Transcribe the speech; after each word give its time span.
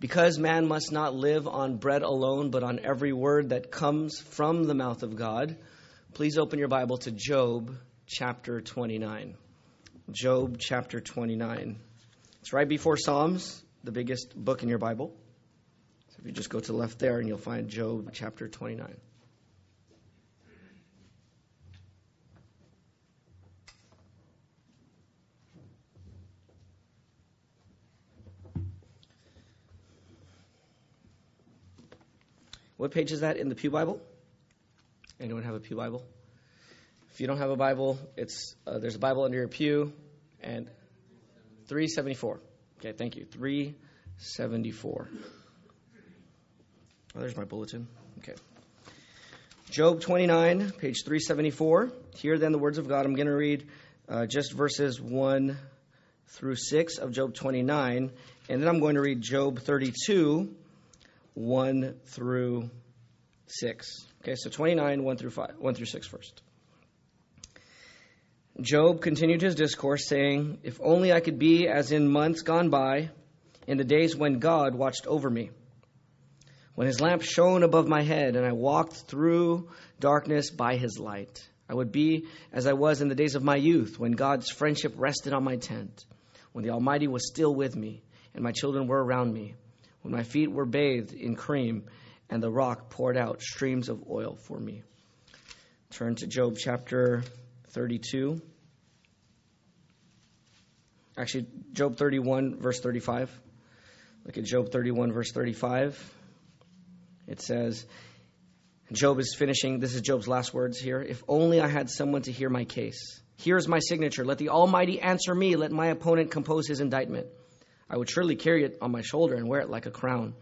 Because 0.00 0.38
man 0.38 0.68
must 0.68 0.92
not 0.92 1.14
live 1.14 1.48
on 1.48 1.76
bread 1.76 2.02
alone, 2.02 2.50
but 2.50 2.62
on 2.62 2.78
every 2.78 3.12
word 3.12 3.48
that 3.48 3.72
comes 3.72 4.20
from 4.20 4.62
the 4.64 4.74
mouth 4.74 5.02
of 5.02 5.16
God, 5.16 5.56
please 6.14 6.38
open 6.38 6.60
your 6.60 6.68
Bible 6.68 6.98
to 6.98 7.10
Job 7.10 7.74
chapter 8.06 8.60
29. 8.60 9.34
Job 10.12 10.56
chapter 10.60 11.00
29. 11.00 11.80
It's 12.40 12.52
right 12.52 12.68
before 12.68 12.96
Psalms, 12.96 13.60
the 13.82 13.90
biggest 13.90 14.36
book 14.36 14.62
in 14.62 14.68
your 14.68 14.78
Bible. 14.78 15.12
So 16.10 16.16
if 16.20 16.26
you 16.26 16.32
just 16.32 16.48
go 16.48 16.60
to 16.60 16.72
the 16.72 16.78
left 16.78 17.00
there, 17.00 17.18
and 17.18 17.26
you'll 17.26 17.36
find 17.36 17.68
Job 17.68 18.10
chapter 18.12 18.46
29. 18.46 18.96
What 32.78 32.92
page 32.92 33.10
is 33.10 33.20
that 33.20 33.36
in 33.36 33.48
the 33.48 33.56
Pew 33.56 33.70
Bible? 33.70 34.00
Anyone 35.18 35.42
have 35.42 35.56
a 35.56 35.60
Pew 35.60 35.76
Bible? 35.76 36.04
If 37.10 37.20
you 37.20 37.26
don't 37.26 37.38
have 37.38 37.50
a 37.50 37.56
Bible, 37.56 37.98
it's 38.16 38.54
uh, 38.68 38.78
there's 38.78 38.94
a 38.94 39.00
Bible 39.00 39.24
under 39.24 39.36
your 39.36 39.48
pew, 39.48 39.92
and 40.40 40.68
374. 41.66 42.38
Okay, 42.78 42.92
thank 42.92 43.16
you. 43.16 43.24
374. 43.24 45.08
Oh, 47.16 47.18
there's 47.18 47.36
my 47.36 47.42
bulletin. 47.42 47.88
Okay. 48.18 48.34
Job 49.70 50.00
29, 50.00 50.70
page 50.78 51.02
374. 51.04 51.90
Hear 52.14 52.38
then 52.38 52.52
the 52.52 52.58
words 52.58 52.78
of 52.78 52.86
God. 52.86 53.04
I'm 53.06 53.14
going 53.14 53.26
to 53.26 53.34
read 53.34 53.66
uh, 54.08 54.26
just 54.26 54.52
verses 54.52 55.00
1 55.00 55.58
through 56.28 56.54
6 56.54 56.98
of 56.98 57.10
Job 57.10 57.34
29, 57.34 58.12
and 58.48 58.62
then 58.62 58.68
I'm 58.68 58.78
going 58.78 58.94
to 58.94 59.00
read 59.00 59.20
Job 59.20 59.58
32 59.58 60.54
1 61.34 61.94
through 62.06 62.70
6. 63.46 64.06
Okay, 64.22 64.34
so 64.36 64.50
29, 64.50 65.02
1 65.02 65.16
through 65.16 65.30
5, 65.30 65.54
1 65.58 65.74
through 65.74 65.86
6 65.86 66.06
first. 66.06 66.42
Job 68.60 69.00
continued 69.00 69.40
his 69.40 69.54
discourse, 69.54 70.08
saying, 70.08 70.58
If 70.64 70.80
only 70.82 71.12
I 71.12 71.20
could 71.20 71.38
be 71.38 71.68
as 71.68 71.92
in 71.92 72.08
months 72.08 72.42
gone 72.42 72.70
by, 72.70 73.10
in 73.68 73.78
the 73.78 73.84
days 73.84 74.16
when 74.16 74.40
God 74.40 74.74
watched 74.74 75.06
over 75.06 75.30
me, 75.30 75.50
when 76.74 76.86
his 76.86 77.00
lamp 77.00 77.22
shone 77.22 77.62
above 77.62 77.86
my 77.86 78.02
head, 78.02 78.34
and 78.34 78.44
I 78.44 78.52
walked 78.52 78.94
through 78.94 79.70
darkness 80.00 80.50
by 80.50 80.76
his 80.76 80.98
light. 80.98 81.46
I 81.68 81.74
would 81.74 81.92
be 81.92 82.26
as 82.52 82.66
I 82.66 82.72
was 82.72 83.00
in 83.00 83.08
the 83.08 83.14
days 83.14 83.34
of 83.34 83.44
my 83.44 83.56
youth, 83.56 83.98
when 83.98 84.12
God's 84.12 84.50
friendship 84.50 84.94
rested 84.96 85.32
on 85.32 85.44
my 85.44 85.56
tent, 85.56 86.04
when 86.52 86.64
the 86.64 86.70
Almighty 86.70 87.06
was 87.06 87.28
still 87.28 87.54
with 87.54 87.76
me, 87.76 88.02
and 88.34 88.42
my 88.42 88.52
children 88.52 88.88
were 88.88 89.02
around 89.02 89.32
me 89.32 89.54
when 90.08 90.16
my 90.16 90.22
feet 90.22 90.50
were 90.50 90.64
bathed 90.64 91.12
in 91.12 91.36
cream 91.36 91.84
and 92.30 92.42
the 92.42 92.50
rock 92.50 92.88
poured 92.88 93.18
out 93.18 93.42
streams 93.42 93.90
of 93.90 94.04
oil 94.10 94.38
for 94.44 94.58
me. 94.58 94.82
Turn 95.90 96.14
to 96.14 96.26
Job 96.26 96.56
chapter 96.56 97.22
32. 97.72 98.40
Actually, 101.18 101.46
Job 101.74 101.98
31, 101.98 102.58
verse 102.58 102.80
35. 102.80 103.30
Look 104.24 104.38
at 104.38 104.44
Job 104.44 104.70
31, 104.70 105.12
verse 105.12 105.30
35. 105.32 106.14
It 107.26 107.42
says, 107.42 107.84
Job 108.90 109.18
is 109.18 109.34
finishing, 109.38 109.78
this 109.78 109.94
is 109.94 110.00
Job's 110.00 110.26
last 110.26 110.54
words 110.54 110.78
here. 110.78 111.02
If 111.02 111.22
only 111.28 111.60
I 111.60 111.68
had 111.68 111.90
someone 111.90 112.22
to 112.22 112.32
hear 112.32 112.48
my 112.48 112.64
case. 112.64 113.20
Here's 113.36 113.68
my 113.68 113.80
signature. 113.80 114.24
Let 114.24 114.38
the 114.38 114.48
Almighty 114.48 115.02
answer 115.02 115.34
me. 115.34 115.56
Let 115.56 115.70
my 115.70 115.88
opponent 115.88 116.30
compose 116.30 116.66
his 116.66 116.80
indictment. 116.80 117.26
I 117.90 117.96
would 117.96 118.10
surely 118.10 118.36
carry 118.36 118.64
it 118.64 118.78
on 118.82 118.90
my 118.92 119.02
shoulder 119.02 119.34
and 119.34 119.48
wear 119.48 119.60
it 119.60 119.70
like 119.70 119.86
a 119.86 119.90
crown. 119.90 120.34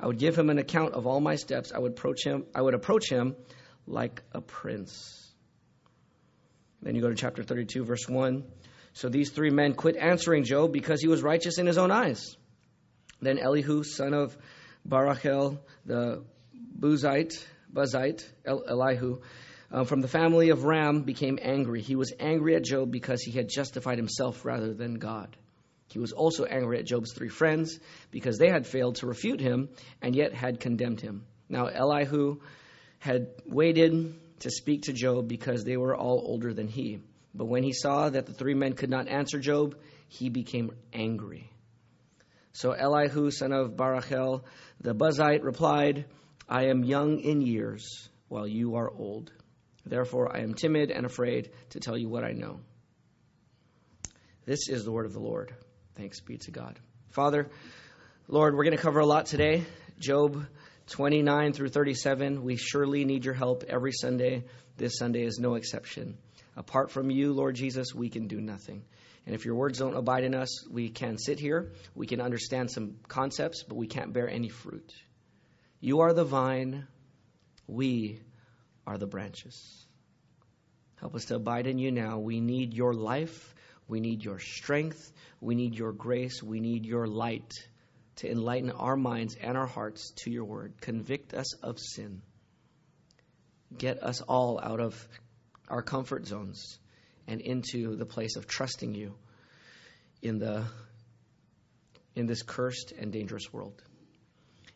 I 0.00 0.06
would 0.06 0.18
give 0.18 0.36
him 0.36 0.50
an 0.50 0.58
account 0.58 0.94
of 0.94 1.06
all 1.06 1.20
my 1.20 1.36
steps. 1.36 1.72
I 1.72 1.78
would 1.78 1.92
approach 1.92 2.24
him, 2.24 2.44
I 2.54 2.62
would 2.62 2.74
approach 2.74 3.10
him 3.10 3.36
like 3.86 4.22
a 4.32 4.40
prince. 4.40 5.20
Then 6.82 6.94
you 6.94 7.02
go 7.02 7.08
to 7.08 7.14
chapter 7.14 7.42
32, 7.42 7.84
verse 7.84 8.08
1. 8.08 8.44
So 8.92 9.08
these 9.08 9.30
three 9.30 9.50
men 9.50 9.74
quit 9.74 9.96
answering 9.96 10.44
Job 10.44 10.72
because 10.72 11.00
he 11.00 11.08
was 11.08 11.22
righteous 11.22 11.58
in 11.58 11.66
his 11.66 11.78
own 11.78 11.90
eyes. 11.90 12.36
Then 13.20 13.38
Elihu, 13.38 13.82
son 13.82 14.14
of 14.14 14.36
Barachel, 14.86 15.58
the 15.86 16.24
Buzite, 16.78 17.32
Buzite, 17.72 18.24
El- 18.44 18.64
Elihu, 18.68 19.20
uh, 19.72 19.84
from 19.84 20.00
the 20.00 20.08
family 20.08 20.50
of 20.50 20.64
Ram, 20.64 21.02
became 21.02 21.38
angry. 21.40 21.80
He 21.80 21.96
was 21.96 22.12
angry 22.20 22.54
at 22.54 22.64
Job 22.64 22.90
because 22.90 23.22
he 23.22 23.32
had 23.32 23.48
justified 23.48 23.98
himself 23.98 24.44
rather 24.44 24.74
than 24.74 24.94
God. 24.94 25.36
He 25.94 26.00
was 26.00 26.10
also 26.10 26.44
angry 26.44 26.80
at 26.80 26.86
Job's 26.86 27.12
three 27.12 27.28
friends 27.28 27.78
because 28.10 28.36
they 28.36 28.48
had 28.48 28.66
failed 28.66 28.96
to 28.96 29.06
refute 29.06 29.38
him 29.38 29.68
and 30.02 30.16
yet 30.16 30.34
had 30.34 30.58
condemned 30.58 31.00
him. 31.00 31.24
Now, 31.48 31.66
Elihu 31.66 32.40
had 32.98 33.28
waited 33.46 34.16
to 34.40 34.50
speak 34.50 34.82
to 34.82 34.92
Job 34.92 35.28
because 35.28 35.62
they 35.62 35.76
were 35.76 35.94
all 35.94 36.20
older 36.26 36.52
than 36.52 36.66
he. 36.66 36.98
But 37.32 37.44
when 37.44 37.62
he 37.62 37.72
saw 37.72 38.10
that 38.10 38.26
the 38.26 38.32
three 38.32 38.54
men 38.54 38.72
could 38.72 38.90
not 38.90 39.06
answer 39.06 39.38
Job, 39.38 39.76
he 40.08 40.30
became 40.30 40.72
angry. 40.92 41.48
So 42.50 42.72
Elihu, 42.72 43.30
son 43.30 43.52
of 43.52 43.76
Barachel, 43.76 44.42
the 44.80 44.96
Buzite, 44.96 45.44
replied, 45.44 46.06
I 46.48 46.70
am 46.70 46.82
young 46.82 47.20
in 47.20 47.40
years, 47.40 48.08
while 48.26 48.48
you 48.48 48.74
are 48.74 48.90
old. 48.90 49.30
Therefore, 49.86 50.36
I 50.36 50.40
am 50.40 50.54
timid 50.54 50.90
and 50.90 51.06
afraid 51.06 51.52
to 51.70 51.78
tell 51.78 51.96
you 51.96 52.08
what 52.08 52.24
I 52.24 52.32
know. 52.32 52.58
This 54.44 54.68
is 54.68 54.84
the 54.84 54.90
word 54.90 55.06
of 55.06 55.12
the 55.12 55.20
Lord. 55.20 55.54
Thanks 55.96 56.20
be 56.20 56.38
to 56.38 56.50
God. 56.50 56.78
Father, 57.10 57.48
Lord, 58.26 58.56
we're 58.56 58.64
going 58.64 58.76
to 58.76 58.82
cover 58.82 58.98
a 58.98 59.06
lot 59.06 59.26
today. 59.26 59.64
Job 60.00 60.44
29 60.88 61.52
through 61.52 61.68
37. 61.68 62.42
We 62.42 62.56
surely 62.56 63.04
need 63.04 63.24
your 63.24 63.34
help 63.34 63.62
every 63.68 63.92
Sunday. 63.92 64.42
This 64.76 64.98
Sunday 64.98 65.22
is 65.22 65.38
no 65.38 65.54
exception. 65.54 66.18
Apart 66.56 66.90
from 66.90 67.10
you, 67.10 67.32
Lord 67.32 67.54
Jesus, 67.54 67.94
we 67.94 68.08
can 68.08 68.26
do 68.26 68.40
nothing. 68.40 68.82
And 69.24 69.36
if 69.36 69.44
your 69.44 69.54
words 69.54 69.78
don't 69.78 69.96
abide 69.96 70.24
in 70.24 70.34
us, 70.34 70.66
we 70.68 70.88
can 70.88 71.16
sit 71.16 71.38
here, 71.38 71.72
we 71.94 72.08
can 72.08 72.20
understand 72.20 72.72
some 72.72 72.96
concepts, 73.06 73.62
but 73.62 73.76
we 73.76 73.86
can't 73.86 74.12
bear 74.12 74.28
any 74.28 74.48
fruit. 74.48 74.92
You 75.80 76.00
are 76.00 76.12
the 76.12 76.24
vine, 76.24 76.88
we 77.68 78.20
are 78.84 78.98
the 78.98 79.06
branches. 79.06 79.86
Help 80.96 81.14
us 81.14 81.26
to 81.26 81.36
abide 81.36 81.66
in 81.66 81.78
you 81.78 81.92
now. 81.92 82.18
We 82.18 82.40
need 82.40 82.74
your 82.74 82.94
life, 82.94 83.54
we 83.86 84.00
need 84.00 84.24
your 84.24 84.38
strength, 84.38 85.12
we 85.44 85.54
need 85.54 85.74
your 85.74 85.92
grace. 85.92 86.42
We 86.42 86.60
need 86.60 86.86
your 86.86 87.06
light 87.06 87.52
to 88.16 88.30
enlighten 88.30 88.70
our 88.70 88.96
minds 88.96 89.36
and 89.38 89.58
our 89.58 89.66
hearts 89.66 90.12
to 90.24 90.30
your 90.30 90.44
word. 90.44 90.80
Convict 90.80 91.34
us 91.34 91.54
of 91.62 91.78
sin. 91.78 92.22
Get 93.76 94.02
us 94.02 94.22
all 94.22 94.58
out 94.58 94.80
of 94.80 95.08
our 95.68 95.82
comfort 95.82 96.26
zones 96.26 96.78
and 97.26 97.40
into 97.40 97.96
the 97.96 98.06
place 98.06 98.36
of 98.36 98.46
trusting 98.46 98.94
you 98.94 99.14
in 100.22 100.38
the 100.38 100.64
in 102.14 102.26
this 102.26 102.42
cursed 102.42 102.92
and 102.98 103.12
dangerous 103.12 103.52
world. 103.52 103.82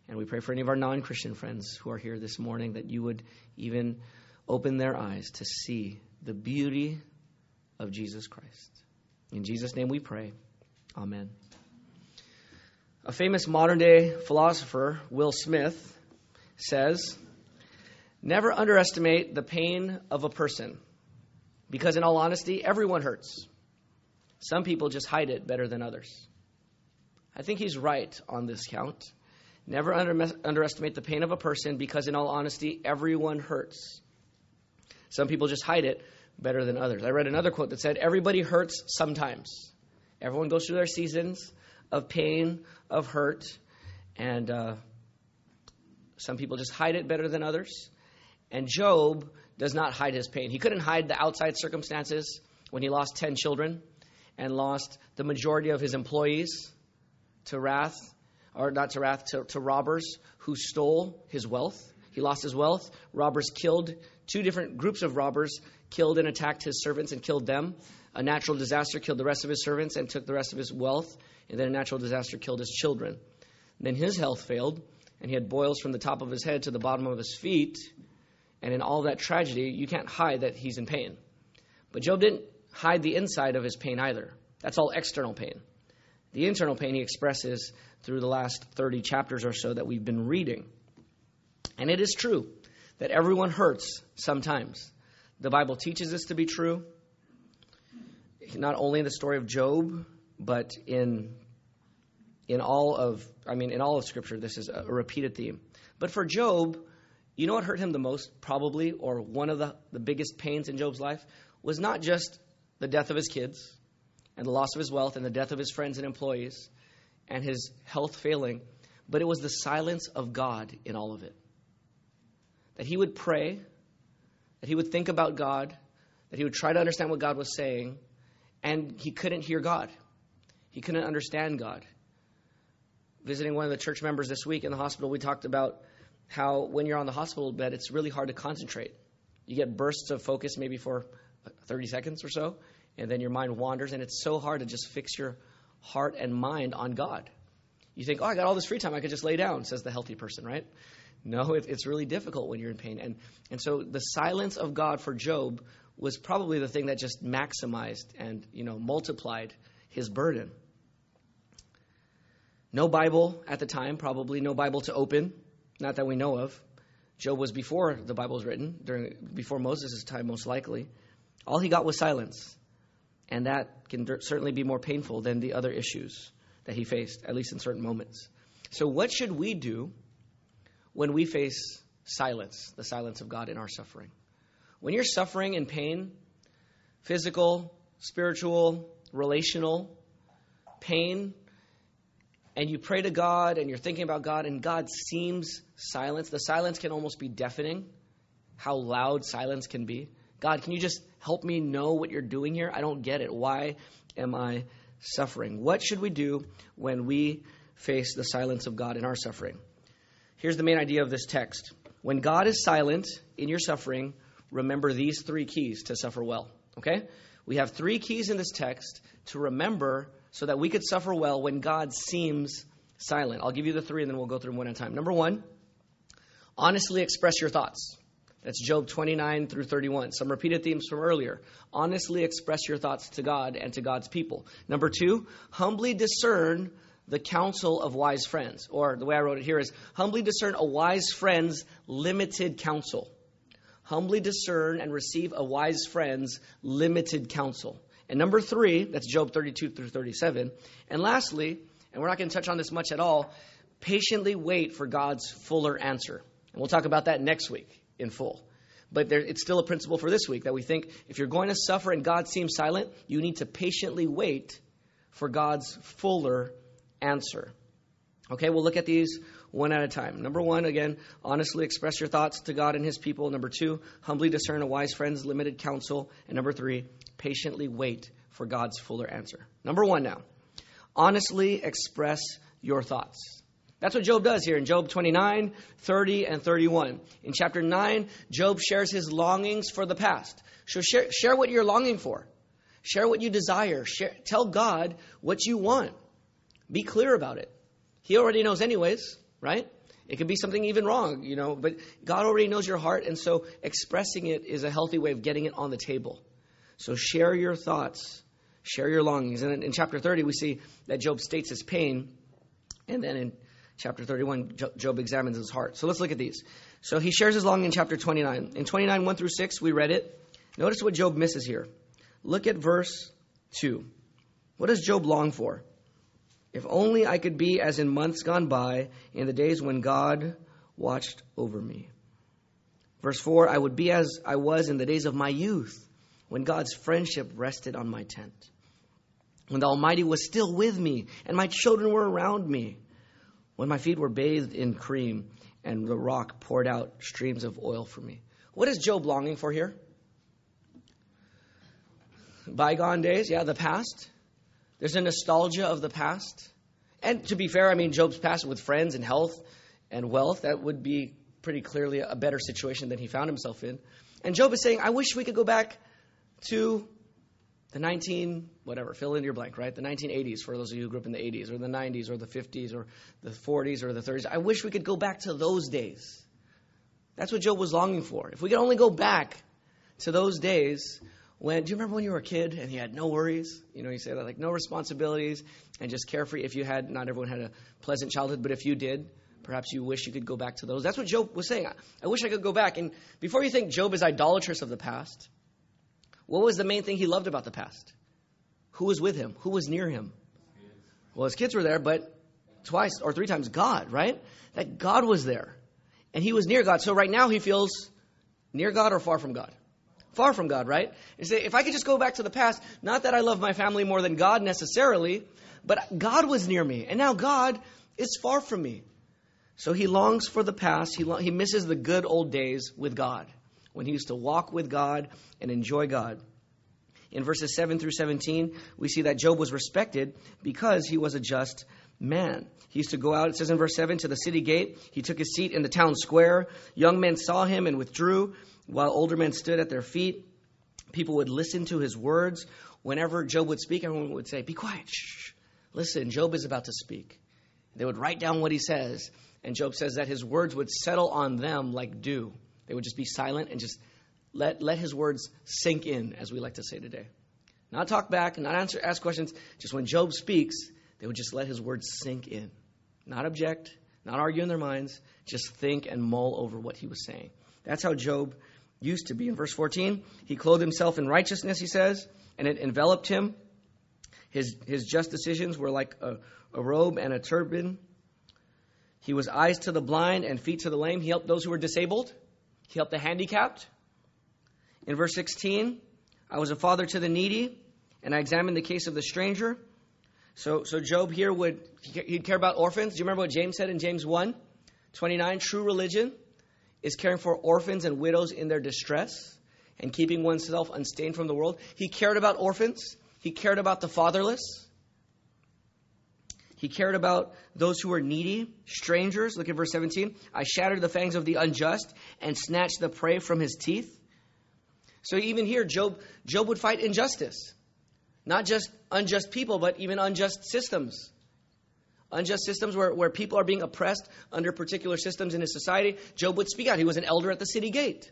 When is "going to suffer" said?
261.26-261.90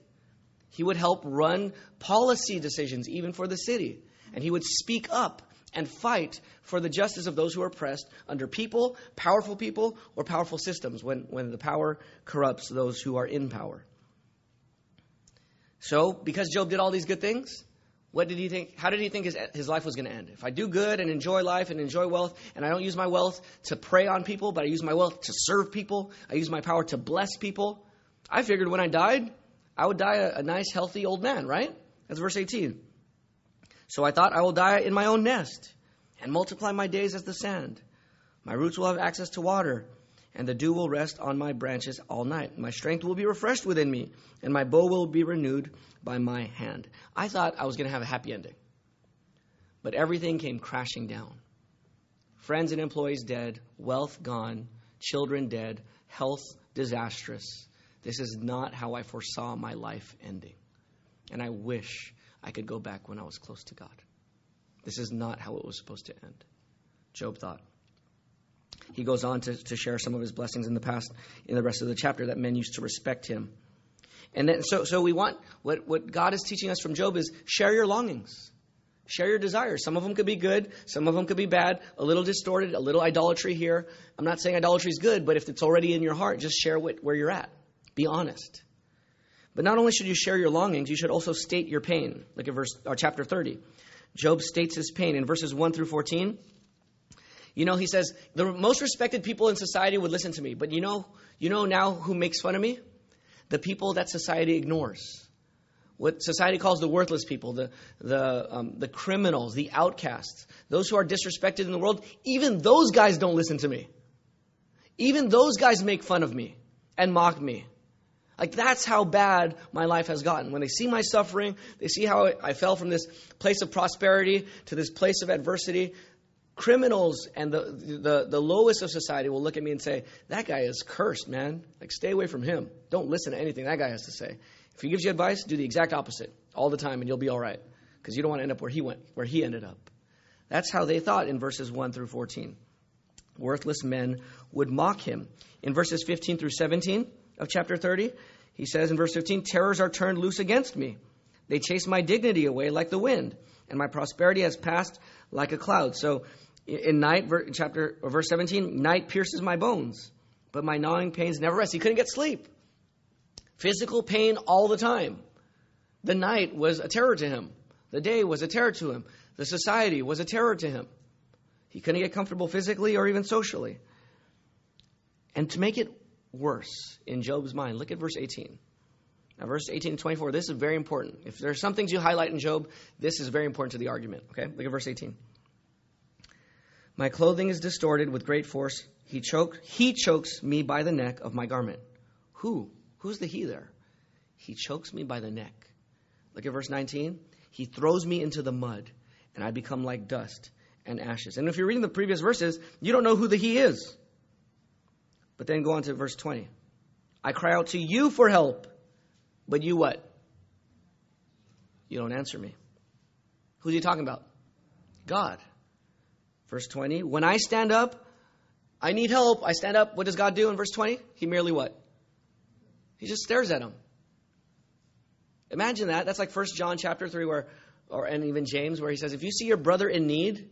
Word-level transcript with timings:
He 0.68 0.82
would 0.82 0.96
help 0.96 1.22
run 1.24 1.72
policy 1.98 2.60
decisions, 2.60 3.08
even 3.08 3.32
for 3.32 3.46
the 3.46 3.56
city. 3.56 4.02
And 4.34 4.44
he 4.44 4.50
would 4.50 4.64
speak 4.64 5.08
up 5.10 5.42
and 5.72 5.88
fight 5.88 6.40
for 6.62 6.80
the 6.80 6.88
justice 6.88 7.26
of 7.26 7.36
those 7.36 7.54
who 7.54 7.62
are 7.62 7.68
oppressed 7.68 8.06
under 8.28 8.46
people, 8.46 8.96
powerful 9.14 9.56
people, 9.56 9.96
or 10.14 10.24
powerful 10.24 10.58
systems 10.58 11.02
when, 11.02 11.26
when 11.30 11.50
the 11.50 11.58
power 11.58 11.98
corrupts 12.24 12.68
those 12.68 13.00
who 13.00 13.16
are 13.16 13.26
in 13.26 13.48
power. 13.48 13.84
So, 15.78 16.12
because 16.12 16.48
Job 16.48 16.70
did 16.70 16.80
all 16.80 16.90
these 16.90 17.04
good 17.04 17.20
things, 17.20 17.64
what 18.10 18.28
did 18.28 18.38
he 18.38 18.48
think? 18.48 18.78
How 18.78 18.90
did 18.90 19.00
he 19.00 19.08
think 19.08 19.26
his, 19.26 19.36
his 19.54 19.68
life 19.68 19.84
was 19.84 19.94
going 19.94 20.06
to 20.06 20.12
end? 20.12 20.30
If 20.30 20.44
I 20.44 20.50
do 20.50 20.68
good 20.68 21.00
and 21.00 21.10
enjoy 21.10 21.42
life 21.42 21.70
and 21.70 21.80
enjoy 21.80 22.06
wealth, 22.06 22.38
and 22.54 22.64
I 22.64 22.68
don't 22.68 22.82
use 22.82 22.96
my 22.96 23.06
wealth 23.06 23.40
to 23.64 23.76
prey 23.76 24.06
on 24.06 24.24
people, 24.24 24.52
but 24.52 24.64
I 24.64 24.68
use 24.68 24.82
my 24.82 24.94
wealth 24.94 25.22
to 25.22 25.32
serve 25.34 25.72
people, 25.72 26.12
I 26.30 26.34
use 26.34 26.48
my 26.48 26.60
power 26.60 26.84
to 26.84 26.96
bless 26.96 27.36
people, 27.36 27.84
I 28.30 28.42
figured 28.42 28.68
when 28.68 28.80
I 28.80 28.88
died, 28.88 29.30
I 29.76 29.86
would 29.86 29.98
die 29.98 30.16
a, 30.16 30.36
a 30.36 30.42
nice, 30.42 30.72
healthy 30.72 31.04
old 31.04 31.22
man, 31.22 31.46
right? 31.46 31.74
That's 32.08 32.20
verse 32.20 32.36
18. 32.36 32.80
So 33.88 34.04
I 34.04 34.10
thought, 34.10 34.32
I 34.32 34.40
will 34.40 34.52
die 34.52 34.78
in 34.78 34.94
my 34.94 35.06
own 35.06 35.22
nest 35.22 35.72
and 36.20 36.32
multiply 36.32 36.72
my 36.72 36.86
days 36.86 37.14
as 37.14 37.24
the 37.24 37.34
sand. 37.34 37.80
My 38.44 38.54
roots 38.54 38.78
will 38.78 38.86
have 38.86 38.98
access 38.98 39.30
to 39.30 39.40
water, 39.40 39.86
and 40.36 40.46
the 40.46 40.54
dew 40.54 40.72
will 40.72 40.88
rest 40.88 41.18
on 41.18 41.38
my 41.38 41.52
branches 41.54 41.98
all 42.08 42.24
night. 42.24 42.58
My 42.58 42.70
strength 42.70 43.04
will 43.04 43.14
be 43.14 43.24
refreshed 43.24 43.64
within 43.64 43.90
me, 43.90 44.12
and 44.42 44.52
my 44.52 44.64
bow 44.64 44.86
will 44.86 45.06
be 45.06 45.24
renewed 45.24 45.70
by 46.04 46.18
my 46.18 46.44
hand. 46.54 46.86
I 47.16 47.28
thought 47.28 47.58
I 47.58 47.64
was 47.64 47.76
going 47.76 47.86
to 47.86 47.92
have 47.92 48.02
a 48.02 48.06
happy 48.06 48.34
ending. 48.34 48.54
But 49.82 49.94
everything 49.94 50.38
came 50.38 50.58
crashing 50.58 51.06
down. 51.06 51.32
Friends 52.36 52.72
and 52.72 52.80
employees 52.80 53.24
dead, 53.24 53.60
wealth 53.78 54.22
gone, 54.22 54.68
children 55.00 55.48
dead, 55.48 55.80
health 56.06 56.42
disastrous. 56.74 57.66
This 58.02 58.20
is 58.20 58.36
not 58.40 58.74
how 58.74 58.94
I 58.94 59.02
foresaw 59.02 59.56
my 59.56 59.72
life 59.72 60.14
ending. 60.22 60.54
And 61.32 61.42
I 61.42 61.48
wish 61.48 62.14
I 62.42 62.50
could 62.50 62.66
go 62.66 62.78
back 62.78 63.08
when 63.08 63.18
I 63.18 63.22
was 63.22 63.38
close 63.38 63.64
to 63.64 63.74
God. 63.74 64.02
This 64.84 64.98
is 64.98 65.10
not 65.10 65.40
how 65.40 65.56
it 65.56 65.64
was 65.64 65.78
supposed 65.78 66.06
to 66.06 66.14
end. 66.22 66.44
Job 67.14 67.38
thought. 67.38 67.60
He 68.94 69.04
goes 69.04 69.24
on 69.24 69.40
to, 69.42 69.56
to 69.64 69.76
share 69.76 69.98
some 69.98 70.14
of 70.14 70.20
his 70.20 70.32
blessings 70.32 70.66
in 70.66 70.74
the 70.74 70.80
past 70.80 71.12
in 71.46 71.54
the 71.54 71.62
rest 71.62 71.82
of 71.82 71.88
the 71.88 71.94
chapter 71.94 72.26
that 72.26 72.38
men 72.38 72.54
used 72.54 72.74
to 72.74 72.80
respect 72.80 73.26
him. 73.26 73.50
And 74.34 74.48
then, 74.48 74.62
so, 74.62 74.84
so 74.84 75.00
we 75.00 75.12
want, 75.12 75.38
what, 75.62 75.88
what 75.88 76.10
God 76.10 76.34
is 76.34 76.42
teaching 76.42 76.70
us 76.70 76.80
from 76.80 76.94
Job 76.94 77.16
is 77.16 77.32
share 77.46 77.72
your 77.72 77.86
longings. 77.86 78.50
Share 79.06 79.28
your 79.28 79.38
desires. 79.38 79.84
Some 79.84 79.96
of 79.96 80.02
them 80.02 80.14
could 80.14 80.26
be 80.26 80.36
good, 80.36 80.72
some 80.86 81.06
of 81.06 81.14
them 81.14 81.26
could 81.26 81.36
be 81.36 81.46
bad, 81.46 81.80
a 81.96 82.04
little 82.04 82.24
distorted, 82.24 82.74
a 82.74 82.80
little 82.80 83.00
idolatry 83.00 83.54
here. 83.54 83.86
I'm 84.18 84.24
not 84.24 84.40
saying 84.40 84.56
idolatry 84.56 84.90
is 84.90 84.98
good, 84.98 85.24
but 85.24 85.36
if 85.36 85.48
it's 85.48 85.62
already 85.62 85.94
in 85.94 86.02
your 86.02 86.14
heart, 86.14 86.40
just 86.40 86.56
share 86.56 86.78
what, 86.78 87.02
where 87.02 87.14
you're 87.14 87.30
at. 87.30 87.48
Be 87.94 88.06
honest. 88.06 88.62
But 89.54 89.64
not 89.64 89.78
only 89.78 89.92
should 89.92 90.06
you 90.06 90.14
share 90.14 90.36
your 90.36 90.50
longings, 90.50 90.90
you 90.90 90.96
should 90.96 91.10
also 91.10 91.32
state 91.32 91.68
your 91.68 91.80
pain. 91.80 92.24
Look 92.34 92.48
at 92.48 92.54
verse 92.54 92.76
or 92.84 92.96
chapter 92.96 93.24
30. 93.24 93.58
Job 94.16 94.42
states 94.42 94.76
his 94.76 94.90
pain 94.90 95.14
in 95.14 95.24
verses 95.24 95.54
1 95.54 95.72
through 95.72 95.86
14. 95.86 96.36
You 97.56 97.64
know, 97.64 97.76
he 97.76 97.86
says, 97.86 98.12
the 98.34 98.52
most 98.52 98.82
respected 98.82 99.22
people 99.22 99.48
in 99.48 99.56
society 99.56 99.96
would 99.96 100.12
listen 100.12 100.30
to 100.32 100.42
me, 100.42 100.52
but 100.52 100.72
you 100.72 100.82
know, 100.82 101.06
you 101.38 101.48
know 101.48 101.64
now 101.64 101.92
who 101.92 102.14
makes 102.14 102.40
fun 102.40 102.54
of 102.54 102.60
me? 102.60 102.78
The 103.48 103.58
people 103.58 103.94
that 103.94 104.10
society 104.10 104.56
ignores. 104.56 105.26
What 105.96 106.22
society 106.22 106.58
calls 106.58 106.80
the 106.80 106.88
worthless 106.88 107.24
people, 107.24 107.54
the, 107.54 107.70
the, 107.98 108.54
um, 108.54 108.74
the 108.76 108.88
criminals, 108.88 109.54
the 109.54 109.70
outcasts, 109.72 110.46
those 110.68 110.90
who 110.90 110.96
are 110.96 111.04
disrespected 111.04 111.60
in 111.60 111.72
the 111.72 111.78
world, 111.78 112.04
even 112.24 112.58
those 112.58 112.90
guys 112.90 113.16
don't 113.16 113.34
listen 113.34 113.56
to 113.58 113.68
me. 113.68 113.88
Even 114.98 115.30
those 115.30 115.56
guys 115.56 115.82
make 115.82 116.02
fun 116.02 116.22
of 116.22 116.34
me 116.34 116.56
and 116.98 117.10
mock 117.10 117.40
me. 117.40 117.64
Like 118.38 118.52
that's 118.52 118.84
how 118.84 119.04
bad 119.04 119.56
my 119.72 119.86
life 119.86 120.08
has 120.08 120.22
gotten. 120.22 120.52
When 120.52 120.60
they 120.60 120.68
see 120.68 120.86
my 120.86 121.00
suffering, 121.00 121.56
they 121.78 121.88
see 121.88 122.04
how 122.04 122.30
I 122.42 122.52
fell 122.52 122.76
from 122.76 122.90
this 122.90 123.06
place 123.38 123.62
of 123.62 123.70
prosperity 123.70 124.46
to 124.66 124.74
this 124.74 124.90
place 124.90 125.22
of 125.22 125.30
adversity. 125.30 125.94
Criminals 126.56 127.28
and 127.36 127.52
the, 127.52 127.60
the, 128.00 128.26
the 128.28 128.40
lowest 128.40 128.82
of 128.82 128.90
society 128.90 129.28
will 129.28 129.42
look 129.42 129.56
at 129.56 129.62
me 129.62 129.70
and 129.70 129.80
say, 129.80 130.04
That 130.28 130.46
guy 130.46 130.60
is 130.60 130.82
cursed, 130.86 131.28
man. 131.28 131.62
Like, 131.80 131.92
stay 131.92 132.10
away 132.10 132.26
from 132.26 132.42
him. 132.42 132.70
Don't 132.90 133.08
listen 133.08 133.32
to 133.32 133.38
anything 133.38 133.66
that 133.66 133.78
guy 133.78 133.90
has 133.90 134.06
to 134.06 134.12
say. 134.12 134.38
If 134.74 134.80
he 134.80 134.88
gives 134.88 135.04
you 135.04 135.10
advice, 135.10 135.44
do 135.44 135.56
the 135.56 135.64
exact 135.64 135.92
opposite 135.92 136.34
all 136.54 136.70
the 136.70 136.76
time 136.76 137.00
and 137.00 137.08
you'll 137.08 137.18
be 137.18 137.28
all 137.28 137.38
right. 137.38 137.60
because 138.00 138.16
you 138.16 138.22
don't 138.22 138.30
want 138.30 138.40
to 138.40 138.44
end 138.44 138.52
up 138.52 138.60
where 138.60 138.70
he 138.70 138.80
went, 138.80 139.00
where 139.14 139.26
he 139.26 139.44
ended 139.44 139.64
up. 139.64 139.78
That's 140.48 140.70
how 140.70 140.84
they 140.84 141.00
thought 141.00 141.28
in 141.28 141.38
verses 141.38 141.70
1 141.70 141.92
through 141.92 142.06
14. 142.06 142.56
Worthless 143.38 143.84
men 143.84 144.20
would 144.52 144.70
mock 144.70 145.00
him. 145.00 145.28
In 145.62 145.74
verses 145.74 146.04
15 146.06 146.38
through 146.38 146.50
17 146.50 147.06
of 147.38 147.48
chapter 147.48 147.76
30, 147.76 148.12
he 148.54 148.64
says 148.64 148.90
in 148.90 148.96
verse 148.96 149.12
15, 149.12 149.42
Terrors 149.42 149.80
are 149.80 149.90
turned 149.90 150.18
loose 150.18 150.38
against 150.38 150.76
me. 150.76 150.96
They 151.48 151.58
chase 151.58 151.86
my 151.86 152.00
dignity 152.00 152.46
away 152.46 152.70
like 152.70 152.90
the 152.90 152.98
wind, 152.98 153.36
and 153.68 153.78
my 153.78 153.86
prosperity 153.86 154.42
has 154.42 154.56
passed 154.56 154.98
like 155.30 155.52
a 155.52 155.58
cloud. 155.58 155.96
So 155.96 156.24
in 156.66 157.00
night, 157.00 157.30
chapter 157.52 157.96
verse 158.02 158.28
17, 158.28 158.82
night 158.82 159.08
pierces 159.08 159.40
my 159.40 159.56
bones, 159.56 160.10
but 160.52 160.64
my 160.64 160.78
gnawing 160.78 161.12
pains 161.12 161.38
never 161.38 161.56
rest. 161.56 161.72
He 161.72 161.78
couldn't 161.78 161.96
get 161.96 162.08
sleep. 162.08 162.48
Physical 163.56 164.02
pain 164.02 164.36
all 164.36 164.68
the 164.68 164.76
time. 164.76 165.18
The 166.04 166.14
night 166.14 166.54
was 166.54 166.78
a 166.78 166.88
terror 166.88 167.16
to 167.16 167.28
him. 167.28 167.52
The 167.90 168.00
day 168.00 168.24
was 168.24 168.42
a 168.42 168.48
terror 168.48 168.72
to 168.72 168.90
him. 168.90 169.04
The 169.36 169.46
society 169.46 170.02
was 170.02 170.20
a 170.20 170.24
terror 170.24 170.54
to 170.54 170.68
him. 170.68 170.86
He 171.68 171.80
couldn't 171.80 172.00
get 172.00 172.12
comfortable 172.12 172.48
physically 172.48 172.96
or 172.96 173.06
even 173.06 173.24
socially. 173.24 173.78
And 175.34 175.50
to 175.50 175.60
make 175.60 175.78
it 175.78 175.90
worse 176.32 176.98
in 177.06 177.22
Job's 177.22 177.54
mind, 177.54 177.78
look 177.78 177.90
at 177.90 177.98
verse 177.98 178.16
18. 178.16 178.58
Now, 179.38 179.46
verse 179.46 179.68
18 179.68 179.92
and 179.92 179.98
24, 179.98 180.32
this 180.32 180.48
is 180.48 180.56
very 180.56 180.76
important. 180.76 181.18
If 181.26 181.38
there 181.38 181.50
are 181.50 181.54
some 181.54 181.74
things 181.74 181.92
you 181.92 182.00
highlight 182.00 182.30
in 182.30 182.38
Job, 182.38 182.70
this 182.98 183.20
is 183.20 183.28
very 183.28 183.44
important 183.44 183.72
to 183.72 183.78
the 183.78 183.88
argument. 183.88 184.24
Okay? 184.30 184.46
Look 184.46 184.64
at 184.64 184.70
verse 184.70 184.86
18. 184.86 185.14
My 186.96 187.10
clothing 187.10 187.48
is 187.48 187.60
distorted 187.60 188.08
with 188.08 188.24
great 188.24 188.46
force. 188.46 188.82
He, 189.04 189.22
he 189.62 189.92
chokes 189.92 190.42
me 190.42 190.62
by 190.62 190.82
the 190.82 190.92
neck 190.92 191.20
of 191.20 191.34
my 191.34 191.46
garment. 191.46 191.78
Who? 192.34 192.70
Who's 192.98 193.18
the 193.18 193.26
he 193.26 193.44
there? 193.44 193.70
He 194.36 194.54
chokes 194.54 194.92
me 194.92 195.04
by 195.04 195.20
the 195.20 195.30
neck. 195.30 195.52
Look 196.34 196.46
at 196.46 196.52
verse 196.52 196.70
19. 196.70 197.18
He 197.50 197.64
throws 197.66 198.04
me 198.06 198.22
into 198.22 198.42
the 198.42 198.52
mud, 198.52 198.90
and 199.34 199.44
I 199.44 199.50
become 199.50 199.84
like 199.84 200.08
dust 200.08 200.50
and 200.84 201.00
ashes. 201.00 201.36
And 201.36 201.48
if 201.48 201.56
you're 201.56 201.66
reading 201.66 201.82
the 201.82 201.88
previous 201.88 202.20
verses, 202.20 202.58
you 202.80 202.92
don't 202.92 203.04
know 203.04 203.16
who 203.16 203.28
the 203.28 203.36
he 203.36 203.58
is. 203.58 203.94
But 205.36 205.46
then 205.46 205.62
go 205.62 205.72
on 205.72 205.82
to 205.82 205.94
verse 205.94 206.16
20. 206.16 206.48
I 207.22 207.32
cry 207.32 207.52
out 207.54 207.68
to 207.68 207.78
you 207.78 208.10
for 208.10 208.28
help, 208.28 208.66
but 209.48 209.62
you 209.62 209.76
what? 209.76 210.02
You 211.88 211.98
don't 211.98 212.12
answer 212.12 212.38
me. 212.38 212.54
Who's 213.60 213.74
he 213.74 213.80
talking 213.80 214.02
about? 214.02 214.22
God. 215.06 215.38
Verse 216.48 216.66
20. 216.66 217.02
When 217.02 217.24
I 217.24 217.36
stand 217.36 217.72
up, 217.72 218.06
I 218.80 218.92
need 218.92 219.10
help. 219.10 219.42
I 219.44 219.52
stand 219.52 219.76
up. 219.76 219.96
What 219.96 220.06
does 220.06 220.16
God 220.16 220.34
do 220.34 220.50
in 220.50 220.56
verse 220.56 220.70
20? 220.70 220.98
He 221.14 221.26
merely 221.26 221.52
what? 221.52 221.78
He 222.98 223.06
just 223.06 223.22
stares 223.22 223.50
at 223.50 223.62
him. 223.62 223.72
Imagine 225.50 225.88
that. 225.88 226.06
That's 226.06 226.18
like 226.18 226.34
1 226.34 226.46
John 226.54 226.76
chapter 226.76 227.08
3 227.08 227.24
where 227.24 227.46
or 227.88 228.04
and 228.04 228.24
even 228.24 228.46
James 228.46 228.80
where 228.80 228.90
he 228.90 228.96
says 228.96 229.12
if 229.12 229.22
you 229.22 229.30
see 229.30 229.46
your 229.46 229.56
brother 229.56 229.88
in 229.88 230.06
need, 230.06 230.50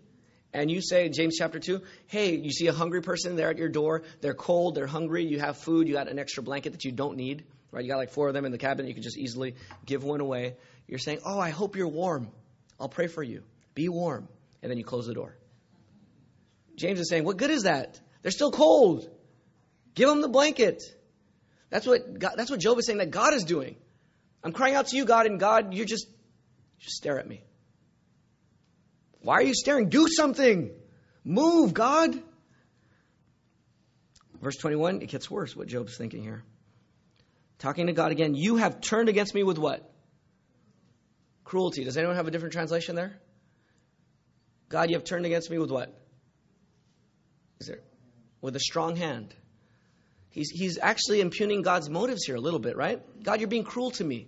and 0.54 0.70
you 0.70 0.80
say, 0.80 1.08
James 1.08 1.36
chapter 1.36 1.58
2, 1.58 1.82
hey, 2.06 2.36
you 2.36 2.52
see 2.52 2.68
a 2.68 2.72
hungry 2.72 3.02
person 3.02 3.34
there 3.34 3.50
at 3.50 3.58
your 3.58 3.68
door, 3.68 4.04
they're 4.20 4.34
cold, 4.34 4.76
they're 4.76 4.86
hungry, 4.86 5.26
you 5.26 5.40
have 5.40 5.58
food, 5.58 5.88
you 5.88 5.94
got 5.94 6.08
an 6.08 6.20
extra 6.20 6.44
blanket 6.44 6.70
that 6.72 6.84
you 6.84 6.92
don't 6.92 7.16
need, 7.16 7.44
right? 7.72 7.84
You 7.84 7.90
got 7.90 7.96
like 7.96 8.12
four 8.12 8.28
of 8.28 8.34
them 8.34 8.44
in 8.44 8.52
the 8.52 8.58
cabinet, 8.58 8.86
you 8.86 8.94
can 8.94 9.02
just 9.02 9.18
easily 9.18 9.56
give 9.84 10.04
one 10.04 10.20
away. 10.20 10.54
You're 10.86 11.00
saying, 11.00 11.18
oh, 11.26 11.40
I 11.40 11.50
hope 11.50 11.74
you're 11.74 11.88
warm. 11.88 12.30
I'll 12.78 12.88
pray 12.88 13.08
for 13.08 13.22
you. 13.22 13.42
Be 13.74 13.88
warm. 13.88 14.28
And 14.62 14.70
then 14.70 14.78
you 14.78 14.84
close 14.84 15.06
the 15.06 15.14
door. 15.14 15.36
James 16.76 17.00
is 17.00 17.08
saying, 17.08 17.24
what 17.24 17.36
good 17.36 17.50
is 17.50 17.64
that? 17.64 18.00
They're 18.22 18.30
still 18.30 18.50
cold. 18.50 19.08
Give 19.94 20.08
them 20.08 20.20
the 20.20 20.28
blanket. 20.28 20.82
That's 21.70 21.86
what, 21.86 22.18
God, 22.18 22.34
that's 22.36 22.50
what 22.50 22.60
Job 22.60 22.78
is 22.78 22.86
saying 22.86 22.98
that 22.98 23.10
God 23.10 23.34
is 23.34 23.44
doing. 23.44 23.76
I'm 24.42 24.52
crying 24.52 24.74
out 24.74 24.88
to 24.88 24.96
you, 24.96 25.04
God, 25.04 25.26
and 25.26 25.40
God, 25.40 25.74
you 25.74 25.84
just, 25.84 26.06
just 26.78 26.96
stare 26.96 27.18
at 27.18 27.26
me. 27.26 27.42
Why 29.22 29.36
are 29.36 29.42
you 29.42 29.54
staring? 29.54 29.88
Do 29.88 30.06
something. 30.08 30.70
Move, 31.24 31.72
God. 31.72 32.22
Verse 34.42 34.56
21, 34.56 35.00
it 35.00 35.08
gets 35.08 35.30
worse 35.30 35.56
what 35.56 35.68
Job's 35.68 35.96
thinking 35.96 36.22
here. 36.22 36.44
Talking 37.58 37.86
to 37.86 37.94
God 37.94 38.12
again, 38.12 38.34
you 38.34 38.56
have 38.56 38.80
turned 38.80 39.08
against 39.08 39.34
me 39.34 39.42
with 39.42 39.56
what? 39.56 39.90
Cruelty. 41.44 41.84
Does 41.84 41.96
anyone 41.96 42.16
have 42.16 42.26
a 42.26 42.30
different 42.30 42.52
translation 42.52 42.94
there? 42.94 43.18
God, 44.68 44.90
you 44.90 44.96
have 44.96 45.04
turned 45.04 45.24
against 45.24 45.50
me 45.50 45.56
with 45.56 45.70
what? 45.70 45.98
With 48.40 48.56
a 48.56 48.60
strong 48.60 48.96
hand. 48.96 49.34
He's, 50.30 50.50
he's 50.50 50.78
actually 50.82 51.20
impugning 51.20 51.62
God's 51.62 51.88
motives 51.88 52.24
here 52.24 52.34
a 52.34 52.40
little 52.40 52.58
bit, 52.58 52.76
right? 52.76 53.00
God, 53.22 53.40
you're 53.40 53.48
being 53.48 53.64
cruel 53.64 53.92
to 53.92 54.04
me. 54.04 54.26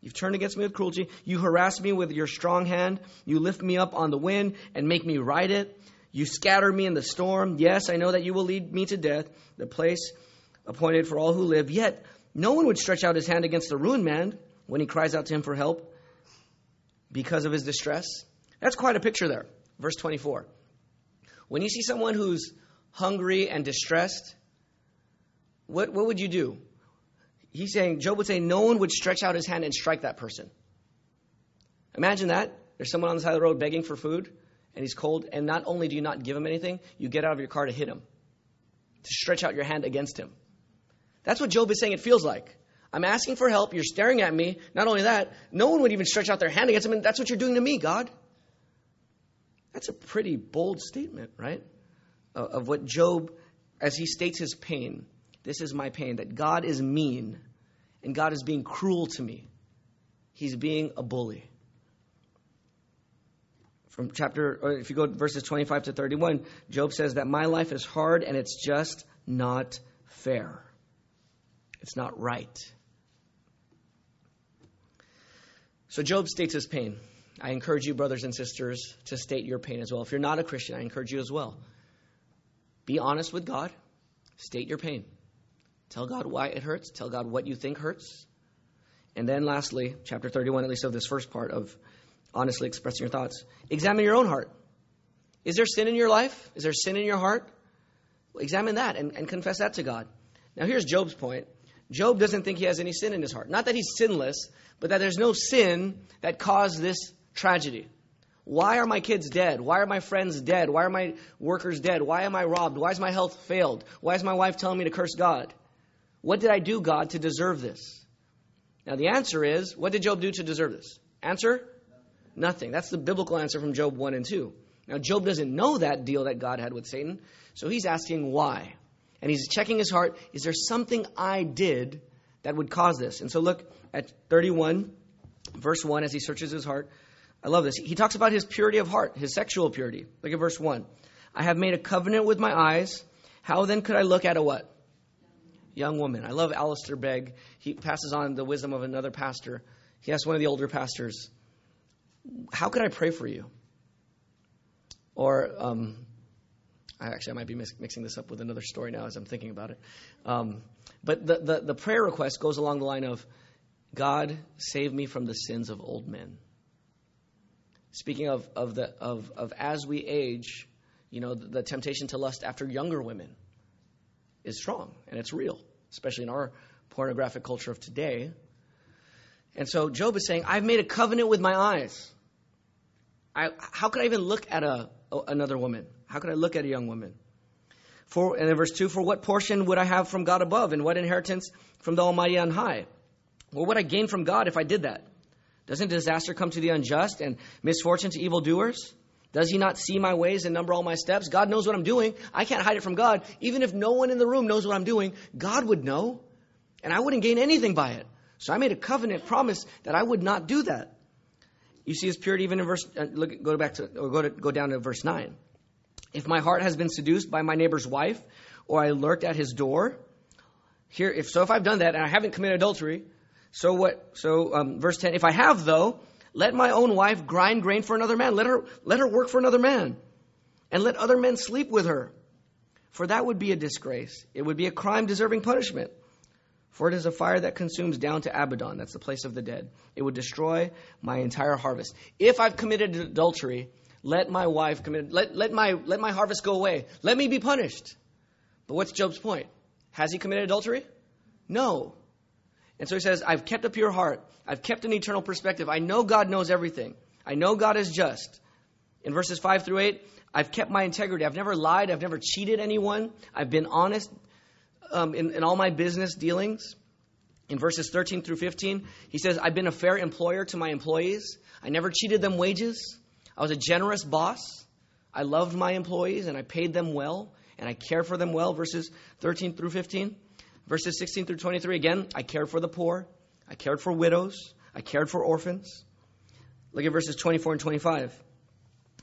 You've 0.00 0.14
turned 0.14 0.36
against 0.36 0.56
me 0.56 0.62
with 0.62 0.72
cruelty. 0.72 1.08
You 1.24 1.40
harass 1.40 1.80
me 1.80 1.92
with 1.92 2.12
your 2.12 2.28
strong 2.28 2.64
hand. 2.64 3.00
You 3.24 3.40
lift 3.40 3.60
me 3.60 3.76
up 3.76 3.92
on 3.92 4.10
the 4.10 4.18
wind 4.18 4.54
and 4.74 4.86
make 4.86 5.04
me 5.04 5.18
ride 5.18 5.50
it. 5.50 5.80
You 6.12 6.26
scatter 6.26 6.72
me 6.72 6.86
in 6.86 6.94
the 6.94 7.02
storm. 7.02 7.56
Yes, 7.58 7.90
I 7.90 7.96
know 7.96 8.12
that 8.12 8.22
you 8.22 8.32
will 8.32 8.44
lead 8.44 8.72
me 8.72 8.86
to 8.86 8.96
death, 8.96 9.28
the 9.56 9.66
place 9.66 10.12
appointed 10.64 11.08
for 11.08 11.18
all 11.18 11.32
who 11.32 11.42
live. 11.42 11.70
Yet, 11.70 12.04
no 12.34 12.52
one 12.52 12.66
would 12.66 12.78
stretch 12.78 13.02
out 13.02 13.16
his 13.16 13.26
hand 13.26 13.44
against 13.44 13.68
the 13.68 13.76
ruined 13.76 14.04
man 14.04 14.38
when 14.66 14.80
he 14.80 14.86
cries 14.86 15.14
out 15.14 15.26
to 15.26 15.34
him 15.34 15.42
for 15.42 15.54
help 15.54 15.92
because 17.10 17.44
of 17.44 17.52
his 17.52 17.64
distress. 17.64 18.06
That's 18.60 18.76
quite 18.76 18.96
a 18.96 19.00
picture 19.00 19.26
there. 19.26 19.46
Verse 19.78 19.96
24. 19.96 20.46
When 21.48 21.62
you 21.62 21.68
see 21.68 21.82
someone 21.82 22.14
who's 22.14 22.52
hungry 22.90 23.48
and 23.48 23.64
distressed, 23.64 24.34
what, 25.66 25.92
what 25.92 26.06
would 26.06 26.20
you 26.20 26.28
do? 26.28 26.58
he's 27.56 27.72
saying, 27.72 28.00
Job 28.00 28.18
would 28.18 28.26
say, 28.26 28.38
no 28.38 28.60
one 28.62 28.78
would 28.78 28.92
stretch 28.92 29.22
out 29.22 29.34
his 29.34 29.46
hand 29.46 29.64
and 29.64 29.72
strike 29.72 30.02
that 30.02 30.16
person. 30.16 30.50
Imagine 31.96 32.28
that. 32.28 32.52
There's 32.76 32.90
someone 32.90 33.10
on 33.10 33.16
the 33.16 33.22
side 33.22 33.32
of 33.32 33.36
the 33.36 33.42
road 33.42 33.58
begging 33.58 33.82
for 33.82 33.96
food, 33.96 34.30
and 34.74 34.82
he's 34.82 34.94
cold, 34.94 35.26
and 35.32 35.46
not 35.46 35.62
only 35.64 35.88
do 35.88 35.96
you 35.96 36.02
not 36.02 36.22
give 36.22 36.36
him 36.36 36.46
anything, 36.46 36.80
you 36.98 37.08
get 37.08 37.24
out 37.24 37.32
of 37.32 37.38
your 37.38 37.48
car 37.48 37.64
to 37.64 37.72
hit 37.72 37.88
him, 37.88 38.02
to 39.02 39.10
stretch 39.10 39.42
out 39.42 39.54
your 39.54 39.64
hand 39.64 39.84
against 39.84 40.18
him. 40.18 40.30
That's 41.24 41.40
what 41.40 41.48
Job 41.48 41.70
is 41.70 41.80
saying 41.80 41.92
it 41.92 42.00
feels 42.00 42.24
like. 42.24 42.54
I'm 42.92 43.04
asking 43.04 43.36
for 43.36 43.48
help. 43.48 43.74
You're 43.74 43.84
staring 43.84 44.20
at 44.20 44.32
me. 44.32 44.58
Not 44.74 44.86
only 44.86 45.02
that, 45.02 45.32
no 45.50 45.70
one 45.70 45.80
would 45.82 45.92
even 45.92 46.06
stretch 46.06 46.28
out 46.28 46.38
their 46.38 46.50
hand 46.50 46.68
against 46.68 46.86
him, 46.86 46.92
and 46.92 47.02
that's 47.02 47.18
what 47.18 47.30
you're 47.30 47.38
doing 47.38 47.54
to 47.54 47.60
me, 47.60 47.78
God. 47.78 48.10
That's 49.76 49.90
a 49.90 49.92
pretty 49.92 50.36
bold 50.36 50.80
statement, 50.80 51.32
right? 51.36 51.62
Of 52.34 52.66
what 52.66 52.86
Job, 52.86 53.30
as 53.78 53.94
he 53.94 54.06
states 54.06 54.38
his 54.38 54.54
pain, 54.54 55.04
this 55.42 55.60
is 55.60 55.74
my 55.74 55.90
pain, 55.90 56.16
that 56.16 56.34
God 56.34 56.64
is 56.64 56.80
mean 56.80 57.38
and 58.02 58.14
God 58.14 58.32
is 58.32 58.42
being 58.42 58.64
cruel 58.64 59.06
to 59.08 59.22
me. 59.22 59.50
He's 60.32 60.56
being 60.56 60.92
a 60.96 61.02
bully. 61.02 61.44
From 63.90 64.12
chapter, 64.12 64.58
or 64.62 64.78
if 64.78 64.88
you 64.88 64.96
go 64.96 65.08
verses 65.08 65.42
25 65.42 65.82
to 65.82 65.92
31, 65.92 66.46
Job 66.70 66.94
says 66.94 67.16
that 67.16 67.26
my 67.26 67.44
life 67.44 67.70
is 67.70 67.84
hard 67.84 68.24
and 68.24 68.34
it's 68.34 68.64
just 68.64 69.04
not 69.26 69.78
fair. 70.06 70.64
It's 71.82 71.96
not 71.96 72.18
right. 72.18 72.72
So 75.88 76.02
Job 76.02 76.28
states 76.28 76.54
his 76.54 76.66
pain. 76.66 76.96
I 77.40 77.50
encourage 77.50 77.84
you, 77.84 77.94
brothers 77.94 78.24
and 78.24 78.34
sisters, 78.34 78.94
to 79.06 79.16
state 79.16 79.44
your 79.44 79.58
pain 79.58 79.80
as 79.80 79.92
well. 79.92 80.02
If 80.02 80.10
you're 80.10 80.20
not 80.20 80.38
a 80.38 80.44
Christian, 80.44 80.76
I 80.76 80.80
encourage 80.80 81.12
you 81.12 81.20
as 81.20 81.30
well. 81.30 81.56
Be 82.86 82.98
honest 82.98 83.32
with 83.32 83.44
God, 83.44 83.70
state 84.36 84.68
your 84.68 84.78
pain. 84.78 85.04
Tell 85.90 86.06
God 86.06 86.26
why 86.26 86.48
it 86.48 86.62
hurts. 86.62 86.90
Tell 86.90 87.10
God 87.10 87.26
what 87.26 87.46
you 87.46 87.54
think 87.54 87.78
hurts. 87.78 88.26
And 89.14 89.28
then, 89.28 89.44
lastly, 89.44 89.96
chapter 90.04 90.28
31, 90.28 90.64
at 90.64 90.70
least 90.70 90.84
of 90.84 90.92
this 90.92 91.06
first 91.06 91.30
part 91.30 91.50
of 91.50 91.74
honestly 92.34 92.68
expressing 92.68 93.04
your 93.04 93.10
thoughts, 93.10 93.44
examine 93.70 94.04
your 94.04 94.14
own 94.14 94.26
heart. 94.26 94.50
Is 95.44 95.56
there 95.56 95.66
sin 95.66 95.88
in 95.88 95.94
your 95.94 96.08
life? 96.08 96.50
Is 96.54 96.64
there 96.64 96.72
sin 96.72 96.96
in 96.96 97.04
your 97.04 97.16
heart? 97.18 97.48
Well, 98.32 98.42
examine 98.42 98.74
that 98.74 98.96
and, 98.96 99.12
and 99.12 99.28
confess 99.28 99.58
that 99.58 99.74
to 99.74 99.82
God. 99.82 100.06
Now, 100.56 100.66
here's 100.66 100.84
Job's 100.84 101.14
point 101.14 101.46
Job 101.90 102.18
doesn't 102.18 102.42
think 102.42 102.58
he 102.58 102.64
has 102.64 102.80
any 102.80 102.92
sin 102.92 103.12
in 103.12 103.22
his 103.22 103.32
heart. 103.32 103.48
Not 103.48 103.66
that 103.66 103.74
he's 103.74 103.94
sinless, 103.96 104.48
but 104.80 104.90
that 104.90 104.98
there's 104.98 105.18
no 105.18 105.32
sin 105.32 106.00
that 106.20 106.38
caused 106.38 106.80
this 106.80 107.12
tragedy. 107.36 107.88
Why 108.44 108.78
are 108.78 108.86
my 108.86 109.00
kids 109.00 109.28
dead? 109.28 109.60
Why 109.60 109.80
are 109.80 109.86
my 109.86 110.00
friends 110.00 110.40
dead? 110.40 110.70
Why 110.70 110.84
are 110.84 110.90
my 110.90 111.14
workers 111.38 111.80
dead? 111.80 112.02
Why 112.02 112.22
am 112.22 112.34
I 112.36 112.44
robbed? 112.44 112.78
Why 112.78 112.90
is 112.90 113.00
my 113.00 113.10
health 113.10 113.36
failed? 113.46 113.84
Why 114.00 114.14
is 114.14 114.24
my 114.24 114.34
wife 114.34 114.56
telling 114.56 114.78
me 114.78 114.84
to 114.84 114.90
curse 114.90 115.14
God? 115.14 115.52
What 116.22 116.40
did 116.40 116.50
I 116.50 116.58
do, 116.58 116.80
God, 116.80 117.10
to 117.10 117.18
deserve 117.18 117.60
this? 117.60 118.04
Now, 118.86 118.96
the 118.96 119.08
answer 119.08 119.44
is 119.44 119.76
what 119.76 119.92
did 119.92 120.02
Job 120.02 120.20
do 120.20 120.30
to 120.30 120.42
deserve 120.42 120.72
this? 120.72 120.98
Answer? 121.22 121.68
Nothing. 122.36 122.70
That's 122.70 122.90
the 122.90 122.98
biblical 122.98 123.36
answer 123.36 123.58
from 123.58 123.72
Job 123.72 123.96
1 123.96 124.14
and 124.14 124.24
2. 124.24 124.52
Now, 124.86 124.98
Job 124.98 125.24
doesn't 125.24 125.52
know 125.52 125.78
that 125.78 126.04
deal 126.04 126.24
that 126.24 126.38
God 126.38 126.60
had 126.60 126.72
with 126.72 126.86
Satan, 126.86 127.20
so 127.54 127.68
he's 127.68 127.84
asking 127.86 128.30
why. 128.30 128.74
And 129.20 129.30
he's 129.30 129.48
checking 129.48 129.78
his 129.78 129.90
heart 129.90 130.16
is 130.32 130.42
there 130.42 130.52
something 130.52 131.04
I 131.16 131.42
did 131.42 132.00
that 132.44 132.54
would 132.54 132.70
cause 132.70 132.96
this? 132.98 133.20
And 133.20 133.30
so 133.30 133.40
look 133.40 133.68
at 133.92 134.12
31, 134.28 134.92
verse 135.54 135.84
1, 135.84 136.04
as 136.04 136.12
he 136.12 136.20
searches 136.20 136.52
his 136.52 136.64
heart. 136.64 136.88
I 137.42 137.48
love 137.48 137.64
this. 137.64 137.76
He 137.76 137.94
talks 137.94 138.14
about 138.14 138.32
his 138.32 138.44
purity 138.44 138.78
of 138.78 138.88
heart, 138.88 139.16
his 139.16 139.34
sexual 139.34 139.70
purity. 139.70 140.06
Look 140.22 140.32
at 140.32 140.38
verse 140.38 140.58
1. 140.58 140.84
I 141.34 141.42
have 141.42 141.56
made 141.56 141.74
a 141.74 141.78
covenant 141.78 142.24
with 142.24 142.38
my 142.38 142.54
eyes. 142.54 143.04
How 143.42 143.66
then 143.66 143.82
could 143.82 143.96
I 143.96 144.02
look 144.02 144.24
at 144.24 144.36
a 144.36 144.42
what? 144.42 144.72
young 145.76 145.98
woman. 145.98 146.24
I 146.24 146.30
love 146.30 146.52
Alistair 146.52 146.96
Begg. 146.96 147.34
He 147.58 147.74
passes 147.74 148.12
on 148.12 148.34
the 148.34 148.44
wisdom 148.44 148.72
of 148.72 148.82
another 148.82 149.12
pastor. 149.12 149.62
He 150.00 150.10
asked 150.10 150.26
one 150.26 150.34
of 150.34 150.40
the 150.40 150.46
older 150.46 150.66
pastors, 150.66 151.30
how 152.52 152.70
could 152.70 152.82
I 152.82 152.88
pray 152.88 153.10
for 153.10 153.26
you? 153.26 153.44
Or, 155.14 155.52
um, 155.58 156.06
actually, 157.00 157.32
I 157.32 157.34
might 157.34 157.46
be 157.46 157.54
mixing 157.54 158.02
this 158.02 158.18
up 158.18 158.30
with 158.30 158.40
another 158.40 158.62
story 158.62 158.90
now 158.90 159.06
as 159.06 159.16
I'm 159.16 159.26
thinking 159.26 159.50
about 159.50 159.70
it. 159.70 159.78
Um, 160.24 160.62
but 161.04 161.26
the, 161.26 161.38
the, 161.38 161.60
the 161.60 161.74
prayer 161.74 162.02
request 162.02 162.40
goes 162.40 162.56
along 162.56 162.80
the 162.80 162.86
line 162.86 163.04
of 163.04 163.24
God, 163.94 164.36
save 164.56 164.92
me 164.92 165.06
from 165.06 165.26
the 165.26 165.34
sins 165.34 165.70
of 165.70 165.80
old 165.80 166.08
men. 166.08 166.38
Speaking 167.96 168.28
of, 168.28 168.46
of, 168.54 168.74
the, 168.74 168.92
of, 169.00 169.32
of 169.38 169.54
as 169.58 169.86
we 169.86 170.04
age, 170.04 170.68
you 171.08 171.22
know, 171.22 171.32
the, 171.32 171.46
the 171.46 171.62
temptation 171.62 172.08
to 172.08 172.18
lust 172.18 172.44
after 172.44 172.66
younger 172.66 173.00
women 173.00 173.34
is 174.44 174.58
strong 174.58 174.94
and 175.08 175.18
it's 175.18 175.32
real, 175.32 175.58
especially 175.92 176.24
in 176.24 176.28
our 176.28 176.52
pornographic 176.90 177.42
culture 177.42 177.70
of 177.70 177.80
today. 177.80 178.32
And 179.54 179.66
so 179.66 179.88
Job 179.88 180.14
is 180.16 180.26
saying, 180.26 180.44
I've 180.46 180.62
made 180.62 180.78
a 180.78 180.84
covenant 180.84 181.30
with 181.30 181.40
my 181.40 181.56
eyes. 181.56 182.12
I, 183.34 183.48
how 183.58 183.88
could 183.88 184.02
I 184.02 184.04
even 184.04 184.20
look 184.20 184.46
at 184.50 184.62
a, 184.62 184.90
another 185.26 185.56
woman? 185.56 185.86
How 186.04 186.18
could 186.18 186.28
I 186.28 186.34
look 186.34 186.54
at 186.54 186.66
a 186.66 186.68
young 186.68 186.88
woman? 186.88 187.14
For, 188.08 188.36
and 188.36 188.54
verse 188.58 188.72
2, 188.72 188.90
for 188.90 189.00
what 189.00 189.22
portion 189.22 189.64
would 189.64 189.78
I 189.78 189.84
have 189.84 190.08
from 190.08 190.24
God 190.24 190.42
above, 190.42 190.74
and 190.74 190.84
what 190.84 190.98
inheritance 190.98 191.50
from 191.78 191.94
the 191.94 192.02
Almighty 192.02 192.36
on 192.36 192.50
high? 192.50 192.84
What 193.52 193.68
would 193.68 193.78
I 193.78 193.82
gain 193.82 194.06
from 194.06 194.24
God 194.24 194.48
if 194.48 194.58
I 194.58 194.64
did 194.64 194.82
that? 194.82 195.06
Doesn't 195.66 195.88
disaster 195.88 196.34
come 196.34 196.50
to 196.50 196.60
the 196.60 196.70
unjust 196.70 197.20
and 197.20 197.36
misfortune 197.62 198.10
to 198.10 198.20
evildoers? 198.20 198.94
Does 199.32 199.50
he 199.50 199.58
not 199.58 199.76
see 199.76 199.98
my 199.98 200.14
ways 200.14 200.44
and 200.44 200.54
number 200.54 200.72
all 200.72 200.82
my 200.82 200.94
steps? 200.94 201.28
God 201.28 201.50
knows 201.50 201.66
what 201.66 201.74
I'm 201.74 201.82
doing. 201.82 202.14
I 202.32 202.44
can't 202.44 202.62
hide 202.62 202.76
it 202.76 202.82
from 202.82 202.94
God. 202.94 203.22
Even 203.40 203.62
if 203.62 203.74
no 203.74 203.92
one 203.92 204.10
in 204.10 204.18
the 204.18 204.26
room 204.26 204.46
knows 204.46 204.66
what 204.66 204.74
I'm 204.74 204.84
doing, 204.84 205.12
God 205.36 205.64
would 205.64 205.84
know. 205.84 206.20
And 206.82 206.92
I 206.92 207.00
wouldn't 207.00 207.22
gain 207.22 207.38
anything 207.38 207.74
by 207.74 207.92
it. 207.92 208.06
So 208.38 208.52
I 208.52 208.58
made 208.58 208.72
a 208.72 208.76
covenant 208.76 209.26
promise 209.26 209.66
that 209.82 209.94
I 209.94 210.02
would 210.02 210.22
not 210.22 210.46
do 210.46 210.62
that. 210.62 210.94
You 211.84 211.94
see 211.94 212.06
his 212.06 212.16
purity 212.16 212.44
even 212.44 212.60
in 212.60 212.66
verse, 212.66 212.86
uh, 212.96 213.06
look, 213.12 213.42
go 213.42 213.56
back 213.56 213.74
to, 213.74 213.84
or 213.84 214.10
go, 214.10 214.22
to, 214.22 214.30
go 214.30 214.50
down 214.50 214.70
to 214.70 214.78
verse 214.78 215.04
9. 215.04 215.34
If 216.12 216.26
my 216.26 216.40
heart 216.40 216.62
has 216.62 216.76
been 216.76 216.88
seduced 216.88 217.30
by 217.30 217.42
my 217.42 217.54
neighbor's 217.54 217.86
wife, 217.86 218.20
or 218.66 218.82
I 218.82 218.90
lurked 218.90 219.24
at 219.24 219.36
his 219.36 219.52
door, 219.52 219.98
here, 220.88 221.10
if 221.10 221.28
so, 221.28 221.42
if 221.42 221.50
I've 221.50 221.62
done 221.62 221.80
that 221.80 221.94
and 221.94 222.04
I 222.04 222.08
haven't 222.08 222.32
committed 222.32 222.56
adultery, 222.56 223.04
so 223.56 223.72
what? 223.72 224.10
So 224.12 224.54
um, 224.54 224.80
verse 224.80 224.98
ten. 224.98 225.14
If 225.14 225.24
I 225.24 225.32
have 225.32 225.64
though, 225.64 226.00
let 226.34 226.52
my 226.52 226.72
own 226.72 226.94
wife 226.94 227.26
grind 227.26 227.62
grain 227.62 227.80
for 227.80 227.96
another 227.96 228.14
man. 228.14 228.36
Let 228.36 228.44
her 228.44 228.66
let 228.84 228.98
her 228.98 229.08
work 229.08 229.30
for 229.30 229.38
another 229.38 229.58
man, 229.58 229.96
and 230.70 230.82
let 230.82 230.96
other 230.96 231.16
men 231.16 231.38
sleep 231.38 231.70
with 231.70 231.86
her. 231.86 232.12
For 232.90 233.06
that 233.06 233.24
would 233.24 233.38
be 233.38 233.52
a 233.52 233.56
disgrace. 233.56 234.26
It 234.34 234.42
would 234.42 234.58
be 234.58 234.66
a 234.66 234.70
crime 234.70 235.06
deserving 235.06 235.40
punishment. 235.40 235.90
For 236.68 236.88
it 236.88 236.92
is 236.92 237.06
a 237.06 237.10
fire 237.10 237.40
that 237.40 237.54
consumes 237.54 237.96
down 237.96 238.20
to 238.22 238.42
Abaddon. 238.42 238.76
That's 238.76 238.92
the 238.92 238.98
place 238.98 239.24
of 239.24 239.32
the 239.32 239.40
dead. 239.40 239.70
It 239.94 240.02
would 240.02 240.12
destroy 240.12 240.70
my 241.00 241.20
entire 241.20 241.56
harvest. 241.56 241.94
If 242.18 242.40
I've 242.40 242.58
committed 242.58 242.94
adultery, 242.94 243.70
let 244.02 244.28
my 244.28 244.48
wife 244.48 244.82
commit. 244.82 245.10
Let, 245.10 245.34
let 245.34 245.50
my 245.52 245.78
let 245.86 245.98
my 245.98 246.12
harvest 246.12 246.44
go 246.44 246.52
away. 246.56 246.84
Let 247.00 247.16
me 247.16 247.28
be 247.28 247.38
punished. 247.38 247.96
But 248.66 248.74
what's 248.74 248.92
Job's 248.92 249.18
point? 249.18 249.46
Has 249.92 250.12
he 250.12 250.18
committed 250.18 250.44
adultery? 250.44 250.84
No. 251.48 251.94
And 252.78 252.88
so 252.88 252.96
he 252.96 253.00
says, 253.00 253.22
I've 253.22 253.44
kept 253.44 253.64
a 253.64 253.70
pure 253.70 253.90
heart. 253.90 254.24
I've 254.46 254.62
kept 254.62 254.84
an 254.84 254.92
eternal 254.92 255.22
perspective. 255.22 255.68
I 255.68 255.78
know 255.78 256.04
God 256.04 256.28
knows 256.28 256.50
everything. 256.50 256.94
I 257.24 257.34
know 257.34 257.56
God 257.56 257.76
is 257.76 257.90
just. 257.90 258.40
In 259.02 259.14
verses 259.14 259.38
5 259.38 259.64
through 259.64 259.78
8, 259.78 260.02
I've 260.34 260.50
kept 260.50 260.70
my 260.70 260.82
integrity. 260.82 261.24
I've 261.24 261.34
never 261.34 261.56
lied. 261.56 261.90
I've 261.90 262.02
never 262.02 262.18
cheated 262.22 262.60
anyone. 262.60 263.10
I've 263.34 263.50
been 263.50 263.66
honest 263.66 264.10
um, 264.92 265.14
in, 265.14 265.32
in 265.32 265.42
all 265.42 265.56
my 265.56 265.70
business 265.70 266.14
dealings. 266.14 266.74
In 267.48 267.58
verses 267.58 267.90
13 267.92 268.22
through 268.22 268.36
15, 268.36 268.86
he 269.08 269.18
says, 269.18 269.38
I've 269.38 269.54
been 269.54 269.68
a 269.68 269.72
fair 269.72 269.96
employer 269.96 270.44
to 270.46 270.56
my 270.56 270.70
employees. 270.70 271.38
I 271.62 271.68
never 271.68 271.90
cheated 271.90 272.20
them 272.20 272.36
wages. 272.36 272.98
I 273.36 273.42
was 273.42 273.50
a 273.50 273.56
generous 273.56 274.04
boss. 274.04 274.40
I 275.14 275.22
loved 275.22 275.56
my 275.56 275.72
employees 275.72 276.26
and 276.26 276.36
I 276.36 276.42
paid 276.42 276.72
them 276.72 276.92
well 276.92 277.32
and 277.58 277.68
I 277.68 277.74
cared 277.74 278.06
for 278.06 278.16
them 278.16 278.32
well. 278.32 278.52
Verses 278.52 278.90
13 279.20 279.54
through 279.54 279.70
15. 279.70 280.16
Verses 280.66 280.98
16 280.98 281.26
through 281.26 281.36
23, 281.36 281.76
again, 281.76 282.06
I 282.14 282.22
cared 282.22 282.50
for 282.50 282.60
the 282.60 282.68
poor, 282.68 283.06
I 283.48 283.54
cared 283.54 283.80
for 283.80 283.92
widows, 283.92 284.52
I 284.74 284.80
cared 284.80 285.08
for 285.08 285.24
orphans. 285.24 285.84
Look 286.72 286.84
at 286.84 286.92
verses 286.92 287.16
24 287.16 287.52
and 287.52 287.60
25. 287.60 288.22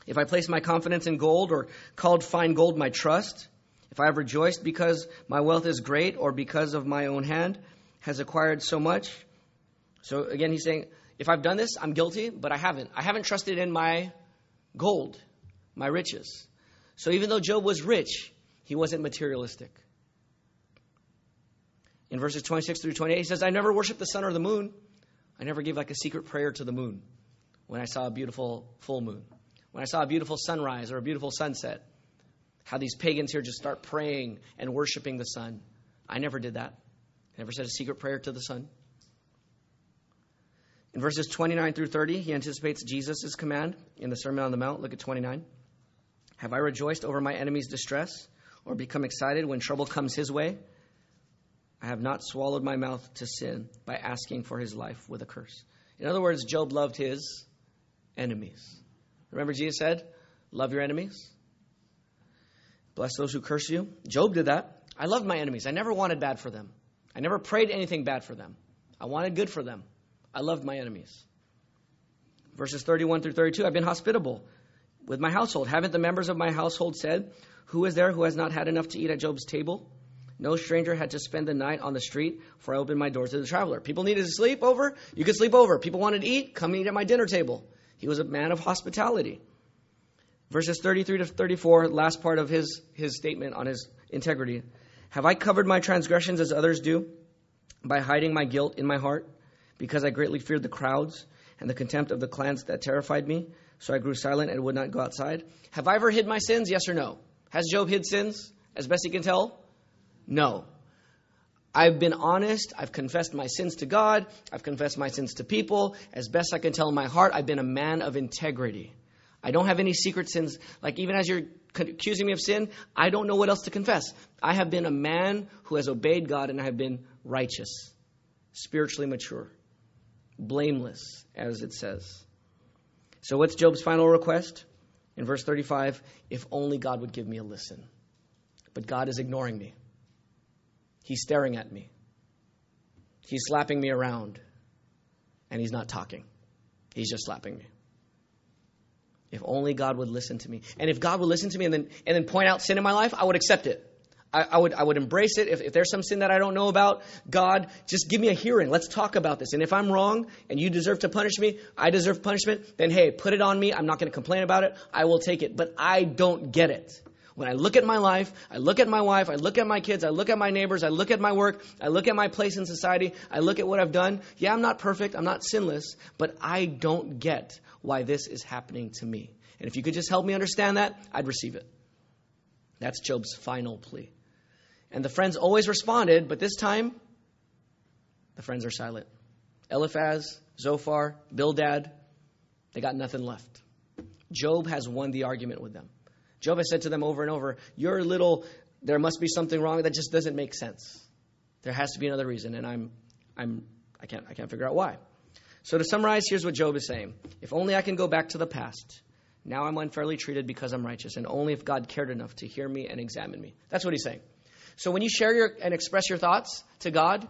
If 0.06 0.18
I 0.18 0.26
placed 0.26 0.50
my 0.50 0.60
confidence 0.60 1.08
in 1.08 1.18
gold 1.18 1.52
or 1.52 1.68
called 1.96 2.24
fine 2.24 2.54
gold 2.54 2.78
my 2.78 2.90
trust, 2.90 3.48
if 3.92 4.00
I 4.00 4.08
have 4.08 4.18
rejoiced 4.18 4.64
because 4.64 5.08
my 5.28 5.40
wealth 5.40 5.66
is 5.66 5.80
great 5.80 6.18
or 6.18 6.32
because 6.32 6.74
of 6.74 6.86
my 6.86 7.06
own 7.06 7.24
hand 7.24 7.58
has 8.02 8.20
acquired 8.20 8.62
so 8.62 8.80
much. 8.80 9.16
So 10.02 10.26
again, 10.26 10.52
he's 10.52 10.64
saying, 10.64 10.88
if 11.18 11.30
I've 11.30 11.42
done 11.42 11.58
this, 11.58 11.78
I'm 11.80 11.94
guilty, 11.94 12.30
but 12.30 12.52
I 12.52 12.58
haven't. 12.58 12.90
I 12.96 13.02
haven't 13.02 13.24
trusted 13.24 13.58
in 13.58 13.72
my 13.72 14.12
gold, 14.76 15.18
my 15.76 15.88
riches. 15.88 16.46
So 16.98 17.12
even 17.12 17.30
though 17.30 17.40
Job 17.40 17.64
was 17.64 17.82
rich, 17.82 18.34
he 18.66 18.76
wasn't 18.76 19.04
materialistic. 19.04 19.72
In 22.14 22.20
verses 22.20 22.44
26 22.44 22.80
through 22.80 22.94
28, 22.94 23.18
he 23.18 23.24
says, 23.24 23.42
I 23.42 23.50
never 23.50 23.74
worshiped 23.74 23.98
the 23.98 24.06
sun 24.06 24.24
or 24.24 24.32
the 24.32 24.40
moon. 24.40 24.72
I 25.40 25.46
never 25.46 25.64
gave 25.64 25.76
like 25.76 25.90
a 25.90 25.96
secret 25.96 26.26
prayer 26.26 26.52
to 26.52 26.64
the 26.64 26.72
moon 26.72 27.02
when 27.66 27.82
I 27.82 27.86
saw 27.86 28.06
a 28.06 28.12
beautiful 28.12 28.72
full 28.82 29.02
moon. 29.02 29.24
When 29.72 29.82
I 29.82 29.86
saw 29.86 30.04
a 30.04 30.06
beautiful 30.06 30.38
sunrise 30.38 30.92
or 30.92 30.98
a 30.98 31.02
beautiful 31.02 31.32
sunset. 31.32 31.88
How 32.66 32.78
these 32.78 32.94
pagans 32.94 33.32
here 33.32 33.42
just 33.42 33.58
start 33.58 33.82
praying 33.82 34.38
and 34.60 34.76
worshiping 34.76 35.18
the 35.18 35.24
sun. 35.24 35.62
I 36.08 36.20
never 36.20 36.38
did 36.38 36.54
that. 36.54 36.76
I 37.36 37.42
never 37.42 37.52
said 37.52 37.66
a 37.66 37.70
secret 37.70 37.96
prayer 37.96 38.20
to 38.20 38.32
the 38.32 38.42
sun. 38.42 38.68
In 40.94 41.02
verses 41.02 41.26
29 41.26 41.74
through 41.74 41.88
30, 41.88 42.22
he 42.22 42.36
anticipates 42.36 42.84
Jesus' 42.84 43.34
command 43.34 43.76
in 43.98 44.12
the 44.12 44.18
Sermon 44.18 44.46
on 44.46 44.52
the 44.52 44.58
Mount. 44.58 44.82
Look 44.82 44.94
at 44.94 45.00
29. 45.00 45.44
Have 46.38 46.54
I 46.54 46.58
rejoiced 46.58 47.06
over 47.06 47.20
my 47.20 47.34
enemy's 47.34 47.70
distress 47.70 48.28
or 48.66 48.76
become 48.76 49.04
excited 49.04 49.46
when 49.46 49.60
trouble 49.60 49.88
comes 49.88 50.14
his 50.14 50.32
way? 50.32 50.60
I 51.84 51.88
have 51.88 52.02
not 52.02 52.24
swallowed 52.24 52.64
my 52.64 52.78
mouth 52.78 53.14
to 53.16 53.28
sin 53.28 53.68
by 53.86 53.98
asking 53.98 54.44
for 54.44 54.58
his 54.58 54.74
life 54.74 55.04
with 55.10 55.22
a 55.22 55.26
curse. 55.26 55.64
In 56.00 56.08
other 56.08 56.22
words, 56.22 56.46
Job 56.46 56.72
loved 56.72 56.96
his 56.96 57.46
enemies. 58.16 58.80
Remember, 59.32 59.52
Jesus 59.52 59.80
said, 59.80 60.08
Love 60.54 60.72
your 60.72 60.82
enemies, 60.82 61.30
bless 62.96 63.18
those 63.18 63.34
who 63.34 63.42
curse 63.42 63.70
you. 63.70 63.90
Job 64.08 64.34
did 64.34 64.46
that. 64.46 64.84
I 64.98 65.08
loved 65.08 65.26
my 65.26 65.38
enemies. 65.38 65.66
I 65.68 65.72
never 65.72 65.92
wanted 65.92 66.22
bad 66.22 66.40
for 66.40 66.50
them, 66.50 66.72
I 67.14 67.20
never 67.20 67.38
prayed 67.38 67.70
anything 67.70 68.06
bad 68.06 68.24
for 68.24 68.34
them. 68.34 68.56
I 69.02 69.08
wanted 69.08 69.36
good 69.36 69.50
for 69.50 69.62
them. 69.62 69.84
I 70.34 70.40
loved 70.40 70.64
my 70.64 70.78
enemies. 70.78 71.26
Verses 72.56 72.84
31 72.84 73.22
through 73.22 73.34
32 73.34 73.66
I've 73.66 73.74
been 73.74 73.84
hospitable 73.84 74.46
with 75.06 75.20
my 75.20 75.32
household. 75.32 75.68
Haven't 75.68 75.92
the 75.92 76.00
members 76.00 76.30
of 76.30 76.38
my 76.38 76.52
household 76.52 76.96
said, 76.96 77.34
Who 77.66 77.84
is 77.84 77.94
there 77.96 78.14
who 78.14 78.24
has 78.24 78.38
not 78.38 78.54
had 78.54 78.70
enough 78.70 78.88
to 78.90 79.00
eat 79.00 79.10
at 79.10 79.20
Job's 79.20 79.44
table? 79.44 79.92
No 80.40 80.56
stranger 80.56 80.96
had 80.96 81.12
to 81.12 81.20
spend 81.20 81.48
the 81.48 81.54
night 81.54 81.80
on 81.80 81.94
the 81.94 82.02
street, 82.02 82.42
for 82.58 82.74
I 82.74 82.78
opened 82.78 83.00
my 83.00 83.10
doors 83.10 83.32
to 83.32 83.40
the 83.40 83.46
traveler. 83.48 83.80
People 83.80 84.04
needed 84.04 84.26
to 84.26 84.32
sleep 84.32 84.64
over, 84.64 84.96
you 85.16 85.24
could 85.24 85.36
sleep 85.36 85.54
over. 85.54 85.80
People 85.80 86.00
wanted 86.00 86.22
to 86.22 86.28
eat, 86.28 86.56
come 86.56 86.76
eat 86.76 86.88
at 86.88 86.94
my 86.94 87.04
dinner 87.04 87.26
table. 87.26 87.66
He 87.98 88.08
was 88.08 88.20
a 88.20 88.24
man 88.24 88.52
of 88.52 88.60
hospitality. 88.60 89.42
Verses 90.50 90.80
33 90.82 91.20
to 91.20 91.26
34, 91.26 91.88
last 91.88 92.22
part 92.22 92.40
of 92.40 92.50
his, 92.50 92.82
his 92.94 93.16
statement 93.16 93.56
on 93.56 93.66
his 93.66 93.88
integrity. 94.10 94.64
Have 95.10 95.26
I 95.26 95.36
covered 95.36 95.68
my 95.68 95.80
transgressions 95.80 96.40
as 96.40 96.52
others 96.52 96.80
do, 96.80 97.08
by 97.84 98.00
hiding 98.00 98.34
my 98.34 98.46
guilt 98.46 98.78
in 98.78 98.86
my 98.86 98.98
heart, 98.98 99.30
because 99.78 100.04
I 100.04 100.10
greatly 100.10 100.40
feared 100.40 100.64
the 100.64 100.70
crowds 100.70 101.26
and 101.60 101.70
the 101.70 101.74
contempt 101.74 102.12
of 102.12 102.20
the 102.20 102.28
clans 102.28 102.66
that 102.66 102.82
terrified 102.82 103.28
me? 103.28 103.48
So 103.80 103.94
I 103.94 103.98
grew 103.98 104.14
silent 104.14 104.52
and 104.52 104.64
would 104.64 104.76
not 104.76 104.92
go 104.92 105.00
outside. 105.00 105.44
Have 105.72 105.88
I 105.88 105.96
ever 105.96 106.10
hid 106.10 106.28
my 106.28 106.40
sins? 106.40 106.70
Yes 106.70 106.88
or 106.88 106.94
no? 106.94 107.20
Has 107.50 107.66
Job 107.72 107.90
hid 107.90 108.06
sins, 108.06 108.52
as 108.76 108.88
best 108.88 109.02
he 109.04 109.12
can 109.12 109.24
tell? 109.24 109.63
No. 110.28 110.66
I've 111.76 111.98
been 112.00 112.14
honest. 112.14 112.74
I've 112.78 112.92
confessed 112.92 113.34
my 113.34 113.48
sins 113.48 113.78
to 113.78 113.86
God. 113.86 114.28
I've 114.52 114.64
confessed 114.64 114.98
my 114.98 115.08
sins 115.08 115.36
to 115.36 115.44
people. 115.44 115.96
As 116.14 116.28
best 116.28 116.54
I 116.54 116.60
can 116.60 116.72
tell 116.72 116.90
in 116.90 116.96
my 116.96 117.08
heart, 117.08 117.32
I've 117.34 117.48
been 117.48 117.60
a 117.60 117.64
man 117.64 118.02
of 118.02 118.16
integrity. 118.16 118.94
I 119.44 119.52
don't 119.52 119.66
have 119.66 119.80
any 119.80 119.94
secret 119.94 120.30
sins. 120.30 120.58
Like, 120.82 121.00
even 121.00 121.16
as 121.16 121.28
you're 121.28 121.44
accusing 121.76 122.28
me 122.28 122.34
of 122.34 122.40
sin, 122.40 122.70
I 122.96 123.10
don't 123.10 123.28
know 123.28 123.36
what 123.36 123.50
else 123.50 123.64
to 123.64 123.72
confess. 123.72 124.14
I 124.42 124.54
have 124.54 124.70
been 124.70 124.86
a 124.86 124.92
man 124.92 125.48
who 125.64 125.76
has 125.76 125.90
obeyed 125.90 126.30
God 126.30 126.50
and 126.50 126.62
I 126.62 126.66
have 126.66 126.78
been 126.78 127.06
righteous, 127.26 127.92
spiritually 128.54 129.08
mature, 129.08 129.52
blameless, 130.38 131.26
as 131.36 131.62
it 131.62 131.74
says. 131.74 132.24
So, 133.22 133.38
what's 133.38 133.56
Job's 133.56 133.82
final 133.82 134.08
request? 134.08 134.64
In 135.16 135.26
verse 135.26 135.44
35 135.44 136.02
if 136.30 136.46
only 136.52 136.78
God 136.78 137.02
would 137.02 137.12
give 137.12 137.28
me 137.28 137.38
a 137.38 137.44
listen. 137.44 137.84
But 138.74 138.88
God 138.88 139.10
is 139.10 139.20
ignoring 139.20 139.58
me. 139.58 139.74
He's 141.04 141.22
staring 141.22 141.58
at 141.58 141.72
me. 141.72 141.90
He's 143.28 143.44
slapping 143.46 143.80
me 143.80 143.90
around. 143.90 144.40
And 145.52 145.62
he's 145.62 145.72
not 145.72 145.88
talking. 145.88 146.24
He's 146.96 147.10
just 147.10 147.26
slapping 147.26 147.58
me. 147.58 147.66
If 149.32 149.42
only 149.44 149.74
God 149.74 149.98
would 149.98 150.10
listen 150.10 150.38
to 150.40 150.50
me. 150.50 150.62
And 150.80 150.90
if 150.90 151.00
God 151.00 151.20
would 151.20 151.28
listen 151.28 151.50
to 151.52 151.58
me 151.58 151.66
and 151.66 151.74
then, 151.74 151.90
and 152.06 152.16
then 152.16 152.26
point 152.26 152.48
out 152.48 152.62
sin 152.62 152.78
in 152.78 152.84
my 152.84 152.92
life, 152.92 153.14
I 153.14 153.24
would 153.24 153.36
accept 153.36 153.68
it. 153.68 153.90
I, 154.34 154.44
I, 154.52 154.58
would, 154.58 154.74
I 154.74 154.84
would 154.84 154.98
embrace 154.98 155.38
it. 155.38 155.48
If, 155.48 155.62
if 155.62 155.74
there's 155.74 155.92
some 155.92 156.02
sin 156.02 156.20
that 156.20 156.32
I 156.32 156.40
don't 156.40 156.54
know 156.54 156.68
about, 156.68 157.04
God, 157.30 157.68
just 157.88 158.10
give 158.10 158.20
me 158.20 158.30
a 158.30 158.34
hearing. 158.34 158.70
Let's 158.70 158.88
talk 158.88 159.16
about 159.16 159.40
this. 159.40 159.54
And 159.54 159.62
if 159.62 159.74
I'm 159.74 159.92
wrong 159.92 160.28
and 160.50 160.60
you 160.60 160.70
deserve 160.70 161.00
to 161.00 161.10
punish 161.10 161.38
me, 161.40 161.60
I 161.78 161.90
deserve 161.90 162.24
punishment, 162.24 162.78
then 162.78 162.90
hey, 162.90 163.12
put 163.12 163.34
it 163.34 163.42
on 163.42 163.60
me. 163.60 163.74
I'm 163.74 163.86
not 163.86 164.00
going 164.00 164.12
to 164.12 164.14
complain 164.14 164.44
about 164.44 164.64
it. 164.64 164.76
I 164.92 165.06
will 165.06 165.20
take 165.20 165.44
it. 165.44 165.56
But 165.56 165.74
I 165.78 166.04
don't 166.04 166.52
get 166.52 166.72
it. 166.72 166.92
When 167.36 167.50
I 167.50 167.54
look 167.54 167.76
at 167.76 167.84
my 167.84 167.98
life, 167.98 168.32
I 168.52 168.58
look 168.58 168.80
at 168.80 168.88
my 168.88 169.02
wife, 169.02 169.30
I 169.30 169.36
look 169.36 169.58
at 169.58 169.66
my 169.66 169.80
kids, 169.80 170.04
I 170.04 170.10
look 170.10 170.30
at 170.30 170.38
my 170.38 170.52
neighbors, 170.52 170.84
I 170.84 170.90
look 170.90 171.10
at 171.10 171.20
my 171.20 171.32
work, 171.32 171.66
I 171.82 171.88
look 171.88 172.08
at 172.08 172.16
my 172.16 172.28
place 172.28 172.58
in 172.58 172.66
society, 172.66 173.14
I 173.32 173.40
look 173.40 173.60
at 173.60 173.68
what 173.68 173.80
I've 173.80 173.92
done. 173.92 174.22
Yeah, 174.38 174.54
I'm 174.54 174.62
not 174.62 174.78
perfect, 174.78 175.16
I'm 175.16 175.24
not 175.24 175.44
sinless, 175.44 175.96
but 176.18 176.36
I 176.40 176.66
don't 176.66 177.20
get 177.20 177.60
why 177.82 178.04
this 178.04 178.28
is 178.28 178.44
happening 178.44 178.92
to 179.00 179.06
me. 179.06 179.32
And 179.60 179.68
if 179.68 179.76
you 179.76 179.82
could 179.82 179.96
just 179.96 180.10
help 180.10 180.26
me 180.26 180.34
understand 180.34 180.78
that, 180.78 180.96
I'd 181.12 181.26
receive 181.26 181.56
it. 181.56 181.66
That's 182.80 183.00
Job's 183.00 183.34
final 183.34 183.78
plea. 183.78 184.12
And 184.92 185.04
the 185.04 185.10
friends 185.10 185.36
always 185.36 185.68
responded, 185.68 186.28
but 186.28 186.40
this 186.40 186.56
time, 186.56 186.94
the 188.36 188.44
friends 188.44 188.64
are 188.64 188.72
silent. 188.72 189.08
Eliphaz, 189.72 190.40
Zophar, 190.60 191.16
Bildad, 191.34 191.92
they 192.74 192.82
got 192.82 192.96
nothing 192.96 193.22
left. 193.22 193.62
Job 194.32 194.68
has 194.68 194.88
won 194.88 195.12
the 195.12 195.24
argument 195.24 195.62
with 195.62 195.74
them. 195.74 195.90
Job 196.44 196.58
has 196.58 196.70
said 196.70 196.82
to 196.82 196.90
them 196.90 197.04
over 197.04 197.22
and 197.22 197.32
over, 197.32 197.56
Your 197.78 198.04
little, 198.04 198.46
there 198.82 199.00
must 199.00 199.22
be 199.22 199.28
something 199.28 199.60
wrong 199.60 199.82
that 199.84 199.94
just 199.94 200.12
doesn't 200.12 200.36
make 200.36 200.54
sense. 200.54 201.02
There 201.62 201.72
has 201.72 201.94
to 201.94 202.00
be 202.00 202.08
another 202.08 202.28
reason, 202.28 202.54
and 202.54 202.68
I'm, 202.68 202.92
I'm, 203.38 203.64
I 204.02 204.08
can't, 204.08 204.26
I 204.30 204.34
can't 204.34 204.50
figure 204.50 204.68
out 204.68 204.76
why. 204.76 204.98
So 205.64 205.78
to 205.78 205.86
summarize, 205.86 206.24
here's 206.30 206.44
what 206.44 206.54
Job 206.54 206.76
is 206.76 206.86
saying: 206.86 207.14
If 207.42 207.54
only 207.54 207.76
I 207.76 207.82
can 207.82 207.96
go 207.96 208.08
back 208.10 208.30
to 208.30 208.38
the 208.38 208.46
past. 208.46 209.02
Now 209.46 209.64
I'm 209.64 209.78
unfairly 209.78 210.18
treated 210.18 210.46
because 210.46 210.74
I'm 210.74 210.86
righteous, 210.86 211.16
and 211.16 211.26
only 211.28 211.54
if 211.54 211.64
God 211.64 211.88
cared 211.88 212.10
enough 212.10 212.36
to 212.38 212.48
hear 212.48 212.68
me 212.68 212.88
and 212.88 213.00
examine 213.00 213.42
me. 213.42 213.54
That's 213.70 213.86
what 213.86 213.94
he's 213.94 214.04
saying. 214.04 214.20
So 214.76 214.92
when 214.92 215.02
you 215.02 215.10
share 215.10 215.34
your 215.34 215.50
and 215.62 215.74
express 215.74 216.10
your 216.10 216.18
thoughts 216.18 216.64
to 216.80 216.92
God, 216.92 217.26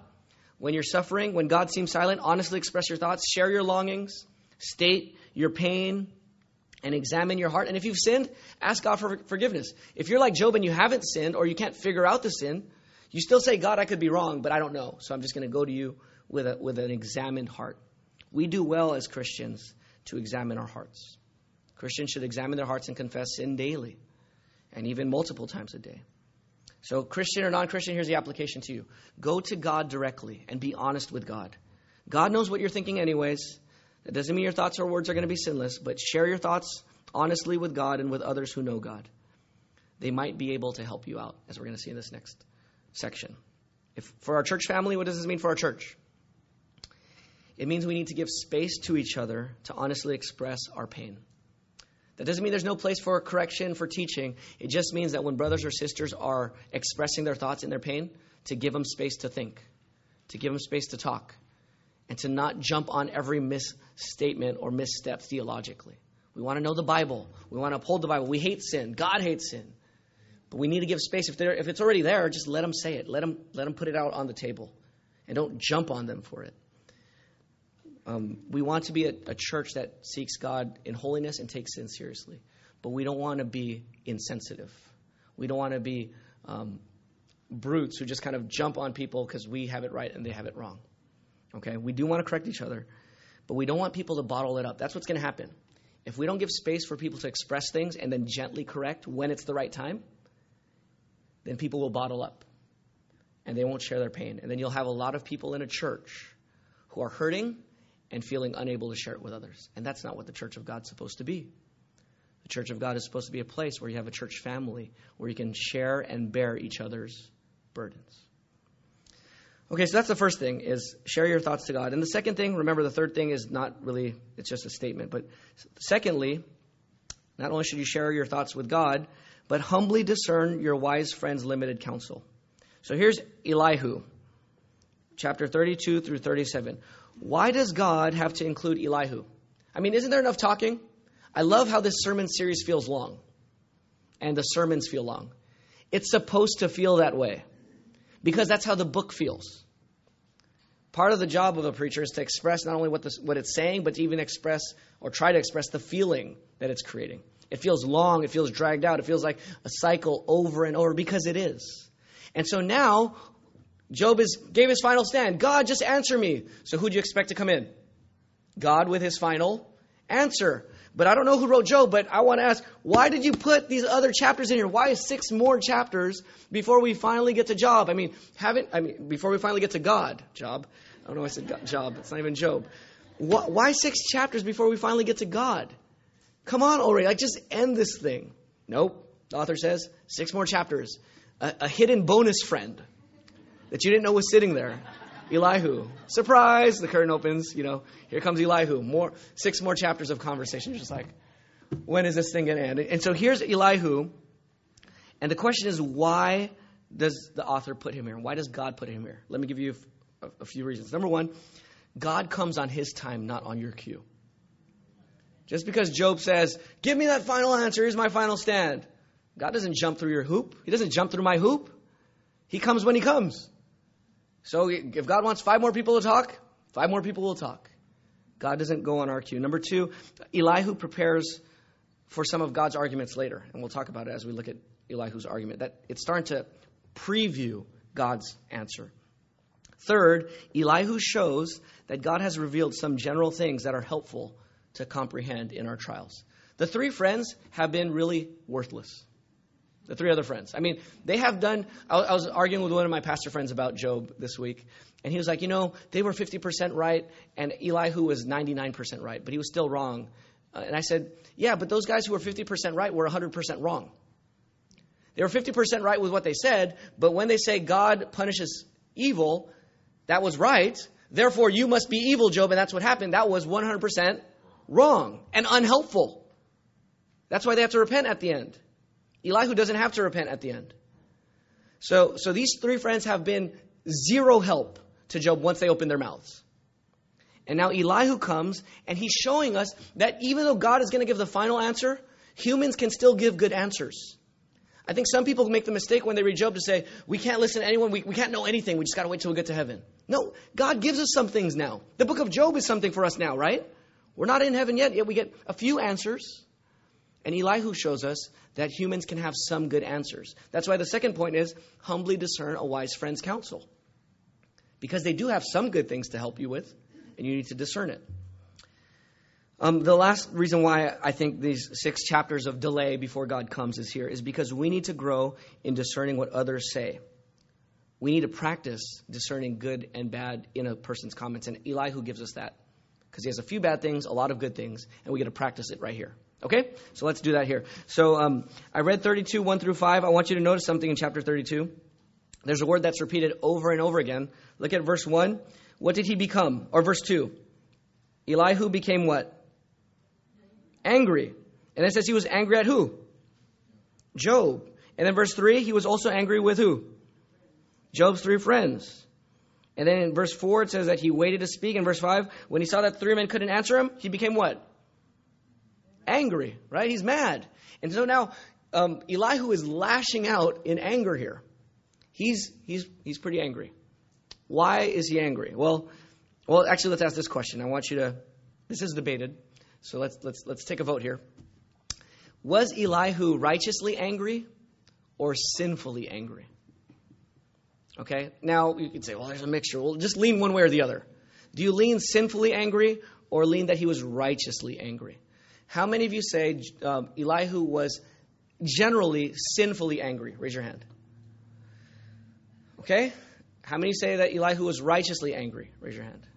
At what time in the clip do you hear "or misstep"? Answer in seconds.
64.60-65.22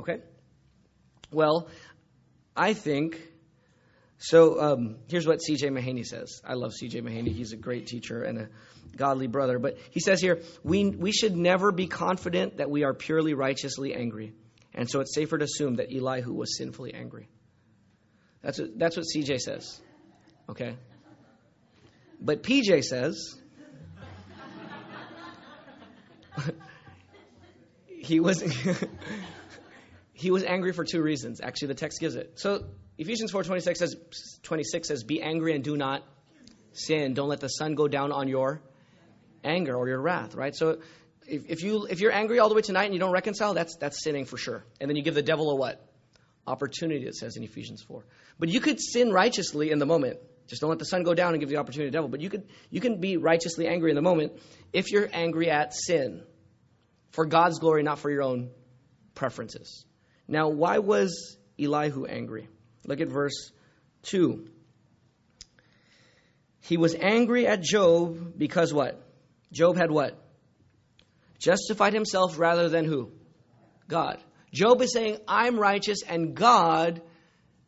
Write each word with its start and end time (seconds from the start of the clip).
Okay? 0.00 0.18
Well, 1.30 1.68
I 2.56 2.74
think. 2.74 3.20
So 4.18 4.60
um, 4.60 4.96
here's 5.08 5.26
what 5.26 5.42
C.J. 5.42 5.68
Mahaney 5.68 6.04
says. 6.04 6.40
I 6.44 6.54
love 6.54 6.72
C.J. 6.72 7.00
Mahaney. 7.02 7.34
He's 7.34 7.52
a 7.52 7.56
great 7.56 7.86
teacher 7.86 8.22
and 8.22 8.38
a 8.38 8.48
godly 8.96 9.26
brother. 9.26 9.58
But 9.58 9.78
he 9.90 10.00
says 10.00 10.20
here, 10.20 10.40
we, 10.64 10.88
we 10.88 11.12
should 11.12 11.36
never 11.36 11.70
be 11.70 11.86
confident 11.86 12.56
that 12.56 12.70
we 12.70 12.84
are 12.84 12.94
purely 12.94 13.34
righteously 13.34 13.94
angry. 13.94 14.32
And 14.74 14.90
so 14.90 15.00
it's 15.00 15.14
safer 15.14 15.38
to 15.38 15.44
assume 15.44 15.76
that 15.76 15.88
Elihu 15.94 16.32
was 16.32 16.56
sinfully 16.56 16.94
angry. 16.94 17.28
That's 18.46 18.60
what, 18.60 18.78
that's 18.78 18.96
what 18.96 19.06
CJ 19.12 19.40
says. 19.40 19.80
Okay? 20.48 20.76
But 22.20 22.44
PJ 22.44 22.84
says 22.84 23.34
he 27.86 28.20
was 28.20 28.40
he 30.12 30.30
was 30.30 30.44
angry 30.44 30.72
for 30.72 30.84
two 30.84 31.02
reasons. 31.02 31.40
Actually, 31.40 31.68
the 31.68 31.74
text 31.74 31.98
gives 31.98 32.14
it. 32.14 32.38
So 32.38 32.66
Ephesians 32.98 33.32
4:26 33.32 33.76
says 33.78 33.96
26 34.44 34.86
says 34.86 35.02
be 35.02 35.20
angry 35.20 35.52
and 35.56 35.64
do 35.64 35.76
not 35.76 36.04
sin. 36.72 37.14
Don't 37.14 37.28
let 37.28 37.40
the 37.40 37.48
sun 37.48 37.74
go 37.74 37.88
down 37.88 38.12
on 38.12 38.28
your 38.28 38.62
anger 39.42 39.74
or 39.74 39.88
your 39.88 40.00
wrath, 40.00 40.36
right? 40.36 40.54
So 40.54 40.78
if, 41.26 41.46
if 41.48 41.64
you 41.64 41.88
if 41.90 41.98
you're 41.98 42.12
angry 42.12 42.38
all 42.38 42.48
the 42.48 42.54
way 42.54 42.62
tonight 42.62 42.84
and 42.84 42.94
you 42.94 43.00
don't 43.00 43.12
reconcile, 43.12 43.54
that's 43.54 43.74
that's 43.74 44.04
sinning 44.04 44.24
for 44.24 44.36
sure. 44.36 44.64
And 44.80 44.88
then 44.88 44.96
you 44.96 45.02
give 45.02 45.16
the 45.16 45.22
devil 45.22 45.50
a 45.50 45.56
what? 45.56 45.84
Opportunity, 46.46 47.06
it 47.06 47.14
says 47.14 47.36
in 47.36 47.42
Ephesians 47.42 47.82
4. 47.82 48.04
But 48.38 48.48
you 48.48 48.60
could 48.60 48.80
sin 48.80 49.10
righteously 49.10 49.70
in 49.70 49.78
the 49.78 49.86
moment. 49.86 50.18
Just 50.46 50.60
don't 50.60 50.70
let 50.70 50.78
the 50.78 50.84
sun 50.84 51.02
go 51.02 51.12
down 51.12 51.32
and 51.32 51.40
give 51.40 51.48
the 51.48 51.56
opportunity 51.56 51.88
to 51.88 51.90
the 51.90 51.96
devil. 51.96 52.08
But 52.08 52.20
you 52.20 52.30
could 52.30 52.46
you 52.70 52.80
can 52.80 53.00
be 53.00 53.16
righteously 53.16 53.66
angry 53.66 53.90
in 53.90 53.96
the 53.96 54.02
moment 54.02 54.32
if 54.72 54.92
you're 54.92 55.08
angry 55.12 55.50
at 55.50 55.74
sin. 55.74 56.22
For 57.10 57.26
God's 57.26 57.58
glory, 57.58 57.82
not 57.82 57.98
for 57.98 58.10
your 58.10 58.22
own 58.22 58.50
preferences. 59.14 59.84
Now, 60.28 60.48
why 60.48 60.78
was 60.78 61.36
Elihu 61.58 62.04
angry? 62.04 62.48
Look 62.84 63.00
at 63.00 63.08
verse 63.08 63.50
2. 64.02 64.48
He 66.60 66.76
was 66.76 66.94
angry 66.94 67.46
at 67.46 67.62
Job 67.62 68.36
because 68.36 68.72
what? 68.72 69.00
Job 69.52 69.76
had 69.76 69.90
what? 69.90 70.20
Justified 71.38 71.92
himself 71.92 72.38
rather 72.38 72.68
than 72.68 72.84
who? 72.84 73.12
God. 73.88 74.18
Job 74.56 74.80
is 74.80 74.90
saying, 74.92 75.18
I'm 75.28 75.60
righteous, 75.60 76.02
and 76.02 76.34
God, 76.34 77.02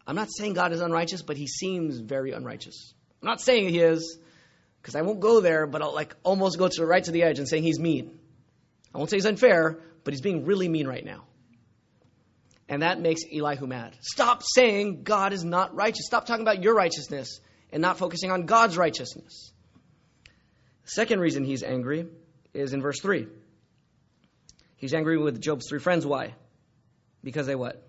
I'm 0.07 0.17
not 0.17 0.29
saying 0.35 0.55
God 0.55 0.73
is 0.73 0.81
unrighteous, 0.81 1.21
but 1.21 1.37
he 1.37 1.47
seems 1.47 1.99
very 1.99 2.33
unrighteous. 2.33 2.95
I'm 3.21 3.27
not 3.27 3.43
saying 3.43 3.69
he 3.69 3.79
is, 3.79 4.19
because 4.81 4.97
I 4.97 5.03
won't 5.03 5.21
go 5.21 5.41
there, 5.41 5.67
but 5.67 5.83
I'll 5.83 5.95
like 5.95 6.17
almost 6.23 6.59
go 6.59 6.67
to 6.67 6.81
the 6.81 6.87
right 6.87 7.05
to 7.05 7.11
the 7.11 7.25
edge 7.25 7.39
and 7.39 7.47
saying 7.47 7.63
he's 7.63 7.79
mean. 7.79 8.19
I 8.95 8.97
won't 8.97 9.11
say 9.11 9.19
he's 9.19 9.27
unfair, 9.27 9.81
but 10.03 10.15
he's 10.15 10.23
being 10.23 10.47
really 10.47 10.67
mean 10.67 10.87
right 10.89 11.05
now. 11.05 11.25
And 12.71 12.81
that 12.81 12.99
makes 12.99 13.21
Elihu 13.31 13.67
mad. 13.67 13.95
Stop 14.01 14.43
saying 14.43 15.03
God 15.03 15.35
is 15.35 15.45
not 15.45 15.75
righteous. 15.75 16.07
Stop 16.07 16.25
talking 16.25 16.43
about 16.43 16.63
your 16.63 16.75
righteousness 16.75 17.41
and 17.71 17.83
not 17.83 17.99
focusing 17.99 18.31
on 18.31 18.47
God's 18.47 18.79
righteousness. 18.79 19.53
Second 20.85 21.21
reason 21.21 21.45
he's 21.45 21.63
angry 21.63 22.07
is 22.55 22.73
in 22.73 22.81
verse 22.81 22.99
3. 23.03 23.27
He's 24.77 24.95
angry 24.95 25.19
with 25.19 25.39
Job's 25.39 25.69
three 25.69 25.81
friends. 25.81 26.07
Why? 26.07 26.35
Because 27.23 27.47
they 27.47 27.55
what? 27.55 27.83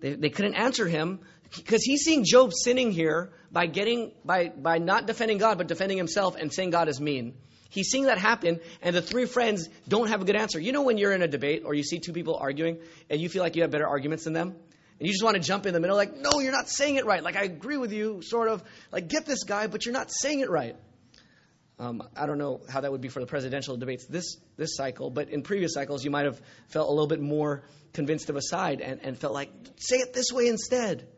They, 0.00 0.14
they 0.14 0.30
couldn't 0.30 0.54
answer 0.54 0.86
him 0.86 1.20
because 1.56 1.82
he's 1.82 2.02
seeing 2.02 2.24
Job 2.24 2.52
sinning 2.52 2.90
here 2.90 3.30
by 3.50 3.66
getting 3.66 4.12
by 4.24 4.48
by 4.48 4.78
not 4.78 5.06
defending 5.06 5.38
God 5.38 5.58
but 5.58 5.68
defending 5.68 5.96
himself 5.96 6.36
and 6.36 6.52
saying 6.52 6.70
God 6.70 6.88
is 6.88 7.00
mean. 7.00 7.34
He's 7.70 7.88
seeing 7.88 8.04
that 8.04 8.18
happen, 8.18 8.60
and 8.82 8.94
the 8.94 9.00
three 9.00 9.24
friends 9.24 9.66
don't 9.88 10.08
have 10.08 10.20
a 10.20 10.26
good 10.26 10.36
answer. 10.36 10.60
You 10.60 10.72
know 10.72 10.82
when 10.82 10.98
you're 10.98 11.12
in 11.12 11.22
a 11.22 11.28
debate 11.28 11.62
or 11.64 11.72
you 11.72 11.82
see 11.82 12.00
two 12.00 12.12
people 12.12 12.36
arguing 12.36 12.78
and 13.08 13.18
you 13.18 13.30
feel 13.30 13.42
like 13.42 13.56
you 13.56 13.62
have 13.62 13.70
better 13.70 13.88
arguments 13.88 14.24
than 14.24 14.34
them? 14.34 14.54
And 14.98 15.06
you 15.06 15.12
just 15.12 15.24
want 15.24 15.36
to 15.36 15.42
jump 15.42 15.64
in 15.64 15.72
the 15.72 15.80
middle, 15.80 15.96
like, 15.96 16.14
no, 16.14 16.38
you're 16.38 16.52
not 16.52 16.68
saying 16.68 16.96
it 16.96 17.06
right. 17.06 17.22
Like, 17.22 17.34
I 17.34 17.44
agree 17.44 17.78
with 17.78 17.92
you, 17.92 18.20
sort 18.22 18.48
of. 18.48 18.62
Like, 18.92 19.08
get 19.08 19.24
this 19.24 19.42
guy, 19.42 19.66
but 19.66 19.84
you're 19.84 19.94
not 19.94 20.12
saying 20.12 20.40
it 20.40 20.50
right. 20.50 20.76
Um, 21.82 22.00
I 22.14 22.26
don't 22.26 22.38
know 22.38 22.60
how 22.68 22.82
that 22.82 22.92
would 22.92 23.00
be 23.00 23.08
for 23.08 23.18
the 23.18 23.26
presidential 23.26 23.76
debates 23.76 24.06
this, 24.06 24.36
this 24.56 24.76
cycle, 24.76 25.10
but 25.10 25.30
in 25.30 25.42
previous 25.42 25.74
cycles, 25.74 26.04
you 26.04 26.12
might 26.12 26.26
have 26.26 26.40
felt 26.68 26.88
a 26.88 26.92
little 26.92 27.08
bit 27.08 27.20
more 27.20 27.64
convinced 27.92 28.30
of 28.30 28.36
a 28.36 28.40
side 28.40 28.80
and, 28.80 29.00
and 29.02 29.18
felt 29.18 29.34
like, 29.34 29.50
say 29.78 29.96
it 29.96 30.14
this 30.14 30.26
way 30.30 30.46
instead. 30.46 31.08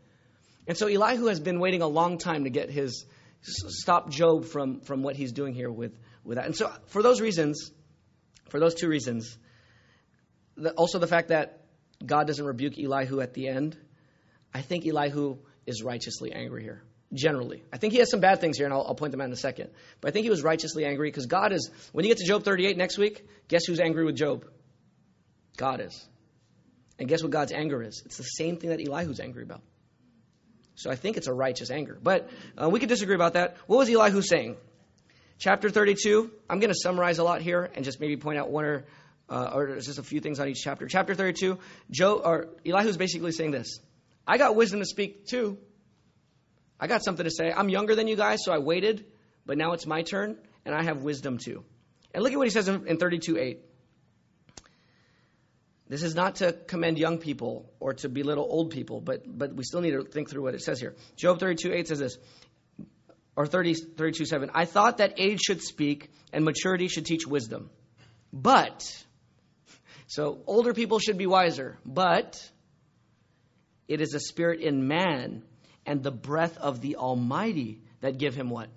And 0.67 0.75
so 0.75 0.87
Elihu 0.87 1.27
has 1.27 1.39
been 1.39 1.61
waiting 1.61 1.83
a 1.83 1.87
long 1.87 2.17
time 2.17 2.45
to 2.45 2.51
get 2.51 2.71
his 2.71 3.05
stop 3.43 4.09
Job 4.09 4.47
from, 4.47 4.81
from 4.81 5.03
what 5.03 5.17
he's 5.17 5.33
doing 5.33 5.53
here 5.53 5.71
with, 5.71 5.99
with 6.25 6.37
that. 6.37 6.47
And 6.47 6.57
so 6.57 6.73
for 6.87 7.03
those 7.03 7.21
reasons, 7.21 7.71
for 8.49 8.59
those 8.59 8.75
two 8.75 8.89
reasons, 8.89 9.37
the, 10.57 10.71
also 10.71 10.99
the 10.99 11.07
fact 11.07 11.29
that 11.29 11.61
God 12.07 12.27
doesn't 12.27 12.47
rebuke 12.47 12.79
Elihu 12.79 13.21
at 13.21 13.35
the 13.35 13.49
end, 13.49 13.77
I 14.55 14.63
think 14.63 14.87
Elihu 14.87 15.41
is 15.67 15.83
righteously 15.83 16.33
angry 16.33 16.63
here. 16.63 16.83
Generally, 17.15 17.63
I 17.73 17.79
think 17.79 17.93
he 17.93 18.01
has 18.01 18.11
some 18.11 18.21
bad 18.21 18.41
things 18.41 18.57
here, 18.57 18.67
and 18.67 18.75
I'll, 18.75 18.85
I'll 18.89 18.95
point 18.95 19.13
them 19.13 19.21
out 19.21 19.27
in 19.29 19.33
a 19.33 19.37
second. 19.37 19.71
But 20.01 20.09
I 20.09 20.11
think 20.11 20.25
he 20.25 20.31
was 20.31 20.43
righteously 20.43 20.85
angry 20.85 21.09
because 21.09 21.27
God 21.27 21.53
is. 21.53 21.71
When 21.93 22.05
you 22.05 22.11
get 22.11 22.19
to 22.19 22.27
Job 22.27 22.43
38 22.43 22.77
next 22.77 22.99
week, 22.99 23.25
guess 23.47 23.65
who's 23.67 23.79
angry 23.79 24.05
with 24.05 24.17
Job? 24.17 24.45
God 25.57 25.81
is. 25.81 26.05
And 26.99 27.09
guess 27.09 27.23
what 27.23 27.31
God's 27.31 27.53
anger 27.53 27.83
is? 27.83 28.03
It's 28.05 28.17
the 28.17 28.25
same 28.25 28.57
thing 28.57 28.71
that 28.71 28.81
Elihu's 28.81 29.21
angry 29.21 29.45
about. 29.45 29.63
So 30.77 30.91
I 30.91 30.97
think 30.97 31.17
it's 31.17 31.29
a 31.29 31.33
righteous 31.33 31.71
anger. 31.71 31.99
But 32.03 32.31
uh, 32.61 32.69
we 32.69 32.81
could 32.81 32.89
disagree 32.89 33.15
about 33.15 33.35
that. 33.35 33.57
What 33.67 33.77
was 33.77 33.89
Elihu 33.89 34.23
saying? 34.23 34.57
Chapter 35.39 35.71
32, 35.71 36.31
I'm 36.49 36.61
going 36.61 36.73
to 36.73 36.79
summarize 36.79 37.19
a 37.19 37.25
lot 37.25 37.43
here 37.43 37.71
and 37.75 37.85
just 37.85 38.01
maybe 38.01 38.17
point 38.17 38.39
out 38.39 38.51
one 38.51 38.65
or, 38.65 38.85
uh, 39.29 39.51
or 39.55 39.77
just 39.77 39.99
a 39.99 40.03
few 40.03 40.21
things 40.21 40.41
on 40.41 40.49
each 40.49 40.61
chapter. 40.63 40.87
Chapter 40.87 41.15
32, 41.15 41.59
Joe, 41.91 42.21
or 42.25 42.49
Elihu's 42.65 42.97
basically 42.97 43.33
saying 43.33 43.51
this 43.51 43.79
I 44.27 44.39
got 44.39 44.57
wisdom 44.57 44.81
to 44.81 44.87
speak 44.87 45.27
too. 45.27 45.59
I 46.79 46.87
got 46.87 47.05
something 47.05 47.25
to 47.25 47.31
say. 47.31 47.53
I'm 47.53 47.69
younger 47.69 47.95
than 47.95 48.09
you 48.09 48.17
guys, 48.17 48.41
so 48.45 48.53
I 48.53 48.59
waited, 48.59 49.05
but 49.47 49.57
now 49.59 49.73
it's 49.73 49.87
my 49.87 50.03
turn, 50.03 50.37
and 50.65 50.75
I 50.75 50.83
have 50.83 51.03
wisdom 51.03 51.39
too. 51.39 51.65
And 52.13 52.23
look 52.23 52.33
at 52.33 52.39
what 52.39 52.47
he 52.47 52.51
says 52.51 52.69
in, 52.69 52.87
in 52.87 52.97
32 52.97 53.39
8. 53.39 53.61
This 55.87 56.03
is 56.03 56.15
not 56.15 56.37
to 56.37 56.53
commend 56.53 56.99
young 56.99 57.19
people 57.19 57.71
or 57.79 57.93
to 57.95 58.09
belittle 58.09 58.47
old 58.49 58.71
people, 58.71 59.01
but, 59.01 59.23
but 59.27 59.55
we 59.55 59.65
still 59.65 59.81
need 59.81 59.91
to 59.91 60.03
think 60.03 60.31
through 60.31 60.43
what 60.43 60.55
it 60.55 60.63
says 60.63 60.81
here. 60.81 60.95
Job 61.17 61.39
32 61.39 61.73
8 61.73 61.89
says 61.89 61.99
this, 61.99 62.17
or 63.37 63.47
30, 63.47 63.75
32 63.75 64.25
7. 64.25 64.51
I 64.55 64.65
thought 64.65 64.99
that 64.99 65.15
age 65.19 65.41
should 65.41 65.63
speak 65.63 66.11
and 66.33 66.45
maturity 66.45 66.89
should 66.89 67.05
teach 67.05 67.27
wisdom. 67.27 67.71
But, 68.33 68.85
so 70.07 70.41
older 70.47 70.73
people 70.73 70.99
should 70.99 71.19
be 71.19 71.27
wiser, 71.27 71.79
but 71.85 72.41
it 73.87 74.01
is 74.01 74.15
a 74.15 74.21
spirit 74.21 74.61
in 74.61 74.89
man 74.89 75.43
and 75.87 76.03
the 76.03 76.11
breath 76.11 76.57
of 76.59 76.81
the 76.81 76.97
Almighty 76.97 77.81
that 78.01 78.19
give 78.19 78.35
him 78.35 78.51
what? 78.51 78.69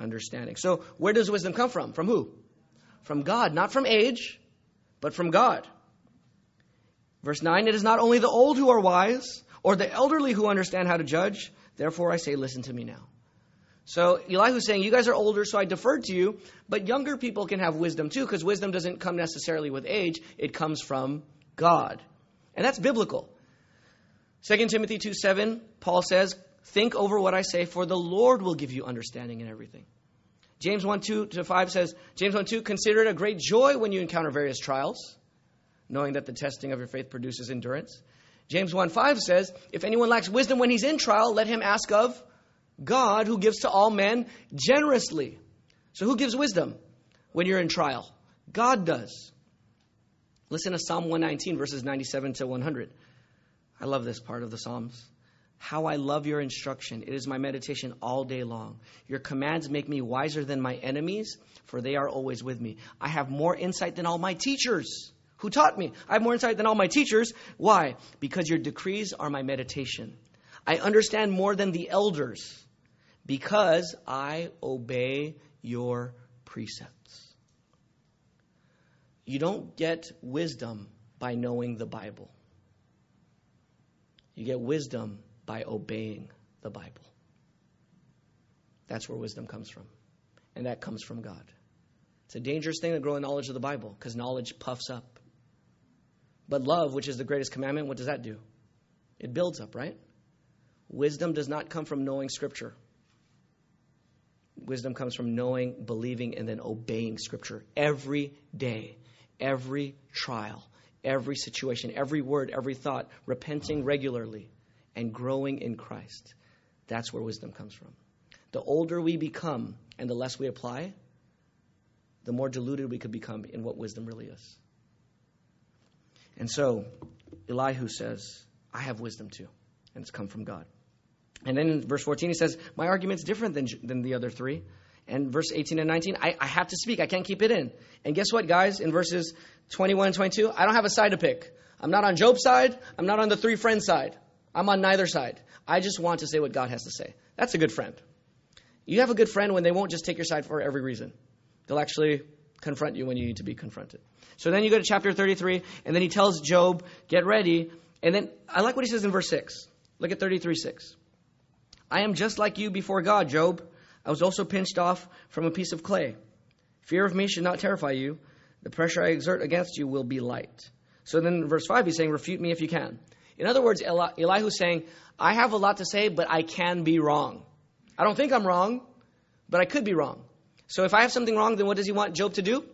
Understanding. 0.00 0.56
So, 0.56 0.84
where 0.98 1.12
does 1.12 1.30
wisdom 1.30 1.52
come 1.52 1.70
from? 1.70 1.92
From 1.92 2.06
who? 2.06 2.30
From 3.02 3.22
God, 3.22 3.54
not 3.54 3.72
from 3.72 3.86
age, 3.86 4.40
but 5.00 5.14
from 5.14 5.30
God. 5.30 5.66
Verse 7.22 7.42
9 7.42 7.68
It 7.68 7.74
is 7.74 7.82
not 7.82 7.98
only 7.98 8.18
the 8.18 8.28
old 8.28 8.56
who 8.56 8.70
are 8.70 8.80
wise, 8.80 9.42
or 9.62 9.76
the 9.76 9.90
elderly 9.90 10.32
who 10.32 10.46
understand 10.46 10.88
how 10.88 10.96
to 10.96 11.04
judge. 11.04 11.52
Therefore, 11.76 12.12
I 12.12 12.16
say, 12.16 12.36
listen 12.36 12.62
to 12.62 12.72
me 12.72 12.84
now. 12.84 13.08
So 13.86 14.20
Elihu's 14.28 14.66
saying, 14.66 14.82
You 14.82 14.90
guys 14.90 15.08
are 15.08 15.14
older, 15.14 15.44
so 15.44 15.58
I 15.58 15.64
deferred 15.64 16.04
to 16.04 16.14
you, 16.14 16.38
but 16.68 16.86
younger 16.86 17.16
people 17.16 17.46
can 17.46 17.60
have 17.60 17.76
wisdom 17.76 18.08
too, 18.08 18.24
because 18.24 18.44
wisdom 18.44 18.70
doesn't 18.70 19.00
come 19.00 19.16
necessarily 19.16 19.70
with 19.70 19.84
age, 19.86 20.20
it 20.38 20.52
comes 20.52 20.80
from 20.80 21.22
God. 21.56 22.00
And 22.54 22.64
that's 22.64 22.78
biblical. 22.78 23.28
2 24.46 24.66
Timothy 24.66 24.98
2 24.98 25.14
7, 25.14 25.60
Paul 25.80 26.02
says, 26.02 26.36
Think 26.64 26.94
over 26.94 27.18
what 27.18 27.34
I 27.34 27.42
say, 27.42 27.64
for 27.64 27.86
the 27.86 27.96
Lord 27.96 28.42
will 28.42 28.54
give 28.54 28.72
you 28.72 28.84
understanding 28.84 29.40
in 29.40 29.48
everything. 29.48 29.84
James 30.60 30.84
1 30.84 31.00
2 31.00 31.26
to 31.26 31.44
5 31.44 31.70
says, 31.70 31.94
James 32.14 32.34
1 32.34 32.44
2, 32.46 32.62
consider 32.62 33.02
it 33.02 33.08
a 33.08 33.14
great 33.14 33.38
joy 33.38 33.76
when 33.76 33.92
you 33.92 34.00
encounter 34.00 34.30
various 34.30 34.58
trials, 34.58 35.16
knowing 35.88 36.14
that 36.14 36.26
the 36.26 36.32
testing 36.32 36.72
of 36.72 36.78
your 36.78 36.88
faith 36.88 37.10
produces 37.10 37.50
endurance. 37.50 38.00
James 38.48 38.74
1 38.74 38.90
5 38.90 39.18
says, 39.18 39.52
If 39.72 39.84
anyone 39.84 40.08
lacks 40.08 40.28
wisdom 40.28 40.58
when 40.58 40.70
he's 40.70 40.84
in 40.84 40.98
trial, 40.98 41.32
let 41.32 41.46
him 41.46 41.62
ask 41.62 41.90
of 41.92 42.22
God, 42.82 43.26
who 43.26 43.38
gives 43.38 43.60
to 43.60 43.70
all 43.70 43.90
men 43.90 44.26
generously. 44.54 45.38
So, 45.92 46.06
who 46.06 46.16
gives 46.16 46.34
wisdom 46.34 46.74
when 47.32 47.46
you're 47.46 47.60
in 47.60 47.68
trial? 47.68 48.12
God 48.52 48.84
does. 48.84 49.32
Listen 50.50 50.72
to 50.72 50.78
Psalm 50.78 51.04
119, 51.04 51.56
verses 51.56 51.84
97 51.84 52.34
to 52.34 52.46
100. 52.46 52.90
I 53.80 53.86
love 53.86 54.04
this 54.04 54.20
part 54.20 54.42
of 54.42 54.50
the 54.50 54.56
Psalms. 54.56 55.02
How 55.58 55.86
I 55.86 55.96
love 55.96 56.26
your 56.26 56.40
instruction. 56.40 57.04
It 57.06 57.14
is 57.14 57.26
my 57.26 57.38
meditation 57.38 57.94
all 58.02 58.24
day 58.24 58.44
long. 58.44 58.80
Your 59.08 59.18
commands 59.18 59.70
make 59.70 59.88
me 59.88 60.00
wiser 60.00 60.44
than 60.44 60.60
my 60.60 60.74
enemies, 60.74 61.38
for 61.66 61.80
they 61.80 61.96
are 61.96 62.08
always 62.08 62.42
with 62.44 62.60
me. 62.60 62.76
I 63.00 63.08
have 63.08 63.30
more 63.30 63.56
insight 63.56 63.96
than 63.96 64.06
all 64.06 64.18
my 64.18 64.34
teachers 64.34 65.12
who 65.38 65.50
taught 65.50 65.78
me. 65.78 65.92
I 66.08 66.14
have 66.14 66.22
more 66.22 66.34
insight 66.34 66.56
than 66.56 66.66
all 66.66 66.74
my 66.74 66.86
teachers. 66.86 67.32
Why? 67.56 67.96
Because 68.20 68.48
your 68.48 68.58
decrees 68.58 69.12
are 69.12 69.30
my 69.30 69.42
meditation. 69.42 70.16
I 70.66 70.78
understand 70.78 71.32
more 71.32 71.54
than 71.54 71.72
the 71.72 71.90
elders 71.90 72.62
because 73.26 73.94
I 74.06 74.50
obey 74.62 75.36
your 75.62 76.14
precepts. 76.44 77.34
You 79.26 79.38
don't 79.38 79.76
get 79.76 80.10
wisdom 80.22 80.88
by 81.18 81.34
knowing 81.34 81.76
the 81.76 81.86
Bible. 81.86 82.30
You 84.34 84.44
get 84.44 84.60
wisdom 84.60 85.20
by 85.46 85.64
obeying 85.64 86.30
the 86.62 86.70
Bible. 86.70 87.02
That's 88.88 89.08
where 89.08 89.18
wisdom 89.18 89.46
comes 89.46 89.70
from. 89.70 89.84
And 90.56 90.66
that 90.66 90.80
comes 90.80 91.02
from 91.02 91.22
God. 91.22 91.44
It's 92.26 92.34
a 92.36 92.40
dangerous 92.40 92.78
thing 92.80 92.92
to 92.92 93.00
grow 93.00 93.16
in 93.16 93.22
knowledge 93.22 93.48
of 93.48 93.54
the 93.54 93.60
Bible 93.60 93.94
because 93.98 94.16
knowledge 94.16 94.58
puffs 94.58 94.90
up. 94.90 95.18
But 96.48 96.62
love, 96.62 96.94
which 96.94 97.08
is 97.08 97.16
the 97.16 97.24
greatest 97.24 97.52
commandment, 97.52 97.86
what 97.86 97.96
does 97.96 98.06
that 98.06 98.22
do? 98.22 98.38
It 99.18 99.32
builds 99.32 99.60
up, 99.60 99.74
right? 99.74 99.96
Wisdom 100.88 101.32
does 101.32 101.48
not 101.48 101.70
come 101.70 101.84
from 101.84 102.04
knowing 102.04 102.28
Scripture. 102.28 102.74
Wisdom 104.56 104.94
comes 104.94 105.14
from 105.14 105.34
knowing, 105.34 105.84
believing, 105.84 106.36
and 106.36 106.48
then 106.48 106.60
obeying 106.60 107.18
Scripture 107.18 107.64
every 107.76 108.34
day, 108.56 108.96
every 109.40 109.96
trial, 110.12 110.64
every 111.04 111.36
situation, 111.36 111.92
every 111.94 112.22
word, 112.22 112.52
every 112.54 112.74
thought, 112.74 113.08
repenting 113.26 113.84
regularly 113.84 114.48
and 114.96 115.12
growing 115.12 115.60
in 115.60 115.76
Christ. 115.76 116.34
That's 116.86 117.12
where 117.12 117.22
wisdom 117.22 117.52
comes 117.52 117.74
from. 117.74 117.88
The 118.52 118.60
older 118.60 119.00
we 119.00 119.16
become 119.16 119.76
and 119.98 120.08
the 120.08 120.14
less 120.14 120.38
we 120.38 120.46
apply, 120.46 120.92
the 122.24 122.32
more 122.32 122.48
diluted 122.48 122.90
we 122.90 122.98
could 122.98 123.12
become 123.12 123.44
in 123.44 123.62
what 123.62 123.76
wisdom 123.76 124.06
really 124.06 124.26
is. 124.26 124.56
And 126.36 126.50
so, 126.50 126.84
Elihu 127.48 127.88
says, 127.88 128.42
I 128.72 128.80
have 128.80 129.00
wisdom 129.00 129.30
too, 129.30 129.48
and 129.94 130.02
it's 130.02 130.10
come 130.10 130.28
from 130.28 130.44
God. 130.44 130.64
And 131.44 131.56
then 131.56 131.68
in 131.68 131.86
verse 131.86 132.02
14, 132.02 132.30
he 132.30 132.34
says, 132.34 132.56
My 132.76 132.88
argument's 132.88 133.24
different 133.24 133.54
than, 133.54 133.68
than 133.82 134.02
the 134.02 134.14
other 134.14 134.30
three. 134.30 134.62
And 135.06 135.30
verse 135.30 135.52
18 135.52 135.78
and 135.78 135.88
19, 135.88 136.16
I, 136.20 136.36
I 136.40 136.46
have 136.46 136.68
to 136.68 136.76
speak. 136.76 137.00
I 137.00 137.06
can't 137.06 137.24
keep 137.24 137.42
it 137.42 137.50
in. 137.50 137.72
And 138.04 138.14
guess 138.14 138.32
what, 138.32 138.46
guys? 138.46 138.80
In 138.80 138.90
verses 138.90 139.34
21 139.70 140.08
and 140.08 140.16
22, 140.16 140.50
I 140.50 140.64
don't 140.64 140.74
have 140.74 140.84
a 140.84 140.90
side 140.90 141.10
to 141.10 141.18
pick. 141.18 141.52
I'm 141.80 141.90
not 141.90 142.04
on 142.04 142.16
Job's 142.16 142.42
side. 142.42 142.78
I'm 142.98 143.06
not 143.06 143.20
on 143.20 143.28
the 143.28 143.36
three 143.36 143.56
friends 143.56 143.84
side. 143.84 144.16
I'm 144.54 144.68
on 144.68 144.80
neither 144.80 145.06
side. 145.06 145.40
I 145.66 145.80
just 145.80 146.00
want 146.00 146.20
to 146.20 146.26
say 146.26 146.40
what 146.40 146.52
God 146.52 146.70
has 146.70 146.84
to 146.84 146.90
say. 146.90 147.14
That's 147.36 147.54
a 147.54 147.58
good 147.58 147.72
friend. 147.72 147.94
You 148.86 149.00
have 149.00 149.10
a 149.10 149.14
good 149.14 149.28
friend 149.28 149.52
when 149.52 149.62
they 149.62 149.72
won't 149.72 149.90
just 149.90 150.04
take 150.04 150.18
your 150.18 150.24
side 150.24 150.46
for 150.46 150.60
every 150.60 150.82
reason. 150.82 151.12
They'll 151.66 151.78
actually 151.78 152.22
confront 152.60 152.96
you 152.96 153.06
when 153.06 153.16
you 153.16 153.26
need 153.26 153.38
to 153.38 153.42
be 153.42 153.54
confronted. 153.54 154.00
So 154.36 154.50
then 154.50 154.64
you 154.64 154.70
go 154.70 154.78
to 154.78 154.84
chapter 154.84 155.12
33, 155.12 155.62
and 155.84 155.94
then 155.94 156.02
he 156.02 156.08
tells 156.08 156.40
Job, 156.40 156.82
get 157.08 157.24
ready. 157.24 157.70
And 158.02 158.14
then 158.14 158.30
I 158.48 158.60
like 158.60 158.76
what 158.76 158.84
he 158.84 158.90
says 158.90 159.04
in 159.04 159.10
verse 159.10 159.28
6. 159.28 159.68
Look 159.98 160.12
at 160.12 160.20
33 160.20 160.54
6. 160.54 160.96
I 161.90 162.00
am 162.00 162.14
just 162.14 162.38
like 162.38 162.58
you 162.58 162.70
before 162.70 163.02
God, 163.02 163.28
Job. 163.28 163.62
I 164.04 164.10
was 164.10 164.22
also 164.22 164.44
pinched 164.44 164.78
off 164.78 165.06
from 165.28 165.44
a 165.44 165.50
piece 165.50 165.72
of 165.72 165.82
clay. 165.82 166.16
Fear 166.82 167.06
of 167.06 167.14
me 167.14 167.26
should 167.26 167.44
not 167.44 167.58
terrify 167.58 167.92
you. 167.92 168.18
The 168.62 168.70
pressure 168.70 169.02
I 169.02 169.08
exert 169.08 169.42
against 169.42 169.78
you 169.78 169.86
will 169.86 170.04
be 170.04 170.20
light. 170.20 170.70
So 171.04 171.20
then 171.20 171.48
verse 171.48 171.66
5, 171.66 171.86
he's 171.86 171.96
saying, 171.96 172.10
Refute 172.10 172.40
me 172.40 172.50
if 172.50 172.60
you 172.60 172.68
can. 172.68 172.98
In 173.38 173.46
other 173.46 173.62
words, 173.62 173.82
Eli- 173.82 174.12
Elihu's 174.16 174.58
saying, 174.58 174.84
I 175.18 175.34
have 175.34 175.52
a 175.52 175.56
lot 175.56 175.78
to 175.78 175.84
say, 175.84 176.08
but 176.08 176.30
I 176.30 176.42
can 176.42 176.82
be 176.82 176.98
wrong. 176.98 177.42
I 177.98 178.04
don't 178.04 178.16
think 178.16 178.32
I'm 178.32 178.46
wrong, 178.46 178.82
but 179.48 179.60
I 179.60 179.64
could 179.64 179.84
be 179.84 179.94
wrong. 179.94 180.22
So 180.66 180.84
if 180.84 180.94
I 180.94 181.02
have 181.02 181.12
something 181.12 181.36
wrong, 181.36 181.56
then 181.56 181.66
what 181.66 181.76
does 181.76 181.86
he 181.86 181.92
want 181.92 182.14
Job 182.14 182.34
to 182.34 182.42
do? 182.42 182.64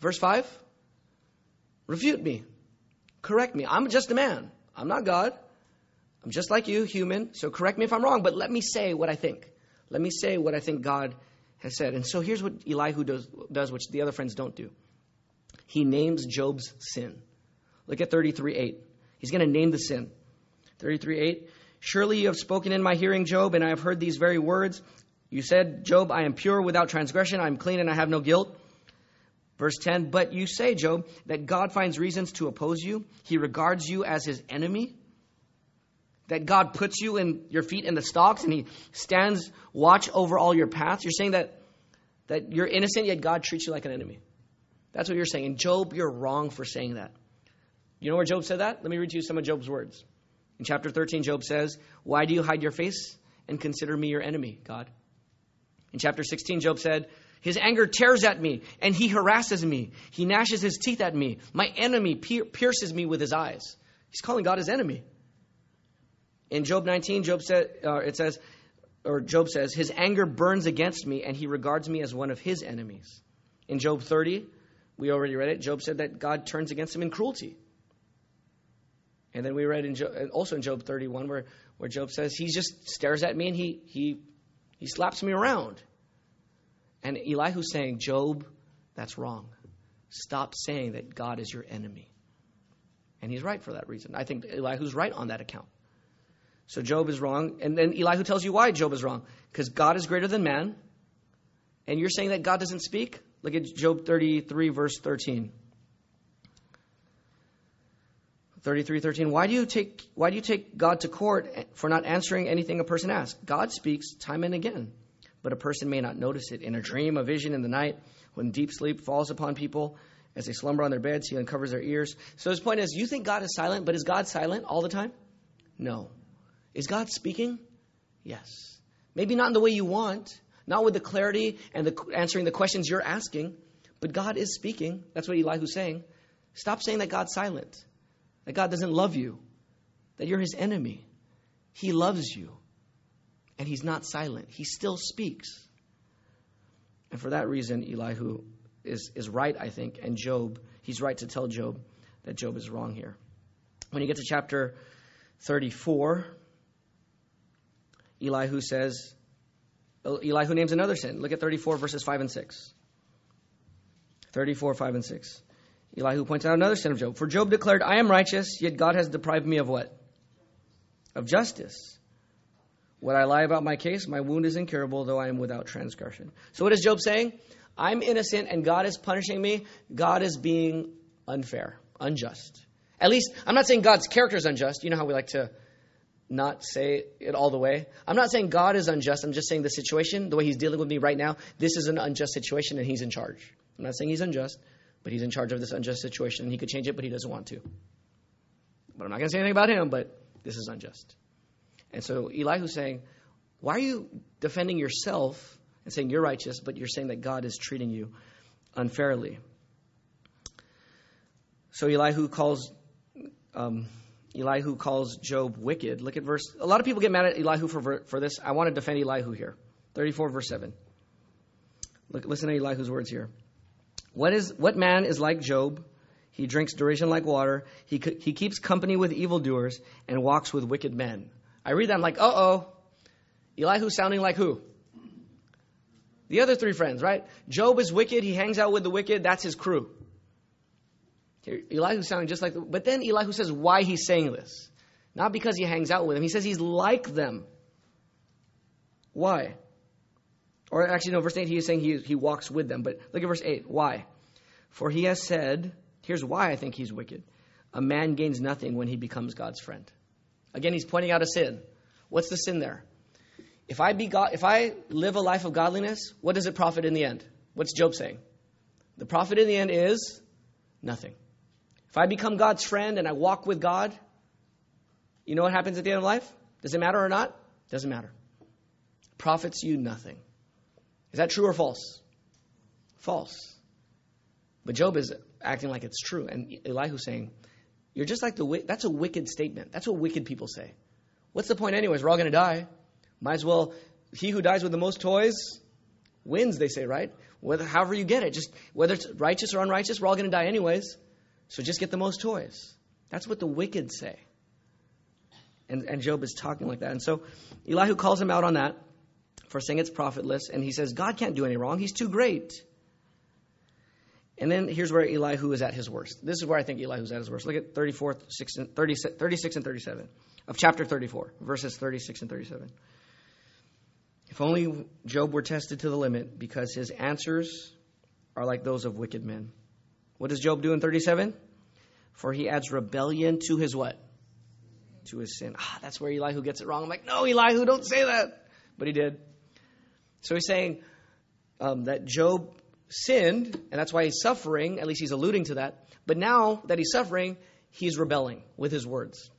Verse 0.00 0.18
5 0.18 0.46
Refute 1.86 2.22
me. 2.22 2.44
Correct 3.22 3.54
me. 3.54 3.66
I'm 3.66 3.88
just 3.88 4.10
a 4.10 4.14
man. 4.14 4.50
I'm 4.76 4.88
not 4.88 5.04
God. 5.04 5.32
I'm 6.24 6.30
just 6.30 6.50
like 6.50 6.68
you, 6.68 6.84
human. 6.84 7.34
So 7.34 7.50
correct 7.50 7.78
me 7.78 7.84
if 7.84 7.92
I'm 7.92 8.04
wrong, 8.04 8.22
but 8.22 8.36
let 8.36 8.50
me 8.50 8.60
say 8.60 8.94
what 8.94 9.08
I 9.08 9.14
think. 9.14 9.50
Let 9.90 10.00
me 10.00 10.10
say 10.10 10.38
what 10.38 10.54
I 10.54 10.60
think 10.60 10.82
God 10.82 11.14
has 11.58 11.76
said. 11.76 11.94
And 11.94 12.06
so 12.06 12.20
here's 12.20 12.42
what 12.42 12.52
Elihu 12.68 13.04
does, 13.04 13.26
does 13.50 13.72
which 13.72 13.88
the 13.88 14.02
other 14.02 14.12
friends 14.12 14.34
don't 14.34 14.54
do. 14.54 14.70
He 15.66 15.84
names 15.84 16.26
Job's 16.26 16.72
sin. 16.78 17.20
Look 17.86 18.00
at 18.00 18.10
33 18.10 18.54
8. 18.54 18.78
He's 19.18 19.30
going 19.30 19.40
to 19.40 19.50
name 19.50 19.70
the 19.70 19.78
sin. 19.78 20.10
33 20.78 21.20
8. 21.20 21.50
Surely 21.80 22.18
you 22.20 22.26
have 22.26 22.36
spoken 22.36 22.72
in 22.72 22.82
my 22.82 22.94
hearing, 22.94 23.24
Job, 23.24 23.54
and 23.54 23.64
I 23.64 23.68
have 23.68 23.80
heard 23.80 24.00
these 24.00 24.16
very 24.16 24.38
words. 24.38 24.82
You 25.30 25.42
said, 25.42 25.84
Job, 25.84 26.10
I 26.10 26.22
am 26.22 26.34
pure 26.34 26.60
without 26.60 26.88
transgression, 26.88 27.40
I 27.40 27.46
am 27.46 27.56
clean 27.56 27.80
and 27.80 27.90
I 27.90 27.94
have 27.94 28.08
no 28.08 28.20
guilt. 28.20 28.56
Verse 29.58 29.76
10 29.76 30.10
But 30.10 30.32
you 30.32 30.46
say, 30.46 30.74
Job, 30.74 31.06
that 31.26 31.46
God 31.46 31.72
finds 31.72 31.98
reasons 31.98 32.32
to 32.32 32.48
oppose 32.48 32.80
you. 32.80 33.04
He 33.24 33.38
regards 33.38 33.88
you 33.88 34.04
as 34.04 34.24
his 34.24 34.42
enemy. 34.48 34.94
That 36.28 36.46
God 36.46 36.74
puts 36.74 37.00
you 37.00 37.16
in 37.16 37.44
your 37.50 37.62
feet 37.62 37.84
in 37.84 37.94
the 37.94 38.02
stocks 38.02 38.44
and 38.44 38.52
he 38.52 38.66
stands 38.92 39.50
watch 39.72 40.10
over 40.10 40.38
all 40.38 40.54
your 40.54 40.66
paths. 40.66 41.04
You're 41.04 41.12
saying 41.12 41.32
that, 41.32 41.60
that 42.26 42.52
you're 42.52 42.66
innocent, 42.66 43.06
yet 43.06 43.20
God 43.20 43.42
treats 43.42 43.66
you 43.66 43.72
like 43.72 43.84
an 43.84 43.92
enemy. 43.92 44.18
That's 44.92 45.08
what 45.08 45.16
you're 45.16 45.26
saying. 45.26 45.46
And 45.46 45.58
Job, 45.58 45.94
you're 45.94 46.10
wrong 46.10 46.50
for 46.50 46.64
saying 46.64 46.94
that. 46.94 47.12
You 48.00 48.10
know 48.10 48.16
where 48.16 48.24
Job 48.24 48.44
said 48.44 48.60
that? 48.60 48.82
Let 48.82 48.90
me 48.90 48.98
read 48.98 49.10
to 49.10 49.16
you 49.16 49.22
some 49.22 49.38
of 49.38 49.44
Job's 49.44 49.68
words. 49.68 50.04
In 50.58 50.64
chapter 50.64 50.90
13, 50.90 51.22
Job 51.22 51.44
says, 51.44 51.78
Why 52.04 52.24
do 52.24 52.34
you 52.34 52.42
hide 52.42 52.62
your 52.62 52.72
face 52.72 53.16
and 53.48 53.60
consider 53.60 53.96
me 53.96 54.08
your 54.08 54.22
enemy, 54.22 54.58
God? 54.64 54.88
In 55.92 55.98
chapter 55.98 56.22
16, 56.22 56.60
Job 56.60 56.78
said, 56.78 57.08
His 57.40 57.56
anger 57.56 57.86
tears 57.86 58.24
at 58.24 58.40
me, 58.40 58.62
and 58.82 58.94
he 58.94 59.08
harasses 59.08 59.64
me. 59.64 59.92
He 60.10 60.24
gnashes 60.24 60.60
his 60.60 60.78
teeth 60.78 61.00
at 61.00 61.14
me. 61.14 61.38
My 61.52 61.66
enemy 61.76 62.14
pierces 62.14 62.92
me 62.92 63.06
with 63.06 63.20
his 63.20 63.32
eyes. 63.32 63.76
He's 64.10 64.20
calling 64.20 64.44
God 64.44 64.58
his 64.58 64.68
enemy. 64.68 65.02
In 66.50 66.64
Job 66.64 66.84
19, 66.84 67.24
Job 67.24 67.42
said, 67.42 67.70
uh, 67.84 67.96
it 67.96 68.16
says, 68.16 68.38
or 69.04 69.20
Job 69.20 69.48
says, 69.48 69.74
His 69.74 69.92
anger 69.94 70.26
burns 70.26 70.66
against 70.66 71.06
me, 71.06 71.22
and 71.22 71.36
he 71.36 71.46
regards 71.46 71.88
me 71.88 72.02
as 72.02 72.14
one 72.14 72.30
of 72.30 72.38
his 72.38 72.62
enemies. 72.62 73.22
In 73.68 73.78
Job 73.78 74.02
30, 74.02 74.46
we 74.96 75.10
already 75.12 75.36
read 75.36 75.50
it. 75.50 75.60
Job 75.60 75.82
said 75.82 75.98
that 75.98 76.18
God 76.18 76.46
turns 76.46 76.70
against 76.70 76.94
him 76.94 77.02
in 77.02 77.10
cruelty. 77.10 77.56
And 79.34 79.44
then 79.44 79.54
we 79.54 79.66
read 79.66 79.84
in 79.84 79.94
Job, 79.94 80.10
also 80.32 80.56
in 80.56 80.62
Job 80.62 80.84
31 80.84 81.28
where, 81.28 81.44
where 81.76 81.88
Job 81.88 82.10
says, 82.10 82.34
He 82.34 82.46
just 82.46 82.88
stares 82.88 83.22
at 83.22 83.36
me 83.36 83.48
and 83.48 83.56
he, 83.56 83.80
he 83.86 84.20
he 84.78 84.86
slaps 84.86 85.22
me 85.22 85.32
around. 85.32 85.82
And 87.02 87.16
Elihu's 87.16 87.72
saying, 87.72 87.98
Job, 87.98 88.46
that's 88.94 89.18
wrong. 89.18 89.48
Stop 90.10 90.54
saying 90.54 90.92
that 90.92 91.14
God 91.14 91.40
is 91.40 91.52
your 91.52 91.64
enemy. 91.68 92.10
And 93.20 93.30
he's 93.30 93.42
right 93.42 93.62
for 93.62 93.72
that 93.72 93.88
reason. 93.88 94.14
I 94.14 94.24
think 94.24 94.44
Elihu's 94.44 94.94
right 94.94 95.12
on 95.12 95.28
that 95.28 95.40
account. 95.40 95.66
So 96.68 96.82
Job 96.82 97.08
is 97.08 97.20
wrong. 97.20 97.58
And 97.62 97.76
then 97.76 97.94
Elihu 97.98 98.22
tells 98.22 98.44
you 98.44 98.52
why 98.52 98.70
Job 98.70 98.92
is 98.92 99.02
wrong. 99.02 99.22
Because 99.50 99.70
God 99.70 99.96
is 99.96 100.06
greater 100.06 100.28
than 100.28 100.44
man. 100.44 100.76
And 101.86 101.98
you're 101.98 102.10
saying 102.10 102.28
that 102.28 102.42
God 102.42 102.60
doesn't 102.60 102.80
speak? 102.80 103.18
Look 103.42 103.54
at 103.54 103.64
Job 103.64 104.04
33, 104.04 104.68
verse 104.68 104.98
13. 104.98 105.50
33:13 108.62 109.30
Why 109.30 109.46
do 109.46 109.54
you 109.54 109.64
take 109.64 110.02
why 110.14 110.30
do 110.30 110.36
you 110.36 110.42
take 110.42 110.76
God 110.76 111.00
to 111.00 111.08
court 111.08 111.48
for 111.74 111.88
not 111.88 112.04
answering 112.04 112.48
anything 112.48 112.80
a 112.80 112.84
person 112.84 113.10
asks? 113.10 113.38
God 113.44 113.72
speaks 113.72 114.14
time 114.14 114.44
and 114.44 114.52
again, 114.52 114.92
but 115.42 115.52
a 115.52 115.56
person 115.56 115.88
may 115.88 116.00
not 116.00 116.18
notice 116.18 116.50
it. 116.52 116.60
In 116.60 116.74
a 116.74 116.80
dream, 116.82 117.16
a 117.16 117.22
vision 117.22 117.54
in 117.54 117.62
the 117.62 117.68
night, 117.68 117.98
when 118.34 118.50
deep 118.50 118.70
sleep 118.72 119.02
falls 119.02 119.30
upon 119.30 119.54
people 119.54 119.96
as 120.36 120.46
they 120.46 120.52
slumber 120.52 120.82
on 120.82 120.90
their 120.90 121.00
beds, 121.00 121.28
he 121.28 121.36
uncovers 121.38 121.70
their 121.70 121.80
ears. 121.80 122.14
So 122.36 122.50
his 122.50 122.60
point 122.60 122.80
is, 122.80 122.92
you 122.94 123.06
think 123.06 123.24
God 123.24 123.42
is 123.42 123.54
silent, 123.54 123.86
but 123.86 123.94
is 123.94 124.02
God 124.02 124.28
silent 124.28 124.64
all 124.64 124.82
the 124.82 124.88
time? 124.88 125.12
No. 125.78 126.10
Is 126.78 126.86
God 126.86 127.10
speaking? 127.10 127.58
Yes. 128.22 128.78
Maybe 129.16 129.34
not 129.34 129.48
in 129.48 129.52
the 129.52 129.58
way 129.58 129.70
you 129.70 129.84
want, 129.84 130.40
not 130.64 130.84
with 130.84 130.94
the 130.94 131.00
clarity 131.00 131.58
and 131.74 131.84
the 131.84 132.04
answering 132.14 132.44
the 132.44 132.52
questions 132.52 132.88
you're 132.88 133.02
asking, 133.02 133.56
but 133.98 134.12
God 134.12 134.36
is 134.36 134.54
speaking. 134.54 135.02
That's 135.12 135.26
what 135.26 135.36
Elihu's 135.36 135.74
saying. 135.74 136.04
Stop 136.54 136.80
saying 136.80 137.00
that 137.00 137.08
God's 137.08 137.34
silent 137.34 137.84
that 138.44 138.52
God 138.52 138.70
doesn't 138.70 138.92
love 138.92 139.16
you, 139.16 139.40
that 140.18 140.28
you're 140.28 140.38
his 140.38 140.54
enemy. 140.56 141.04
He 141.72 141.90
loves 141.90 142.28
you, 142.28 142.56
and 143.58 143.66
he's 143.66 143.82
not 143.82 144.06
silent. 144.06 144.46
He 144.48 144.62
still 144.62 144.96
speaks. 144.96 145.66
And 147.10 147.20
for 147.20 147.30
that 147.30 147.48
reason, 147.48 147.84
Elihu 147.84 148.44
is, 148.84 149.10
is 149.16 149.28
right, 149.28 149.56
I 149.58 149.70
think, 149.70 149.98
and 150.00 150.16
Job, 150.16 150.60
he's 150.82 151.02
right 151.02 151.18
to 151.18 151.26
tell 151.26 151.48
Job 151.48 151.80
that 152.22 152.36
Job 152.36 152.56
is 152.56 152.70
wrong 152.70 152.94
here. 152.94 153.16
When 153.90 154.00
you 154.00 154.06
get 154.06 154.16
to 154.18 154.24
chapter 154.24 154.76
34, 155.40 156.24
Elihu 158.22 158.60
says, 158.60 159.14
Elihu 160.04 160.54
names 160.54 160.72
another 160.72 160.96
sin. 160.96 161.20
Look 161.20 161.32
at 161.32 161.40
34, 161.40 161.76
verses 161.76 162.02
5 162.02 162.20
and 162.20 162.30
6. 162.30 162.74
34, 164.32 164.74
5 164.74 164.94
and 164.94 165.04
6. 165.04 165.42
Elihu 165.96 166.24
points 166.24 166.46
out 166.46 166.54
another 166.54 166.76
sin 166.76 166.92
of 166.92 166.98
Job. 166.98 167.16
For 167.16 167.26
Job 167.26 167.50
declared, 167.50 167.82
I 167.82 167.98
am 167.98 168.10
righteous, 168.10 168.60
yet 168.60 168.76
God 168.76 168.94
has 168.94 169.08
deprived 169.08 169.46
me 169.46 169.58
of 169.58 169.68
what? 169.68 169.96
Of 171.14 171.26
justice. 171.26 171.98
When 173.00 173.16
I 173.16 173.24
lie 173.24 173.42
about 173.42 173.62
my 173.62 173.76
case, 173.76 174.08
my 174.08 174.20
wound 174.20 174.44
is 174.44 174.56
incurable, 174.56 175.04
though 175.04 175.18
I 175.18 175.28
am 175.28 175.38
without 175.38 175.66
transgression. 175.66 176.32
So 176.52 176.64
what 176.64 176.72
is 176.72 176.80
Job 176.80 177.00
saying? 177.00 177.32
I'm 177.76 178.02
innocent 178.02 178.48
and 178.50 178.64
God 178.64 178.86
is 178.86 178.98
punishing 178.98 179.40
me. 179.40 179.66
God 179.94 180.22
is 180.22 180.36
being 180.36 180.92
unfair, 181.28 181.78
unjust. 182.00 182.64
At 183.00 183.10
least, 183.10 183.32
I'm 183.46 183.54
not 183.54 183.66
saying 183.66 183.82
God's 183.82 184.08
character 184.08 184.36
is 184.36 184.46
unjust. 184.46 184.82
You 184.82 184.90
know 184.90 184.96
how 184.96 185.04
we 185.04 185.14
like 185.14 185.28
to 185.28 185.50
not 186.30 186.62
say 186.64 187.04
it 187.20 187.34
all 187.34 187.50
the 187.50 187.58
way. 187.58 187.86
I'm 188.06 188.16
not 188.16 188.30
saying 188.30 188.50
God 188.50 188.76
is 188.76 188.88
unjust. 188.88 189.24
I'm 189.24 189.32
just 189.32 189.48
saying 189.48 189.62
the 189.62 189.70
situation, 189.70 190.30
the 190.30 190.36
way 190.36 190.44
He's 190.44 190.56
dealing 190.56 190.78
with 190.78 190.88
me 190.88 190.98
right 190.98 191.16
now, 191.16 191.36
this 191.58 191.76
is 191.76 191.86
an 191.86 191.98
unjust 191.98 192.34
situation 192.34 192.78
and 192.78 192.86
He's 192.86 193.02
in 193.02 193.10
charge. 193.10 193.52
I'm 193.78 193.84
not 193.84 193.94
saying 193.96 194.10
He's 194.10 194.20
unjust. 194.20 194.58
But 195.02 195.12
he's 195.12 195.22
in 195.22 195.30
charge 195.30 195.52
of 195.52 195.60
this 195.60 195.72
unjust 195.72 196.02
situation, 196.02 196.44
and 196.44 196.52
he 196.52 196.58
could 196.58 196.68
change 196.68 196.88
it, 196.88 196.94
but 196.94 197.04
he 197.04 197.10
doesn't 197.10 197.30
want 197.30 197.46
to. 197.46 197.60
But 198.96 199.04
I'm 199.04 199.10
not 199.10 199.18
going 199.18 199.28
to 199.28 199.32
say 199.32 199.38
anything 199.38 199.52
about 199.52 199.70
him, 199.70 199.90
but 199.90 200.20
this 200.42 200.56
is 200.56 200.68
unjust. 200.68 201.14
And 201.92 202.02
so 202.02 202.28
Elihu's 202.28 202.74
saying, 202.74 203.02
Why 203.60 203.76
are 203.76 203.78
you 203.78 204.08
defending 204.40 204.78
yourself 204.78 205.56
and 205.84 205.92
saying 205.94 206.10
you're 206.10 206.22
righteous, 206.22 206.60
but 206.60 206.76
you're 206.76 206.88
saying 206.88 207.08
that 207.08 207.20
God 207.20 207.44
is 207.44 207.56
treating 207.56 207.90
you 207.90 208.12
unfairly? 208.74 209.38
So 211.70 211.86
Elihu 211.86 212.28
calls 212.28 212.72
um, 213.54 213.86
Elihu 214.36 214.76
calls 214.76 215.16
Job 215.16 215.56
wicked. 215.56 216.00
Look 216.00 216.16
at 216.16 216.22
verse. 216.22 216.54
A 216.60 216.66
lot 216.66 216.80
of 216.80 216.86
people 216.86 217.00
get 217.00 217.10
mad 217.10 217.26
at 217.26 217.38
Elihu 217.38 217.68
for 217.68 218.02
for 218.06 218.20
this. 218.20 218.38
I 218.44 218.52
want 218.52 218.68
to 218.68 218.74
defend 218.74 218.98
Elihu 218.98 219.32
here. 219.32 219.56
34 219.94 220.30
verse 220.30 220.48
7. 220.48 220.72
Look, 222.10 222.24
listen 222.24 222.48
to 222.48 222.54
Elihu's 222.54 222.90
words 222.90 223.10
here. 223.10 223.28
What, 224.14 224.32
is, 224.32 224.54
what 224.56 224.76
man 224.76 225.04
is 225.04 225.20
like 225.20 225.40
Job? 225.40 225.84
He 226.30 226.46
drinks 226.46 226.74
derision 226.74 227.10
like 227.10 227.24
water. 227.24 227.66
He, 227.86 228.00
he 228.20 228.32
keeps 228.32 228.58
company 228.58 228.96
with 228.96 229.12
evildoers 229.12 229.80
and 230.06 230.22
walks 230.22 230.52
with 230.52 230.64
wicked 230.64 230.94
men. 230.94 231.30
I 231.64 231.72
read 231.72 231.90
that, 231.90 231.94
I'm 231.94 232.00
like, 232.00 232.18
uh 232.18 232.32
oh. 232.32 232.66
Elihu 233.58 233.90
sounding 233.90 234.20
like 234.20 234.36
who? 234.36 234.60
The 236.28 236.42
other 236.42 236.54
three 236.54 236.72
friends, 236.72 237.02
right? 237.02 237.24
Job 237.48 237.78
is 237.80 237.92
wicked. 237.92 238.22
He 238.22 238.34
hangs 238.34 238.58
out 238.58 238.70
with 238.70 238.84
the 238.84 238.90
wicked. 238.90 239.22
That's 239.22 239.42
his 239.42 239.54
crew. 239.54 239.90
Elihu 241.70 242.02
sounding 242.02 242.28
just 242.28 242.42
like, 242.42 242.54
the, 242.54 242.60
but 242.60 242.84
then 242.84 243.02
Elihu 243.02 243.32
says 243.32 243.50
why 243.50 243.82
he's 243.82 244.06
saying 244.06 244.32
this. 244.32 244.68
Not 245.14 245.32
because 245.32 245.56
he 245.56 245.64
hangs 245.64 245.90
out 245.90 246.06
with 246.06 246.16
them. 246.16 246.22
He 246.22 246.28
says 246.28 246.44
he's 246.44 246.60
like 246.60 247.12
them. 247.14 247.44
Why? 249.12 249.56
Or 250.70 250.88
actually, 250.88 251.12
no, 251.12 251.20
verse 251.20 251.36
8, 251.36 251.48
he 251.48 251.56
is 251.56 251.66
saying 251.66 251.80
he, 251.80 251.98
he 251.98 252.14
walks 252.14 252.50
with 252.50 252.68
them. 252.68 252.82
But 252.82 253.00
look 253.12 253.22
at 253.22 253.26
verse 253.26 253.42
8. 253.44 253.68
Why? 253.68 254.04
For 254.70 254.90
he 254.90 255.04
has 255.04 255.22
said, 255.22 255.72
here's 256.02 256.24
why 256.24 256.50
I 256.50 256.56
think 256.56 256.74
he's 256.74 256.92
wicked. 256.92 257.22
A 257.72 257.80
man 257.80 258.14
gains 258.14 258.40
nothing 258.40 258.76
when 258.76 258.88
he 258.88 258.96
becomes 258.96 259.34
God's 259.34 259.60
friend. 259.60 259.90
Again, 260.54 260.72
he's 260.72 260.84
pointing 260.84 261.10
out 261.10 261.22
a 261.22 261.26
sin. 261.26 261.60
What's 262.08 262.28
the 262.28 262.36
sin 262.36 262.58
there? 262.58 262.84
If 263.66 263.80
I, 263.80 263.92
be 263.92 264.06
God, 264.06 264.30
if 264.32 264.44
I 264.44 264.72
live 264.88 265.16
a 265.16 265.20
life 265.20 265.44
of 265.44 265.52
godliness, 265.52 266.14
what 266.20 266.34
does 266.34 266.46
it 266.46 266.54
profit 266.54 266.84
in 266.84 266.94
the 266.94 267.04
end? 267.04 267.24
What's 267.54 267.74
Job 267.74 267.94
saying? 267.94 268.18
The 268.96 269.06
profit 269.06 269.38
in 269.38 269.46
the 269.46 269.56
end 269.56 269.70
is 269.70 270.20
nothing. 270.82 271.14
If 271.90 271.96
I 271.96 272.06
become 272.06 272.36
God's 272.36 272.64
friend 272.64 272.98
and 272.98 273.08
I 273.08 273.12
walk 273.12 273.46
with 273.46 273.60
God, 273.60 273.96
you 275.24 275.34
know 275.34 275.42
what 275.42 275.52
happens 275.52 275.78
at 275.78 275.84
the 275.84 275.90
end 275.90 275.98
of 275.98 276.04
life? 276.04 276.30
Does 276.62 276.74
it 276.74 276.78
matter 276.78 277.02
or 277.02 277.08
not? 277.08 277.34
Doesn't 277.70 277.88
matter. 277.88 278.10
Profits 279.16 279.62
you 279.62 279.76
nothing. 279.76 280.16
Is 281.12 281.18
that 281.18 281.30
true 281.30 281.46
or 281.46 281.52
false? 281.52 282.00
False. 282.98 283.54
But 284.64 284.74
Job 284.74 284.96
is 284.96 285.12
acting 285.42 285.70
like 285.70 285.84
it's 285.84 286.00
true. 286.00 286.26
And 286.26 286.58
Elihu's 286.64 287.04
saying, 287.04 287.30
You're 287.94 288.06
just 288.06 288.22
like 288.22 288.36
the 288.36 288.64
that's 288.66 288.84
a 288.84 288.90
wicked 288.90 289.28
statement. 289.28 289.72
That's 289.72 289.86
what 289.86 289.98
wicked 289.98 290.26
people 290.26 290.46
say. 290.46 290.74
What's 291.32 291.48
the 291.48 291.56
point, 291.56 291.74
anyways? 291.74 292.02
We're 292.02 292.10
all 292.10 292.16
going 292.16 292.30
to 292.30 292.36
die. 292.36 292.66
Might 293.20 293.34
as 293.34 293.44
well, 293.44 293.72
he 294.12 294.30
who 294.30 294.42
dies 294.42 294.62
with 294.62 294.72
the 294.72 294.78
most 294.78 295.00
toys 295.00 295.60
wins, 296.24 296.58
they 296.58 296.68
say, 296.68 296.84
right? 296.84 297.12
Whether, 297.40 297.64
however 297.64 297.94
you 297.94 298.04
get 298.04 298.22
it, 298.22 298.34
just 298.34 298.52
whether 298.74 298.94
it's 298.94 299.08
righteous 299.16 299.54
or 299.54 299.62
unrighteous, 299.62 300.00
we're 300.00 300.08
all 300.08 300.16
going 300.16 300.30
to 300.30 300.36
die 300.36 300.46
anyways. 300.46 300.96
So 301.48 301.62
just 301.62 301.80
get 301.80 301.90
the 301.90 301.96
most 301.96 302.20
toys. 302.20 302.74
That's 303.10 303.26
what 303.26 303.40
the 303.40 303.46
wicked 303.46 303.92
say. 303.92 304.16
And, 305.68 305.82
and 305.84 306.00
Job 306.00 306.22
is 306.22 306.34
talking 306.34 306.66
like 306.66 306.80
that. 306.80 306.90
And 306.90 307.02
so 307.02 307.22
Elihu 307.68 307.94
calls 307.94 308.20
him 308.20 308.30
out 308.30 308.44
on 308.44 308.54
that 308.54 308.76
for 309.48 309.60
saying 309.60 309.78
it's 309.78 309.90
profitless, 309.90 310.50
and 310.50 310.62
he 310.62 310.72
says 310.72 310.92
God 310.92 311.16
can't 311.16 311.34
do 311.34 311.44
any 311.44 311.56
wrong. 311.56 311.78
He's 311.78 311.92
too 311.92 312.08
great. 312.08 312.62
And 314.40 314.52
then 314.52 314.68
here's 314.68 314.92
where 314.92 315.06
Elihu 315.06 315.52
is 315.52 315.62
at 315.62 315.74
his 315.74 315.90
worst. 315.90 316.24
This 316.24 316.36
is 316.36 316.46
where 316.46 316.58
I 316.58 316.62
think 316.62 316.80
Elihu 316.80 317.02
is 317.02 317.12
at 317.12 317.18
his 317.18 317.30
worst. 317.30 317.44
Look 317.44 317.56
at 317.56 317.74
34, 317.74 318.14
30, 318.74 318.94
36 319.18 319.56
and 319.56 319.64
37 319.64 320.08
of 320.46 320.56
chapter 320.56 320.84
34, 320.84 321.32
verses 321.40 321.76
36 321.76 322.22
and 322.22 322.30
37. 322.30 322.70
If 324.28 324.40
only 324.40 324.86
Job 325.06 325.32
were 325.32 325.42
tested 325.42 325.80
to 325.80 325.90
the 325.90 325.96
limit, 325.96 326.38
because 326.38 326.74
his 326.74 326.90
answers 326.90 327.72
are 328.36 328.44
like 328.44 328.62
those 328.62 328.84
of 328.84 328.96
wicked 328.96 329.24
men. 329.24 329.50
What 330.18 330.30
does 330.30 330.40
Job 330.40 330.62
do 330.62 330.72
in 330.72 330.80
37? 330.80 331.34
For 332.12 332.32
he 332.32 332.48
adds 332.48 332.70
rebellion 332.72 333.38
to 333.46 333.56
his 333.56 333.74
what? 333.74 333.98
To 335.10 335.18
his 335.18 335.38
sin. 335.38 335.54
Ah, 335.58 335.78
that's 335.80 336.00
where 336.00 336.12
Elihu 336.12 336.42
gets 336.42 336.60
it 336.60 336.66
wrong. 336.66 336.82
I'm 336.82 336.88
like, 336.88 337.06
no, 337.06 337.24
Elihu, 337.24 337.64
don't 337.64 337.84
say 337.84 338.04
that. 338.04 338.46
But 338.76 338.88
he 338.88 338.92
did. 338.92 339.18
So 340.20 340.34
he's 340.34 340.46
saying 340.46 340.82
um, 341.60 341.84
that 341.84 342.04
Job 342.04 342.52
sinned, 342.88 343.54
and 343.54 343.78
that's 343.78 343.92
why 343.92 344.04
he's 344.04 344.20
suffering. 344.20 344.80
At 344.80 344.86
least 344.86 345.00
he's 345.00 345.12
alluding 345.12 345.44
to 345.44 345.54
that. 345.54 345.86
But 346.06 346.16
now 346.16 346.62
that 346.66 346.78
he's 346.78 346.90
suffering, 346.90 347.36
he's 347.70 347.98
rebelling 347.98 348.42
with 348.56 348.72
his 348.72 348.86
words. 348.86 349.30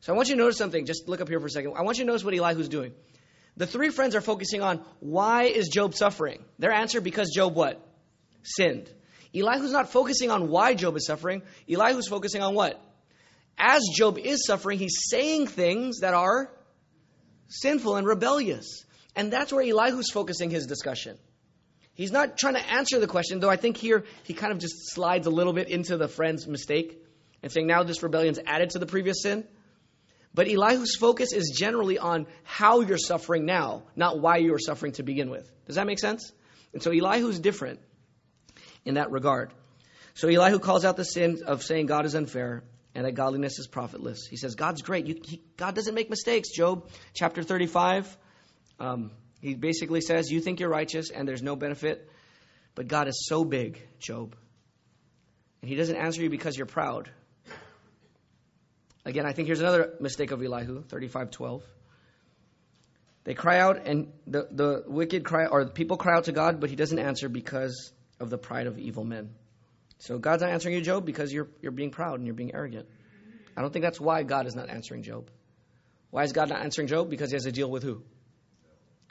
So 0.00 0.12
I 0.12 0.16
want 0.16 0.28
you 0.28 0.36
to 0.36 0.40
notice 0.40 0.58
something. 0.58 0.84
Just 0.86 1.08
look 1.08 1.20
up 1.20 1.28
here 1.28 1.40
for 1.40 1.46
a 1.46 1.50
second. 1.50 1.74
I 1.76 1.82
want 1.82 1.98
you 1.98 2.04
to 2.04 2.08
notice 2.08 2.24
what 2.24 2.34
Elihu's 2.34 2.68
doing. 2.68 2.92
The 3.56 3.66
three 3.66 3.88
friends 3.88 4.14
are 4.14 4.20
focusing 4.20 4.60
on 4.60 4.84
why 5.00 5.44
is 5.44 5.68
Job 5.68 5.94
suffering? 5.94 6.44
Their 6.58 6.72
answer 6.72 7.00
because 7.00 7.30
Job 7.34 7.54
what? 7.54 7.80
Sinned. 8.42 8.90
Elihu's 9.36 9.72
not 9.72 9.90
focusing 9.90 10.30
on 10.30 10.48
why 10.48 10.74
Job 10.74 10.96
is 10.96 11.06
suffering. 11.06 11.42
Elihu's 11.68 12.08
focusing 12.08 12.42
on 12.42 12.54
what? 12.54 12.82
As 13.58 13.82
Job 13.94 14.18
is 14.18 14.46
suffering, 14.46 14.78
he's 14.78 14.96
saying 15.10 15.46
things 15.46 16.00
that 16.00 16.14
are 16.14 16.50
sinful 17.48 17.96
and 17.96 18.06
rebellious. 18.06 18.84
And 19.14 19.32
that's 19.32 19.52
where 19.52 19.62
Elihu's 19.62 20.10
focusing 20.10 20.50
his 20.50 20.66
discussion. 20.66 21.18
He's 21.94 22.12
not 22.12 22.36
trying 22.36 22.54
to 22.54 22.70
answer 22.70 22.98
the 22.98 23.06
question, 23.06 23.40
though 23.40 23.50
I 23.50 23.56
think 23.56 23.76
here 23.76 24.04
he 24.24 24.34
kind 24.34 24.52
of 24.52 24.58
just 24.58 24.74
slides 24.92 25.26
a 25.26 25.30
little 25.30 25.54
bit 25.54 25.68
into 25.68 25.96
the 25.96 26.08
friend's 26.08 26.46
mistake 26.46 27.02
and 27.42 27.50
saying 27.50 27.66
now 27.66 27.82
this 27.82 28.02
rebellion's 28.02 28.38
added 28.46 28.70
to 28.70 28.78
the 28.78 28.86
previous 28.86 29.22
sin. 29.22 29.44
But 30.34 30.48
Elihu's 30.48 30.96
focus 30.96 31.32
is 31.32 31.54
generally 31.58 31.98
on 31.98 32.26
how 32.44 32.80
you're 32.80 32.98
suffering 32.98 33.46
now, 33.46 33.84
not 33.96 34.20
why 34.20 34.36
you 34.36 34.52
were 34.52 34.58
suffering 34.58 34.92
to 34.92 35.02
begin 35.02 35.30
with. 35.30 35.50
Does 35.66 35.76
that 35.76 35.86
make 35.86 35.98
sense? 35.98 36.30
And 36.74 36.82
so 36.82 36.90
Elihu's 36.90 37.40
different 37.40 37.80
in 38.86 38.94
that 38.94 39.10
regard. 39.10 39.52
So 40.14 40.28
Elihu 40.28 40.58
calls 40.58 40.86
out 40.86 40.96
the 40.96 41.04
sin 41.04 41.42
of 41.46 41.62
saying 41.62 41.86
God 41.86 42.06
is 42.06 42.14
unfair 42.14 42.62
and 42.94 43.04
that 43.04 43.12
godliness 43.12 43.58
is 43.58 43.66
profitless. 43.66 44.26
He 44.26 44.38
says, 44.38 44.54
God's 44.54 44.80
great. 44.80 45.06
You, 45.06 45.20
he, 45.22 45.42
God 45.58 45.74
doesn't 45.74 45.94
make 45.94 46.08
mistakes. 46.08 46.48
Job 46.50 46.88
chapter 47.12 47.42
35, 47.42 48.16
um, 48.80 49.10
he 49.42 49.54
basically 49.54 50.00
says, 50.00 50.30
You 50.30 50.40
think 50.40 50.60
you're 50.60 50.70
righteous 50.70 51.10
and 51.10 51.28
there's 51.28 51.42
no 51.42 51.56
benefit, 51.56 52.08
but 52.74 52.88
God 52.88 53.08
is 53.08 53.26
so 53.28 53.44
big, 53.44 53.82
Job. 53.98 54.34
And 55.60 55.68
he 55.68 55.76
doesn't 55.76 55.96
answer 55.96 56.22
you 56.22 56.30
because 56.30 56.56
you're 56.56 56.64
proud. 56.64 57.10
Again, 59.04 59.26
I 59.26 59.32
think 59.32 59.46
here's 59.46 59.60
another 59.60 59.92
mistake 60.00 60.30
of 60.30 60.42
Elihu, 60.42 60.82
35:12. 60.84 61.62
They 63.24 63.34
cry 63.34 63.58
out, 63.58 63.86
and 63.86 64.12
the, 64.26 64.48
the 64.50 64.84
wicked 64.86 65.24
cry, 65.24 65.46
or 65.46 65.64
the 65.64 65.70
people 65.70 65.96
cry 65.96 66.16
out 66.16 66.24
to 66.24 66.32
God, 66.32 66.60
but 66.60 66.70
he 66.70 66.76
doesn't 66.76 66.98
answer 66.98 67.28
because 67.28 67.92
of 68.20 68.30
the 68.30 68.38
pride 68.38 68.66
of 68.66 68.78
evil 68.78 69.04
men. 69.04 69.30
So 69.98 70.18
God's 70.18 70.42
not 70.42 70.50
answering 70.50 70.74
you, 70.74 70.80
Job, 70.80 71.06
because 71.06 71.32
you're, 71.32 71.48
you're 71.62 71.72
being 71.72 71.90
proud 71.90 72.18
and 72.18 72.26
you're 72.26 72.34
being 72.34 72.54
arrogant. 72.54 72.88
I 73.56 73.62
don't 73.62 73.72
think 73.72 73.84
that's 73.84 74.00
why 74.00 74.22
God 74.22 74.46
is 74.46 74.54
not 74.54 74.68
answering 74.68 75.02
Job. 75.02 75.30
Why 76.10 76.24
is 76.24 76.32
God 76.32 76.48
not 76.48 76.62
answering 76.62 76.88
Job? 76.88 77.08
Because 77.08 77.30
he 77.30 77.36
has 77.36 77.44
to 77.44 77.52
deal 77.52 77.70
with 77.70 77.82
who? 77.82 78.02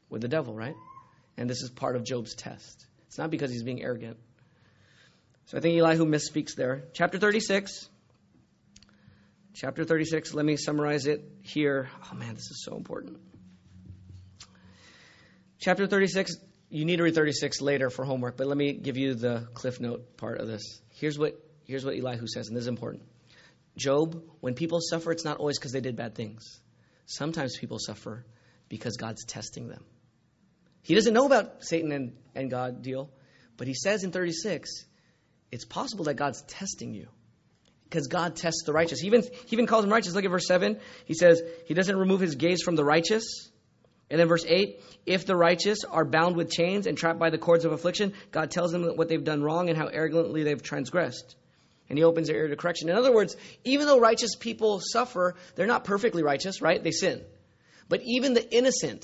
With 0.10 0.22
the 0.22 0.28
devil, 0.28 0.53
right? 0.53 0.76
And 1.38 1.49
this 1.49 1.62
is 1.62 1.70
part 1.70 1.95
of 1.95 2.03
Job's 2.03 2.36
test. 2.36 2.86
It's 3.08 3.18
not 3.18 3.32
because 3.32 3.51
he's 3.51 3.64
being 3.64 3.82
arrogant. 3.84 4.18
So 5.47 5.58
I 5.58 5.62
think 5.62 5.78
Elihu 5.80 6.06
misspeaks 6.06 6.56
there. 6.56 6.84
Chapter 6.93 7.18
36. 7.18 7.89
Chapter 9.56 9.86
36, 9.86 10.34
let 10.34 10.45
me 10.45 10.58
summarize 10.58 11.06
it 11.06 11.24
here. 11.41 11.89
Oh 12.12 12.16
man, 12.16 12.36
this 12.36 12.51
is 12.51 12.62
so 12.66 12.76
important. 12.76 13.18
Chapter 15.60 15.88
36, 15.88 16.36
you 16.76 16.84
need 16.84 16.97
to 16.97 17.03
read 17.03 17.15
36 17.15 17.61
later 17.61 17.89
for 17.89 18.03
homework, 18.03 18.36
but 18.36 18.47
let 18.47 18.57
me 18.57 18.73
give 18.73 18.97
you 18.97 19.15
the 19.15 19.47
cliff 19.53 19.80
note 19.80 20.17
part 20.17 20.41
of 20.41 20.47
this. 20.47 20.82
Here's 20.89 21.17
what, 21.17 21.39
here's 21.63 21.86
what 21.86 21.95
Elihu 21.95 22.28
says, 22.28 22.49
and 22.49 22.57
this 22.57 22.63
is 22.63 22.67
important. 22.67 23.03
Job, 23.78 24.21
when 24.41 24.55
people 24.55 24.82
suffer, 24.82 25.13
it's 25.13 25.23
not 25.23 25.38
always 25.38 25.57
because 25.57 25.71
they 25.71 25.80
did 25.80 25.95
bad 25.95 26.15
things. 26.15 26.59
Sometimes 27.05 27.57
people 27.57 27.80
suffer 27.80 28.26
because 28.67 28.97
God's 28.97 29.23
testing 29.23 29.69
them. 29.69 29.86
He 30.82 30.95
doesn't 30.95 31.13
know 31.13 31.26
about 31.26 31.63
Satan 31.63 31.93
and, 31.93 32.13
and 32.36 32.51
God 32.51 32.82
deal, 32.82 33.09
but 33.55 33.67
he 33.67 33.73
says 33.73 34.03
in 34.03 34.11
36, 34.11 34.84
it's 35.53 35.63
possible 35.63 36.05
that 36.05 36.15
God's 36.15 36.41
testing 36.41 36.93
you 36.93 37.07
because 37.86 38.07
God 38.07 38.36
tests 38.36 38.63
the 38.65 38.73
righteous. 38.73 38.99
He 38.99 39.07
even, 39.07 39.21
he 39.21 39.55
even 39.55 39.65
calls 39.65 39.86
them 39.86 39.93
righteous. 39.93 40.13
Look 40.13 40.26
at 40.26 40.32
verse 40.32 40.47
7. 40.47 40.78
He 41.05 41.13
says, 41.13 41.41
He 41.67 41.73
doesn't 41.73 41.95
remove 41.95 42.19
his 42.19 42.36
gaze 42.36 42.63
from 42.63 42.76
the 42.76 42.84
righteous. 42.84 43.49
And 44.16 44.20
then 44.22 44.30
verse 44.30 44.45
8 44.47 44.82
if 45.05 45.26
the 45.26 45.36
righteous 45.36 45.84
are 45.84 46.05
bound 46.05 46.38
with 46.38 46.49
chains 46.49 46.88
and 46.88 46.97
trapped 46.97 47.20
by 47.20 47.32
the 47.32 47.38
cords 47.38 47.66
of 47.66 47.74
affliction, 47.74 48.13
God 48.32 48.49
tells 48.49 48.72
them 48.72 48.86
what 48.95 49.09
they've 49.09 49.22
done 49.22 49.43
wrong 49.43 49.68
and 49.68 49.78
how 49.78 49.88
arrogantly 49.88 50.43
they've 50.43 50.63
transgressed. 50.63 51.36
And 51.89 51.97
he 51.97 52.05
opens 52.05 52.28
their 52.28 52.38
ear 52.38 52.47
to 52.47 52.55
correction. 52.55 52.88
In 52.88 52.95
other 52.95 53.13
words, 53.13 53.36
even 53.66 53.88
though 53.88 53.99
righteous 53.99 54.38
people 54.38 54.80
suffer, 54.80 55.36
they're 55.55 55.68
not 55.68 55.84
perfectly 55.84 56.24
righteous, 56.24 56.61
right? 56.61 56.82
They 56.82 56.91
sin. 56.91 57.26
But 57.89 58.03
even 58.05 58.34
the 58.34 58.55
innocent 58.55 59.03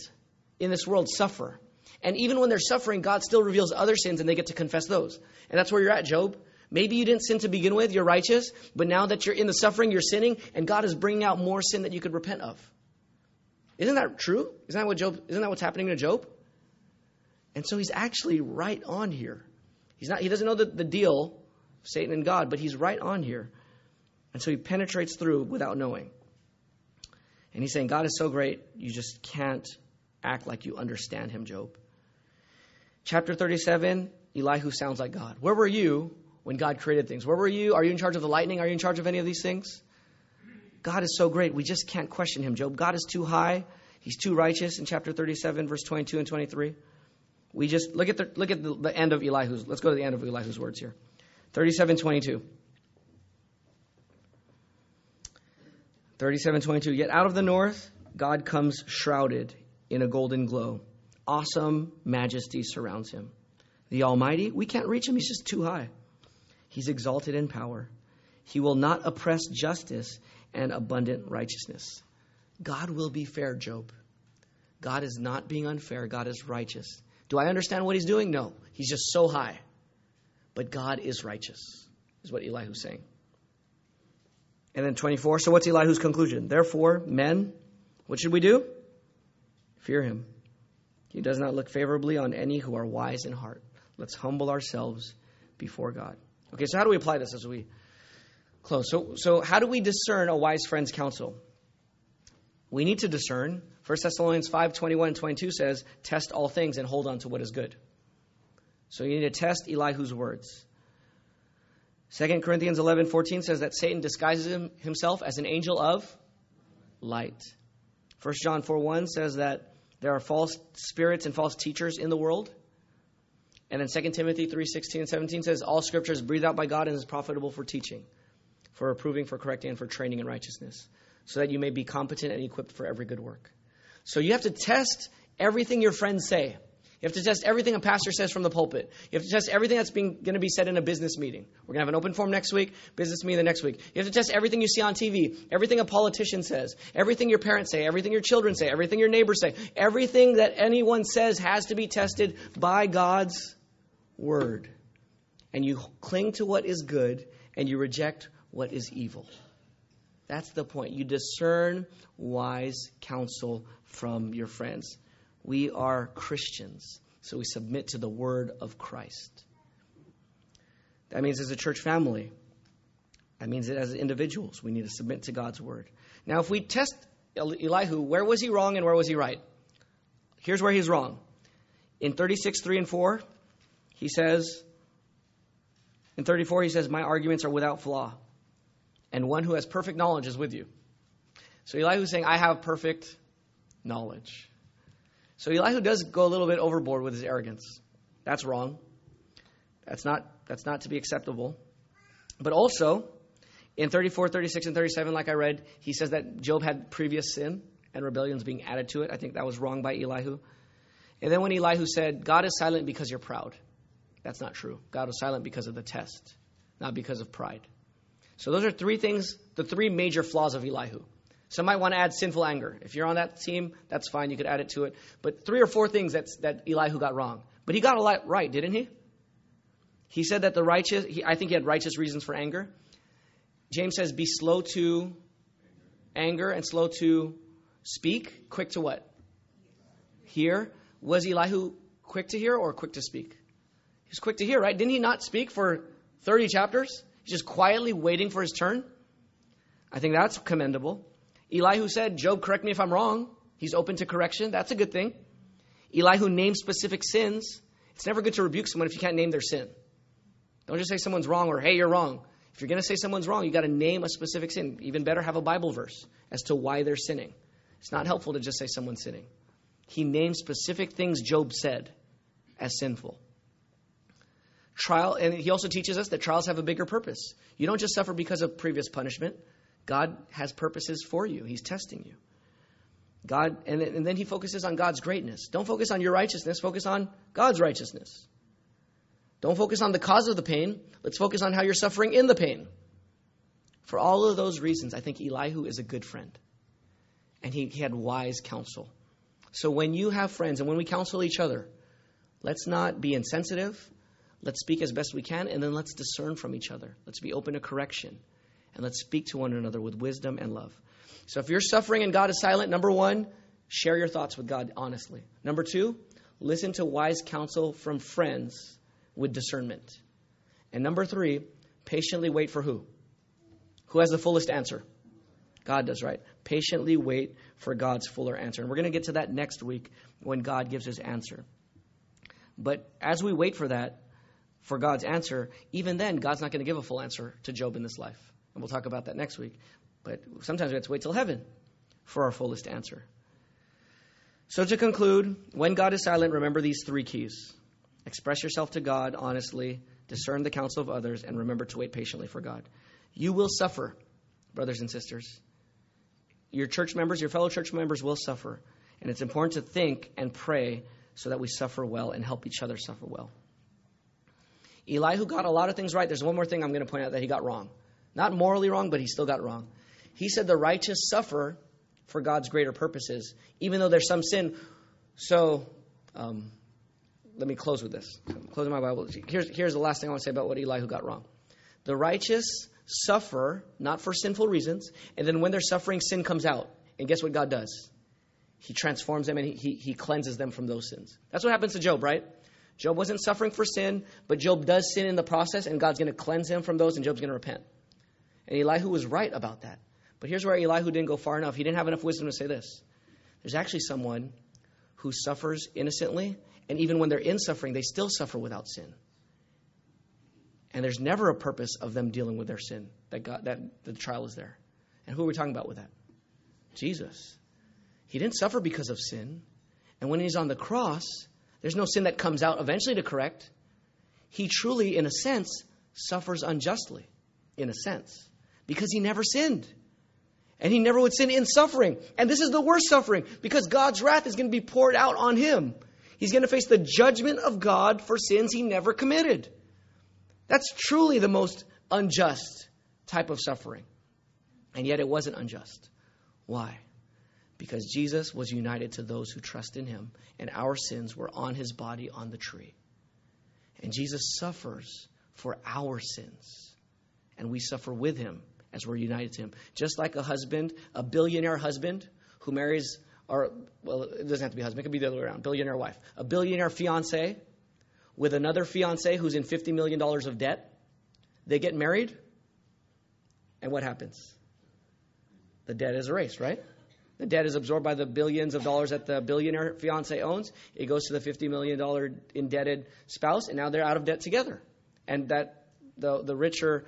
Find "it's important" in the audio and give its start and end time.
359.10-359.54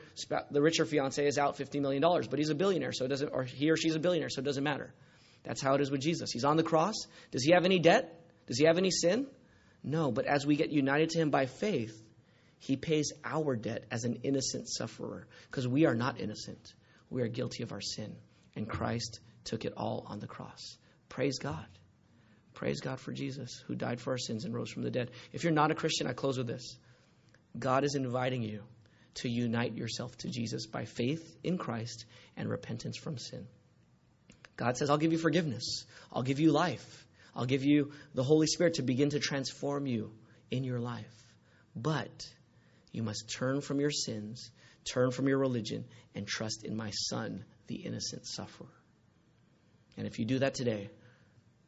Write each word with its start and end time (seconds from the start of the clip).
the 0.50 0.60
richer 0.60 0.86
fiance 0.86 1.24
is 1.24 1.38
out 1.38 1.56
$50 1.56 1.80
million, 1.82 2.02
but 2.02 2.40
he's 2.40 2.50
a 2.50 2.56
billionaire, 2.56 2.94
so 2.94 3.06
it 3.06 3.10
doesn't, 3.10 3.30
or 3.32 3.44
he 3.44 3.70
or 3.70 3.78
she's 3.78 3.94
a 3.94 4.00
billionaire, 4.00 4.30
so 4.30 4.40
it 4.40 4.44
doesn't 4.44 4.64
matter. 4.64 4.92
That's 5.44 5.62
how 5.62 5.76
it 5.76 5.82
is 5.82 5.92
with 5.92 6.02
Jesus. 6.02 6.32
He's 6.32 6.46
on 6.46 6.58
the 6.58 6.64
cross. 6.64 6.96
Does 7.30 7.44
he 7.44 7.52
have 7.52 7.64
any 7.64 7.78
debt? 7.78 8.20
Does 8.48 8.58
he 8.58 8.66
have 8.66 8.80
any 8.80 8.90
sin? 8.90 9.28
No, 9.84 10.12
but 10.12 10.26
as 10.26 10.48
we 10.48 10.56
get 10.56 10.72
united 10.72 11.12
to 11.12 11.20
him 11.20 11.30
by 11.30 11.46
faith, 11.46 11.96
he 12.58 12.76
pays 12.76 13.14
our 13.24 13.56
debt 13.56 13.84
as 13.92 14.04
an 14.04 14.22
innocent 14.24 14.68
sufferer 14.68 15.28
because 15.52 15.68
we 15.68 15.86
are 15.86 15.94
not 15.94 16.20
innocent. 16.20 16.74
We 17.12 17.22
are 17.22 17.28
guilty 17.28 17.62
of 17.62 17.72
our 17.72 17.82
sin, 17.82 18.16
and 18.56 18.68
Christ 18.68 19.20
took 19.44 19.66
it 19.66 19.74
all 19.76 20.06
on 20.08 20.20
the 20.20 20.28
cross. 20.28 20.78
Praise 21.10 21.40
God. 21.40 21.66
Praise 22.54 22.82
God 22.82 23.00
for 23.00 23.12
Jesus, 23.12 23.64
who 23.68 23.76
died 23.76 24.00
for 24.00 24.12
our 24.12 24.18
sins 24.18 24.46
and 24.46 24.54
rose 24.54 24.70
from 24.70 24.84
the 24.84 24.92
dead. 24.92 25.12
If 25.32 25.44
you're 25.44 25.54
not 25.54 25.72
a 25.72 25.76
Christian, 25.76 26.08
I 26.08 26.14
close 26.14 26.38
with 26.38 26.48
this 26.48 26.78
God 27.58 27.84
is 27.84 27.96
inviting 27.96 28.44
you 28.44 28.64
to 29.16 29.30
unite 29.30 29.76
yourself 29.76 30.18
to 30.20 30.30
Jesus 30.30 30.66
by 30.66 30.86
faith 30.86 31.38
in 31.44 31.58
Christ 31.58 32.06
and 32.36 32.50
repentance 32.50 32.98
from 32.98 33.18
sin. 33.18 33.48
God 34.56 34.78
says, 34.78 34.90
I'll 34.90 34.98
give 34.98 35.12
you 35.12 35.18
forgiveness, 35.18 35.86
I'll 36.12 36.24
give 36.24 36.40
you 36.40 36.52
life, 36.52 37.06
I'll 37.36 37.46
give 37.46 37.64
you 37.64 37.92
the 38.14 38.24
Holy 38.24 38.48
Spirit 38.48 38.76
to 38.76 38.84
begin 38.84 39.10
to 39.12 39.20
transform 39.20 39.88
you 39.88 40.12
in 40.52 40.64
your 40.64 40.80
life. 40.80 41.06
But 41.76 42.28
you 42.92 43.02
must 43.02 43.30
turn 43.30 43.62
from 43.62 43.80
your 43.80 43.92
sins, 43.92 44.52
turn 44.86 45.12
from 45.12 45.28
your 45.28 45.40
religion, 45.40 45.86
and 46.14 46.28
trust 46.28 46.64
in 46.64 46.76
my 46.76 46.92
Son, 46.92 47.44
the 47.68 47.76
innocent 47.76 48.28
sufferer. 48.28 48.68
And 49.98 50.08
if 50.08 50.20
you 50.20 50.26
do 50.26 50.40
that 50.40 50.54
today, 50.56 50.90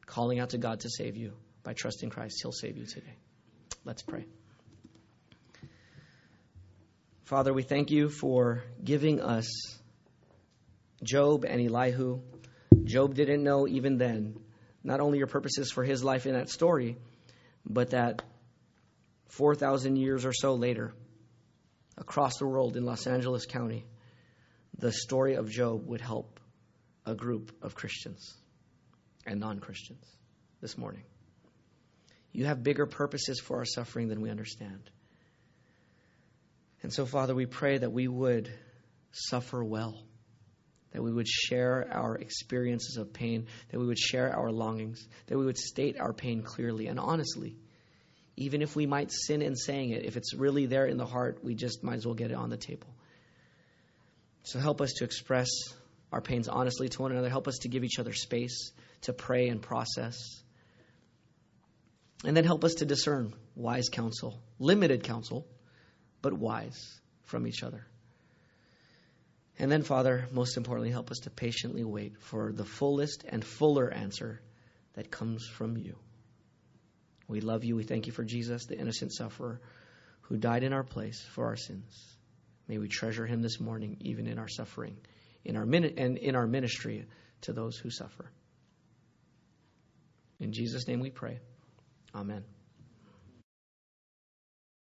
calling 0.06 0.40
out 0.40 0.50
to 0.52 0.58
God 0.58 0.82
to 0.82 0.90
save 0.90 1.16
you 1.16 1.34
by 1.64 1.74
trusting 1.74 2.10
Christ, 2.10 2.40
He'll 2.42 2.52
save 2.52 2.78
you 2.78 2.86
today. 2.86 3.16
Let's 3.84 4.02
pray. 4.02 4.26
Father, 7.24 7.54
we 7.54 7.64
thank 7.64 7.90
you 7.92 8.10
for 8.10 8.64
giving 8.84 9.20
us 9.20 9.48
Job 11.04 11.44
and 11.44 11.60
Elihu. 11.60 12.22
Job 12.84 13.16
didn't 13.16 13.44
know 13.44 13.68
even 13.68 13.98
then 13.98 14.38
not 14.84 15.00
only 15.00 15.18
your 15.18 15.28
purposes 15.28 15.72
for 15.72 15.84
his 15.84 16.04
life 16.04 16.28
in 16.28 16.34
that 16.34 16.50
story, 16.50 16.98
but 17.66 17.90
that 17.90 18.22
4,000 19.30 19.96
years 19.96 20.24
or 20.24 20.34
so 20.34 20.54
later, 20.54 20.94
across 21.98 22.38
the 22.38 22.46
world 22.46 22.78
in 22.78 22.86
Los 22.86 23.08
Angeles 23.08 23.48
County, 23.48 23.86
the 24.78 24.92
story 24.92 25.36
of 25.36 25.50
Job 25.50 25.88
would 25.88 26.02
help 26.02 26.40
a 27.06 27.16
group 27.16 27.52
of 27.62 27.76
Christians 27.76 28.36
and 29.26 29.40
non 29.40 29.60
Christians 29.60 30.06
this 30.62 30.78
morning. 30.78 31.04
You 32.32 32.46
have 32.46 32.64
bigger 32.64 32.86
purposes 32.86 33.40
for 33.40 33.58
our 33.58 33.66
suffering 33.66 34.08
than 34.08 34.22
we 34.22 34.30
understand. 34.30 34.90
And 36.84 36.92
so, 36.92 37.06
Father, 37.06 37.34
we 37.34 37.46
pray 37.46 37.78
that 37.78 37.92
we 37.92 38.08
would 38.08 38.52
suffer 39.12 39.64
well, 39.64 40.04
that 40.92 41.02
we 41.02 41.12
would 41.12 41.28
share 41.28 41.88
our 41.92 42.16
experiences 42.16 42.98
of 42.98 43.14
pain, 43.14 43.48
that 43.70 43.80
we 43.80 43.86
would 43.86 43.98
share 43.98 44.36
our 44.36 44.52
longings, 44.52 45.08
that 45.28 45.38
we 45.38 45.46
would 45.46 45.58
state 45.58 46.00
our 46.00 46.14
pain 46.14 46.44
clearly 46.44 46.88
and 46.88 47.00
honestly. 47.00 47.56
Even 48.38 48.62
if 48.62 48.76
we 48.76 48.86
might 48.86 49.12
sin 49.12 49.42
in 49.42 49.56
saying 49.56 49.92
it, 49.92 50.04
if 50.04 50.18
it's 50.18 50.34
really 50.34 50.66
there 50.66 50.86
in 50.86 50.98
the 50.98 51.06
heart, 51.06 51.40
we 51.42 51.56
just 51.56 51.84
might 51.84 51.96
as 51.96 52.06
well 52.06 52.16
get 52.16 52.32
it 52.32 52.38
on 52.38 52.50
the 52.50 52.58
table. 52.58 52.94
So 54.44 54.60
help 54.60 54.82
us 54.82 54.94
to 54.98 55.06
express 55.06 55.48
our 56.16 56.22
pains 56.22 56.48
honestly 56.48 56.88
to 56.88 57.02
one 57.02 57.12
another. 57.12 57.28
Help 57.28 57.46
us 57.46 57.58
to 57.64 57.68
give 57.68 57.84
each 57.84 58.00
other 58.00 58.14
space 58.14 58.72
to 59.02 59.12
pray 59.12 59.50
and 59.50 59.62
process. 59.62 60.42
And 62.24 62.38
then 62.38 62.46
help 62.46 62.64
us 62.64 62.76
to 62.76 62.86
discern 62.86 63.34
wise 63.54 63.90
counsel, 63.90 64.40
limited 64.58 65.04
counsel, 65.04 65.46
but 66.22 66.32
wise 66.32 67.02
from 67.24 67.46
each 67.46 67.64
other. 67.64 67.86
And 69.60 69.70
then, 69.70 69.84
Father, 69.84 70.26
most 70.32 70.56
importantly, 70.56 70.90
help 70.90 71.12
us 71.12 71.20
to 71.24 71.30
patiently 71.30 71.84
wait 71.84 72.18
for 72.22 72.54
the 72.54 72.64
fullest 72.64 73.26
and 73.28 73.44
fuller 73.44 73.92
answer 73.92 74.40
that 74.94 75.12
comes 75.12 75.46
from 75.46 75.76
you. 75.76 75.98
We 77.28 77.42
love 77.42 77.66
you. 77.66 77.76
We 77.76 77.84
thank 77.84 78.08
you 78.08 78.14
for 78.14 78.24
Jesus, 78.24 78.68
the 78.68 78.80
innocent 78.80 79.12
sufferer 79.12 79.60
who 80.22 80.38
died 80.38 80.64
in 80.64 80.72
our 80.72 80.84
place 80.84 81.22
for 81.34 81.48
our 81.48 81.58
sins. 81.58 82.16
May 82.70 82.78
we 82.78 82.88
treasure 82.88 83.26
him 83.26 83.42
this 83.42 83.60
morning, 83.60 83.98
even 84.00 84.28
in 84.28 84.40
our 84.40 84.48
suffering, 84.48 84.96
in 85.46 85.56
our 85.56 85.64
and 85.64 86.18
in 86.18 86.36
our 86.36 86.48
ministry 86.48 87.06
to 87.42 87.54
those 87.54 87.78
who 87.78 87.90
suffer. 87.90 88.32
In 90.40 90.52
Jesus' 90.52 90.88
name 90.88 91.00
we 91.00 91.12
pray. 91.12 91.40
Amen. 92.14 92.44